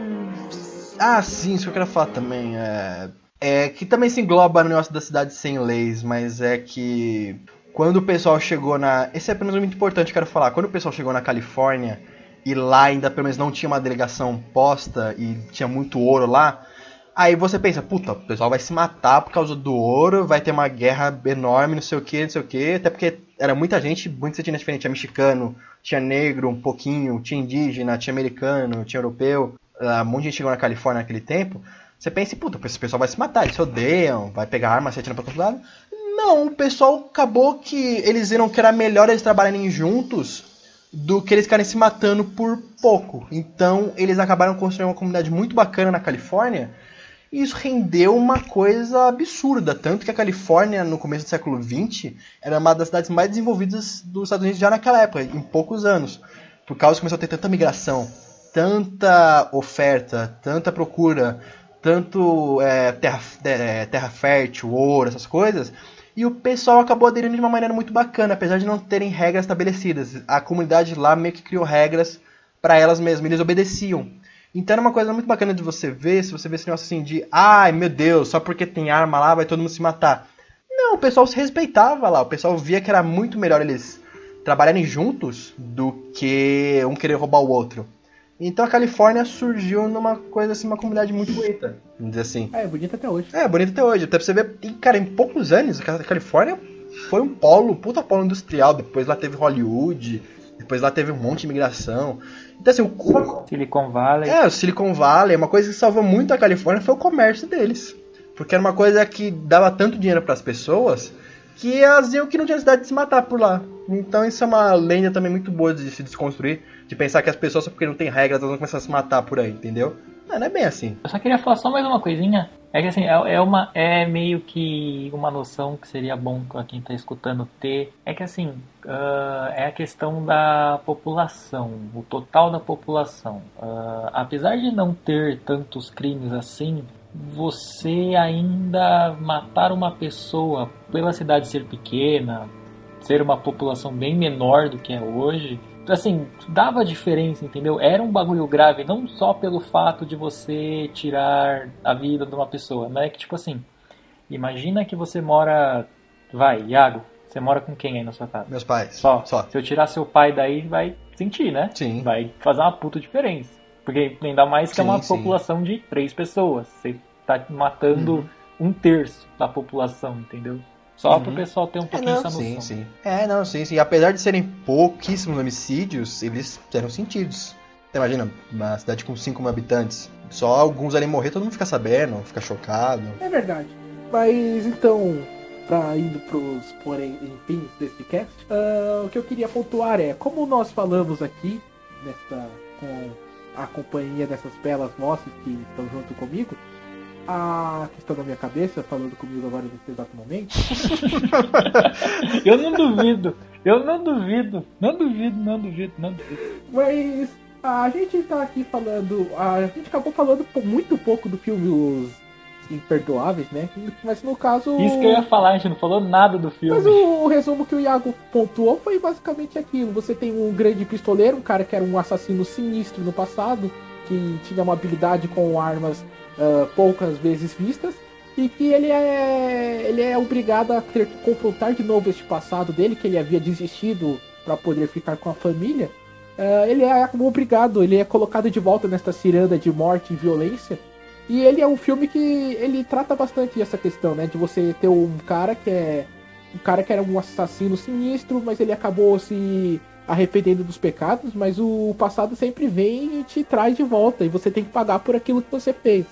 [0.99, 2.57] Ah, sim, isso que eu quero falar também.
[2.59, 3.09] É,
[3.41, 7.41] é que também se engloba no negócio da cidade sem leis, mas é que
[7.73, 9.09] quando o pessoal chegou na.
[9.15, 10.51] Esse é apenas um muito importante quero falar.
[10.51, 12.01] Quando o pessoal chegou na Califórnia
[12.45, 16.67] e lá ainda pelo menos não tinha uma delegação posta e tinha muito ouro lá.
[17.15, 20.53] Aí você pensa, puta, o pessoal vai se matar por causa do ouro, vai ter
[20.53, 23.81] uma guerra enorme, não sei o que, não sei o que, até porque era muita
[23.81, 28.99] gente, muita gente diferente, tinha mexicano, tinha negro um pouquinho, tinha indígena, tinha americano, tinha
[28.99, 31.61] europeu, uh, um monte de gente chegou na Califórnia naquele tempo.
[31.99, 35.01] Você pensa, puta, esse pessoal vai se matar, eles se odeiam, vai pegar arma, se
[35.01, 35.61] atira pra todo lado.
[36.17, 40.45] Não, o pessoal acabou que eles viram que era melhor eles trabalharem juntos
[40.93, 43.27] do que eles ficarem se matando por pouco.
[43.31, 46.71] Então eles acabaram construindo uma comunidade muito bacana na Califórnia
[47.31, 49.75] e isso rendeu uma coisa absurda.
[49.75, 54.03] Tanto que a Califórnia, no começo do século XX, era uma das cidades mais desenvolvidas
[54.05, 56.21] dos Estados Unidos já naquela época, em poucos anos.
[56.67, 58.11] Por causa que começou a ter tanta migração,
[58.53, 61.41] tanta oferta, tanta procura,
[61.81, 65.73] tanto é, terra, é, terra fértil, ouro, essas coisas.
[66.17, 69.45] E o pessoal acabou aderindo de uma maneira muito bacana, apesar de não terem regras
[69.45, 70.23] estabelecidas.
[70.27, 72.21] A comunidade lá meio que criou regras
[72.61, 74.11] para elas mesmas, eles obedeciam.
[74.55, 77.03] Então era uma coisa muito bacana de você ver, se você vê esse negócio assim
[77.03, 80.29] de, ai meu Deus, só porque tem arma lá vai todo mundo se matar.
[80.69, 84.01] Não, o pessoal se respeitava lá, o pessoal via que era muito melhor eles
[84.45, 87.87] trabalharem juntos do que um querer roubar o outro.
[88.41, 92.51] Então a Califórnia surgiu numa coisa assim, uma comunidade muito bonita, vamos dizer assim.
[92.53, 93.29] É, é bonita até hoje.
[93.33, 94.05] É, bonita até hoje.
[94.05, 96.59] Até pra você ver, e, cara, em poucos anos, a Califórnia
[97.11, 98.75] foi um polo, puta polo industrial.
[98.75, 100.23] Depois lá teve Hollywood,
[100.57, 102.19] depois lá teve um monte de imigração.
[102.61, 103.45] Então, assim, o.
[103.49, 104.31] Silicon Valley.
[104.31, 107.97] É, o Silicon Valley, uma coisa que salvou muito a Califórnia foi o comércio deles.
[108.37, 111.13] Porque era uma coisa que dava tanto dinheiro para as pessoas
[111.59, 113.61] que elas iam que não tinha necessidade de se matar por lá.
[113.89, 117.37] Então isso é uma lenda também muito boa de se desconstruir, de pensar que as
[117.37, 119.97] pessoas, só porque não tem regras, elas vão começar a se matar por aí, entendeu?
[120.29, 120.97] Não, não é bem assim.
[121.03, 122.51] Eu só queria falar só mais uma coisinha.
[122.71, 126.63] É que assim, é, é uma, é meio que uma noção que seria bom pra
[126.65, 127.95] quem tá escutando ter.
[128.05, 128.49] É que assim,
[128.85, 133.43] uh, é a questão da população, o total da população.
[133.57, 141.49] Uh, apesar de não ter tantos crimes assim, você ainda matar uma pessoa pela cidade
[141.49, 142.49] ser pequena,
[143.01, 145.59] ser uma população bem menor do que é hoje,
[145.89, 147.81] assim, dava diferença, entendeu?
[147.81, 152.47] Era um bagulho grave, não só pelo fato de você tirar a vida de uma
[152.47, 153.65] pessoa, não é que tipo assim,
[154.31, 155.87] imagina que você mora,
[156.33, 158.49] vai, Iago, você mora com quem aí na sua casa?
[158.49, 158.97] Meus pais.
[158.97, 159.23] Só.
[159.25, 159.43] Só.
[159.45, 161.71] Se eu tirar seu pai daí, vai sentir, né?
[161.75, 162.03] Sim.
[162.03, 163.58] Vai fazer uma puta diferença.
[163.89, 165.17] Porque ainda mais que é Sim, uma sim.
[165.17, 166.67] população de três pessoas.
[166.67, 166.97] Você
[167.27, 168.17] tá matando
[168.61, 168.69] Uhum.
[168.69, 170.61] um terço da população, entendeu?
[170.95, 172.43] Só pro pessoal ter um É, pouquinho não, essa noção.
[172.43, 172.87] sim, sim.
[173.03, 173.79] É, não, sim, sim.
[173.79, 177.57] Apesar de serem pouquíssimos homicídios, eles eram sentidos.
[177.91, 180.11] Você imagina, uma cidade com 5 mil habitantes.
[180.29, 183.05] Só alguns ali morrer, todo mundo fica sabendo, fica chocado.
[183.21, 183.69] É verdade.
[184.13, 185.17] Mas então,
[185.67, 190.45] pra indo pros porém fins desse cast, ah, o que eu queria pontuar é, como
[190.45, 191.59] nós falamos aqui,
[192.05, 192.47] nessa,
[192.81, 193.28] com
[193.59, 196.57] a companhia dessas belas moças que estão junto comigo,
[197.27, 200.55] a questão da minha cabeça, falando comigo agora nesse exato momento,
[202.45, 206.63] Eu não duvido, eu não duvido, não duvido, não duvido, não duvido.
[206.73, 207.29] mas
[207.63, 212.13] a gente tá aqui falando, a gente acabou falando muito pouco do filme Os
[212.71, 213.69] Imperdoáveis, né?
[214.05, 214.79] Mas no caso...
[214.79, 216.77] Isso que eu ia falar, a gente não falou nada do filme.
[216.77, 219.93] Mas o, o resumo que o Iago pontuou foi basicamente aquilo.
[219.93, 223.71] Você tem um grande pistoleiro, um cara que era um assassino sinistro no passado,
[224.07, 226.05] que tinha uma habilidade com armas
[226.39, 227.95] ah, poucas vezes vistas,
[228.37, 232.73] e que ele é, ele é obrigado a ter que confrontar de novo este passado
[232.73, 235.91] dele, que ele havia desistido para poder ficar com a família.
[236.39, 240.79] Ah, ele é obrigado, ele é colocado de volta nesta ciranda de morte e violência.
[241.29, 244.27] E ele é um filme que ele trata bastante essa questão, né?
[244.27, 246.07] De você ter um cara que é.
[246.55, 251.59] Um cara que era um assassino sinistro, mas ele acabou se arrependendo dos pecados, mas
[251.59, 254.25] o passado sempre vem e te traz de volta.
[254.25, 256.07] E você tem que pagar por aquilo que você fez.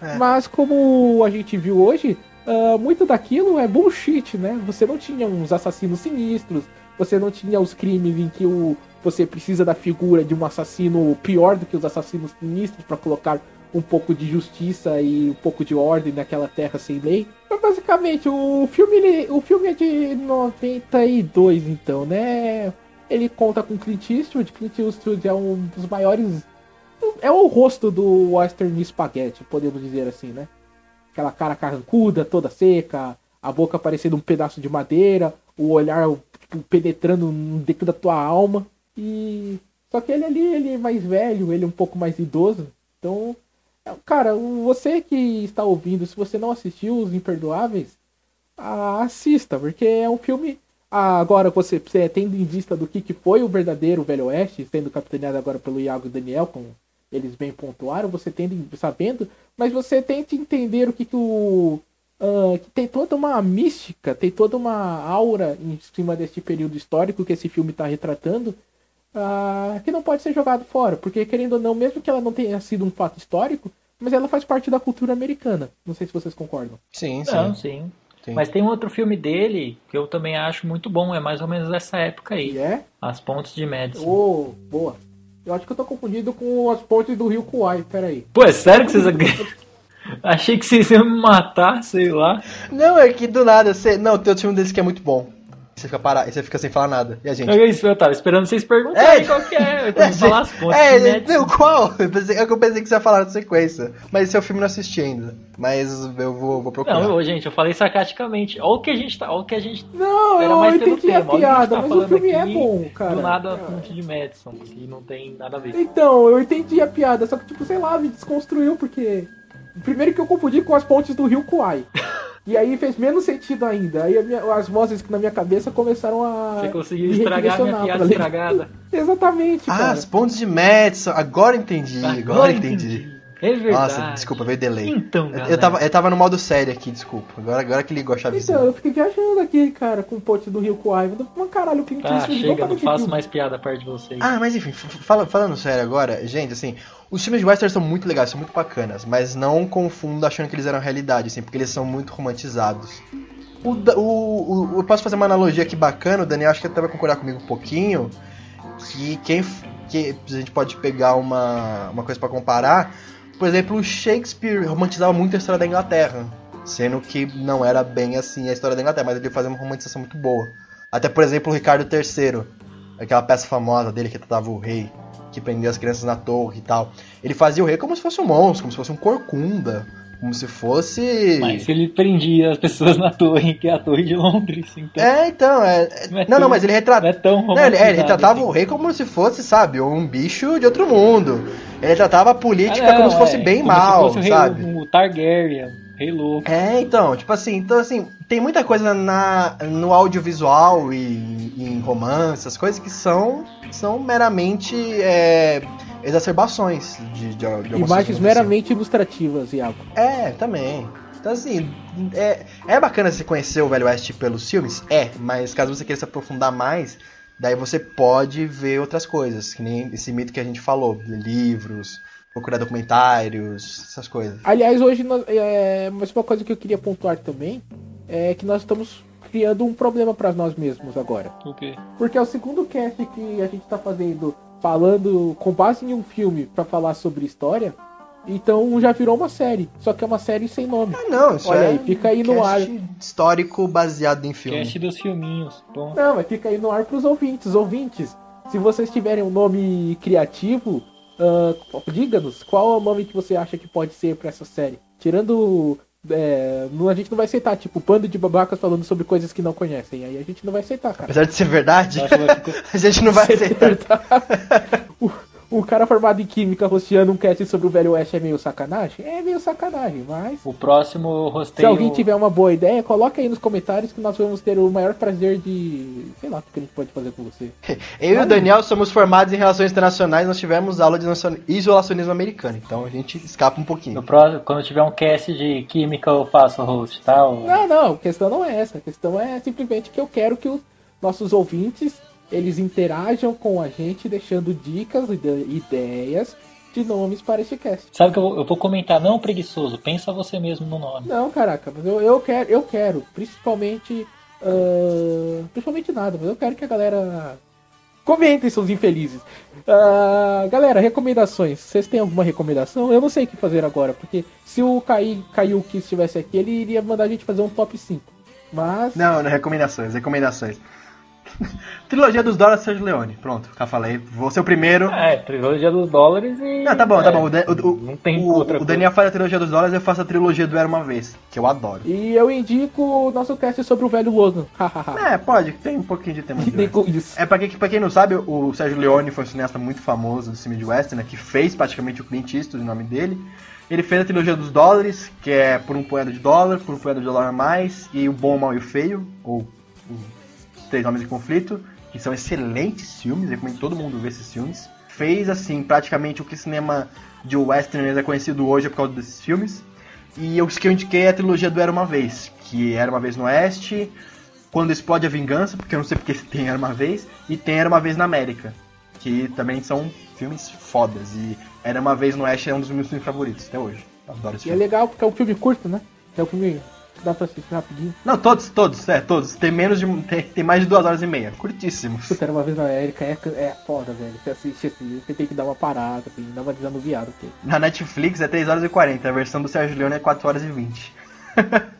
[0.00, 0.16] É.
[0.16, 2.16] Mas como a gente viu hoje,
[2.46, 4.58] ah, muito daquilo é bullshit, né?
[4.66, 6.64] Você não tinha uns assassinos sinistros,
[6.98, 11.16] você não tinha os crimes em que o, você precisa da figura de um assassino
[11.22, 13.40] pior do que os assassinos sinistros para colocar
[13.74, 17.26] um pouco de justiça e um pouco de ordem naquela terra sem lei.
[17.48, 22.72] Mas basicamente, o filme, ele- o filme é de 92, então, né?
[23.08, 24.52] Ele conta com Clint Eastwood.
[24.52, 26.42] Clint Eastwood é um dos maiores.
[27.20, 30.46] É o rosto do Western Spaghetti, podemos dizer assim, né?
[31.12, 36.08] Aquela cara carrancuda, toda seca, a boca parecendo um pedaço de madeira, o olhar
[36.40, 37.30] tipo, penetrando
[37.64, 38.66] dentro da tua alma.
[38.96, 39.58] E.
[39.90, 42.68] Só que ele ali, ele é mais velho, ele é um pouco mais idoso.
[42.98, 43.34] Então,
[44.04, 47.98] cara, você que está ouvindo, se você não assistiu Os Imperdoáveis,
[48.56, 50.58] assista, porque é um filme.
[50.90, 54.66] Ah, agora você, você tendo em vista do que, que foi o verdadeiro Velho Oeste,
[54.70, 56.74] sendo capitaneado agora pelo Iago e Daniel, como
[57.12, 61.80] eles bem pontuaram, você tendo sabendo, mas você tente entender o que, que o.
[62.20, 67.24] Uh, que tem toda uma mística, tem toda uma aura em cima deste período histórico
[67.24, 68.54] que esse filme está retratando,
[69.14, 72.32] uh, que não pode ser jogado fora, porque querendo ou não, mesmo que ela não
[72.32, 75.68] tenha sido um fato histórico, mas ela faz parte da cultura americana.
[75.84, 76.78] Não sei se vocês concordam.
[76.92, 77.34] Sim, sim.
[77.34, 77.92] Não, sim.
[78.24, 78.32] sim.
[78.32, 81.48] Mas tem um outro filme dele que eu também acho muito bom, é mais ou
[81.48, 82.52] menos dessa época aí.
[82.52, 82.84] E é?
[83.00, 84.04] As Pontes de Madison.
[84.06, 84.96] Oh, boa.
[85.44, 88.26] Eu acho que eu tô confundido com as pontes do Rio Kuai, peraí.
[88.32, 89.56] Pô, é sério que vocês.
[90.22, 92.42] Achei que vocês iam me matar, sei lá.
[92.70, 93.96] Não, é que do nada, você...
[93.96, 95.28] não, tem outro filme deles que é muito bom.
[95.80, 97.18] Você fica parado, você fica sem falar nada.
[97.24, 97.50] E a gente?
[97.50, 99.24] É isso, eu tava esperando vocês perguntarem É.
[99.26, 99.90] qual que é.
[99.92, 101.94] Pra me falar as pontes É, não, qual?
[101.98, 103.92] Eu pensei, é que eu pensei que você ia falar na sequência.
[104.12, 105.34] Mas esse é o filme que eu não assisti ainda.
[105.56, 107.00] Mas eu vou, vou procurar.
[107.00, 108.60] Não, gente, eu falei sarcasticamente.
[108.60, 109.30] Olha o que a gente tá.
[109.32, 109.86] Olha o que a gente.
[109.94, 111.32] Não, Era eu mais pelo entendi a tema.
[111.34, 113.14] A piada, tá mas o filme é aqui, bom, cara.
[113.14, 113.56] Do nada a É.
[113.56, 115.74] ponte de Madison, que não tem nada a ver.
[115.74, 119.26] Então, eu entendi a piada, só que, tipo, sei lá, me desconstruiu, porque.
[119.84, 121.84] Primeiro que eu confundi com as pontes do Rio Kuai.
[122.46, 124.04] E aí fez menos sentido ainda.
[124.04, 126.60] Aí a minha- as vozes que na minha cabeça começaram a.
[126.60, 128.68] Você conseguiu me estragar minha redirecionar piada estragada.
[128.92, 129.90] Exatamente, Ah, cara.
[129.92, 131.10] as pontes de Madison.
[131.10, 133.19] Agora entendi, agora, entendi.
[133.42, 133.72] É verdade.
[133.72, 134.88] Nossa, desculpa, veio delay.
[134.90, 135.50] Então, Eu- galera.
[135.52, 137.32] eu, tava, eu tava no modo sério aqui, desculpa.
[137.38, 138.54] Agora, agora que ligou a chavezinha.
[138.56, 141.10] Então, eu fiquei viajando aqui, cara, com o ponte do Rio Kuai.
[141.36, 144.20] Mas caralho, o Clint Tá, Eastwood chega, não faço mais piada perto de vocês.
[144.22, 146.76] Ah, mas enfim, fala- falando sério agora, gente, assim,
[147.10, 150.54] os filmes de western são muito legais, são muito bacanas, mas não confunda achando que
[150.54, 153.00] eles eram realidade, assim, porque eles são muito romantizados.
[153.64, 156.80] O, o, o- eu posso fazer uma analogia aqui bacana, o Daniel acho que até
[156.80, 158.10] vai concordar comigo um pouquinho,
[158.78, 159.44] que quem
[159.88, 162.94] que a gente pode pegar uma, uma coisa pra comparar,
[163.40, 166.26] por exemplo, Shakespeare romantizava muito a história da Inglaterra,
[166.62, 170.00] sendo que não era bem assim a história da Inglaterra, mas ele fazia uma romantização
[170.02, 170.46] muito boa.
[170.92, 172.42] Até, por exemplo, o Ricardo III,
[172.98, 174.92] aquela peça famosa dele que tratava o rei,
[175.32, 176.92] que prendia as crianças na torre e tal.
[177.24, 179.86] Ele fazia o rei como se fosse um monstro, como se fosse um corcunda,
[180.20, 181.38] como se fosse.
[181.40, 185.02] Mas ele prendia as pessoas na torre, que é a torre de Londres, então.
[185.02, 185.88] É, então, é.
[186.10, 187.06] Não é não, não, tão- mas ele retratava.
[187.06, 188.48] Não é tão Não, ele, é, ele romantizado tratava assim.
[188.48, 191.42] o rei como se fosse, sabe, um bicho de outro mundo.
[191.82, 194.18] Ele tratava a política Ah, não, como se fosse é, bem como mal, se fosse
[194.18, 194.64] o rei, sabe?
[194.76, 195.70] O Targaryen,
[196.08, 196.48] louco.
[196.50, 201.80] É, então, tipo assim, então assim, tem muita coisa na, no audiovisual e, e em
[201.80, 205.60] romance, as coisas que são, são meramente é,
[206.02, 209.84] exacerbações de, de, de Imagens meramente ilustrativas, Iago.
[209.94, 210.88] É, também.
[211.18, 211.68] Então assim,
[212.14, 214.82] é, é bacana você conhecer o Velho Oeste pelos filmes?
[214.88, 216.96] É, mas caso você queira se aprofundar mais,
[217.38, 222.00] daí você pode ver outras coisas, que nem esse mito que a gente falou, livros,
[222.32, 224.40] procurar documentários, essas coisas.
[224.44, 227.62] Aliás, hoje, nós, é, mas uma coisa que eu queria pontuar também
[228.08, 231.32] é que nós estamos criando um problema para nós mesmos agora.
[231.44, 231.74] O quê?
[231.98, 236.02] Porque é o segundo cast que a gente tá fazendo falando com base em um
[236.02, 237.74] filme para falar sobre história.
[238.26, 240.94] Então já virou uma série, só que é uma série sem nome.
[240.94, 244.58] Ah, não, isso Olha é aí, fica aí no cast histórico baseado em filme.
[244.58, 245.64] Cast dos filminhos.
[245.74, 245.94] Bom.
[245.94, 247.54] Não, mas fica aí no ar pros ouvintes.
[247.54, 248.14] Ouvintes,
[248.50, 250.82] se vocês tiverem um nome criativo,
[251.20, 251.54] ah,
[251.92, 254.78] diga-nos qual é o nome que você acha que pode ser pra essa série.
[254.98, 255.78] Tirando.
[256.10, 259.42] é, não- a gente não vai aceitar, tipo, bando de babacas falando sobre coisas que
[259.42, 260.04] não conhecem.
[260.04, 261.04] Aí a gente não vai aceitar, cara.
[261.04, 262.00] Apesar de ser verdade,
[262.72, 264.02] a gente não vai aceitar.
[265.50, 269.04] o, cara formado em química rosteando um cast sobre o Velho Oeste é meio sacanagem?
[269.06, 270.38] É meio sacanagem, mas.
[270.44, 271.68] O próximo Se rosteio.
[271.68, 274.94] alguém tiver uma boa ideia, coloca aí nos comentários que nós vamos ter o maior
[274.94, 276.06] prazer de.
[276.20, 277.50] Sei lá o que a gente pode fazer com você.
[278.00, 281.06] Eu e o Daniel somos formados em relações internacionais, nós tivemos aula de
[281.48, 283.96] isolacionismo americano, então a gente escapa um pouquinho.
[283.96, 287.26] No próximo, quando tiver um cast de química, eu faço o host, tá?
[287.26, 288.78] O- Não, não, a questão não é essa.
[288.78, 290.60] A questão é simplesmente que eu quero que os
[291.02, 291.94] nossos ouvintes
[292.30, 296.36] eles interajam com a gente, deixando dicas, ide- ideias
[296.72, 297.88] de nomes para este cast.
[297.92, 301.08] Sabe que eu, eu vou comentar, não preguiçoso, pensa você mesmo no nome.
[301.08, 304.06] Não, caraca, mas eu, eu quero, eu quero, principalmente.
[304.42, 307.38] ah, principalmente nada, mas eu quero que a galera.
[308.04, 309.20] Comentem, seus infelizes.
[309.68, 311.58] Ah, galera, recomendações.
[311.60, 312.92] Vocês têm alguma recomendação?
[312.92, 316.50] Eu não sei o que fazer agora, porque se o Kai, Kaiuki estivesse aqui, ele
[316.50, 318.00] iria mandar a gente fazer um top 5.
[318.52, 318.94] Mas.
[318.96, 320.56] Não, não, recomendações, recomendações.
[321.88, 323.16] Trilogia dos dólares, Sérgio Leone.
[323.20, 323.98] Pronto, já falei.
[323.98, 324.86] Vou ser o primeiro.
[324.90, 326.62] É, trilogia dos dólares e.
[326.62, 327.22] Não, tá bom, tá é, bom.
[327.24, 328.64] O, o- o- não tem o- outra o coisa.
[328.64, 331.38] Daniel faz a trilogia dos dólares, eu faço a trilogia do Era Uma Vez, que
[331.38, 331.80] eu adoro.
[331.84, 334.10] E eu indico o nosso cast sobre o velho.
[334.58, 334.94] Hahaha.
[335.10, 336.50] É, pode, tem um pouquinho de tema de
[336.96, 337.20] isso.
[337.20, 340.30] É, pra quem, pra quem não sabe, o Sérgio Leone foi um cineasta muito famoso
[340.30, 343.20] do cinema de western, né, que fez praticamente o Clint Eastwood, o nome dele.
[343.70, 346.78] Ele fez a trilogia dos dólares, que é Por um Poeda de Dólar, Por um
[346.78, 349.46] Poeda de Dólar a Mais, e O Bom, o Mal e o Feio, ou
[350.70, 351.60] Três Homens em Conflito,
[351.92, 354.68] que são excelentes filmes, recomendo todo mundo ver esses filmes.
[354.88, 356.88] Fez, assim, praticamente o que cinema
[357.24, 359.62] de western é conhecido hoje por causa desses filmes.
[360.16, 363.00] E os que eu indiquei é a trilogia do Era Uma Vez, que Era Uma
[363.00, 363.90] Vez no Oeste,
[364.50, 367.56] Quando Explode a Vingança, porque eu não sei porque tem Era Uma Vez, e tem
[367.58, 368.52] Era Uma Vez na América,
[368.98, 371.08] que também são filmes fodas.
[371.14, 373.84] E Era Uma Vez no Oeste é um dos meus filmes favoritos até hoje.
[374.08, 374.58] Adoro esse E é filme.
[374.64, 375.80] legal porque é um filme curto, né?
[376.18, 376.60] É um filme
[377.04, 377.94] dá pra assistir rapidinho.
[378.04, 379.34] Não, todos, todos, é, todos.
[379.34, 379.86] Tem menos de.
[380.02, 381.32] Tem, tem mais de duas horas e meia.
[381.38, 382.06] Curtíssimos.
[382.08, 384.12] Puta, era uma vez na América, é, é foda, velho.
[384.22, 387.06] Você assiste assim, você tem que dar uma parada, tem que dar uma desanuviada.
[387.06, 387.26] Porque...
[387.44, 390.42] Na Netflix é 3 horas e 40, a versão do Sérgio Leone é 4 horas
[390.42, 390.92] e 20.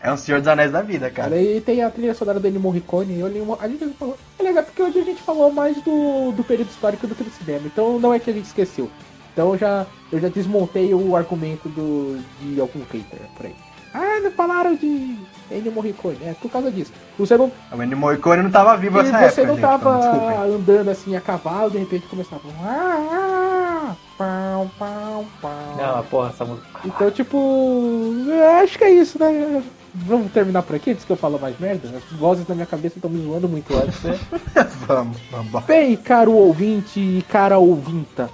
[0.00, 1.36] é um Senhor dos Anéis da vida, cara.
[1.40, 4.16] E tem a trilha sonora dele Morricone, eu li uma- a gente falou.
[4.38, 7.30] É legal porque hoje a gente falou mais do, do período histórico do que do
[7.30, 8.90] cinema, então não é que a gente esqueceu.
[9.32, 13.54] Então eu já, eu já desmontei o argumento do, de algum hater por aí.
[13.96, 15.16] Ah, não falaram de
[15.50, 16.92] Ennio Morricone, é por causa disso.
[17.18, 19.98] Você não, O Ennio Morricone não tava vivo e nessa você época, não gente, tava
[19.98, 22.42] então, andando assim a cavalo, de repente começava.
[22.62, 25.76] Ah, ah, pau, pau, pau.
[25.78, 26.66] Não, porra, essa música.
[26.84, 28.14] Então, tipo,
[28.62, 29.62] acho que é isso, né?
[29.94, 31.88] Vamos terminar por aqui antes que eu falo mais merda?
[31.96, 34.18] As vozes na minha cabeça estão me zoando muito antes, né?
[34.86, 35.64] vamos, vamos.
[35.64, 38.28] Bem, caro ouvinte e cara ouvinta,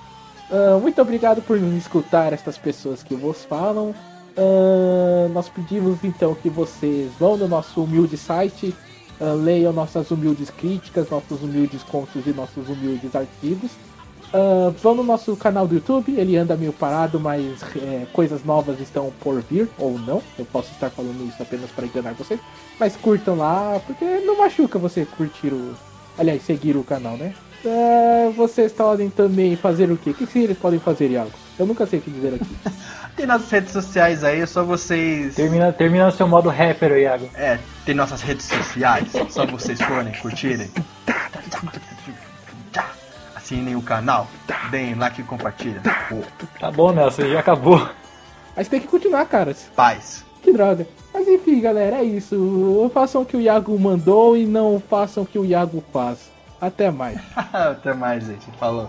[0.52, 3.94] ah, muito obrigado por me escutar estas pessoas que vos falam.
[4.36, 8.74] Ah, nós pedimos então que vocês vão no nosso humilde site,
[9.20, 13.70] ah, leiam nossas humildes críticas, nossos humildes contos e nossos humildes artigos.
[14.32, 18.80] Ah, vão no nosso canal do YouTube, ele anda meio parado, mas é, coisas novas
[18.80, 20.22] estão por vir, ou não.
[20.38, 22.40] Eu posso estar falando isso apenas para enganar vocês.
[22.80, 25.74] Mas curtam lá, porque não machuca você curtir o.
[26.18, 27.34] Aliás, seguir o canal, né?
[27.64, 30.10] Ah, vocês podem também fazer o quê?
[30.10, 31.30] O que, que eles podem fazer, Iago?
[31.59, 32.56] Eu nunca sei o que dizer aqui.
[33.16, 35.34] Tem nossas redes sociais aí, é só vocês.
[35.34, 37.28] Termina, termina seu modo rapper, Iago.
[37.34, 40.70] É, tem nossas redes sociais, só vocês forem, curtirem.
[43.34, 44.26] Assinem o canal,
[44.70, 45.80] deem like e compartilhem.
[46.09, 46.16] Pô,
[46.59, 47.86] Tá bom, Nelson, já acabou.
[48.56, 49.55] Mas tem que continuar, cara.
[49.76, 50.24] paz.
[50.43, 50.86] Que droga.
[51.14, 52.90] Mas enfim, galera, é isso.
[52.93, 56.30] Façam o que o Iago mandou e não façam o que o Iago faz.
[56.60, 57.18] Até mais.
[57.52, 58.47] Até mais, gente.
[58.59, 58.89] Falou.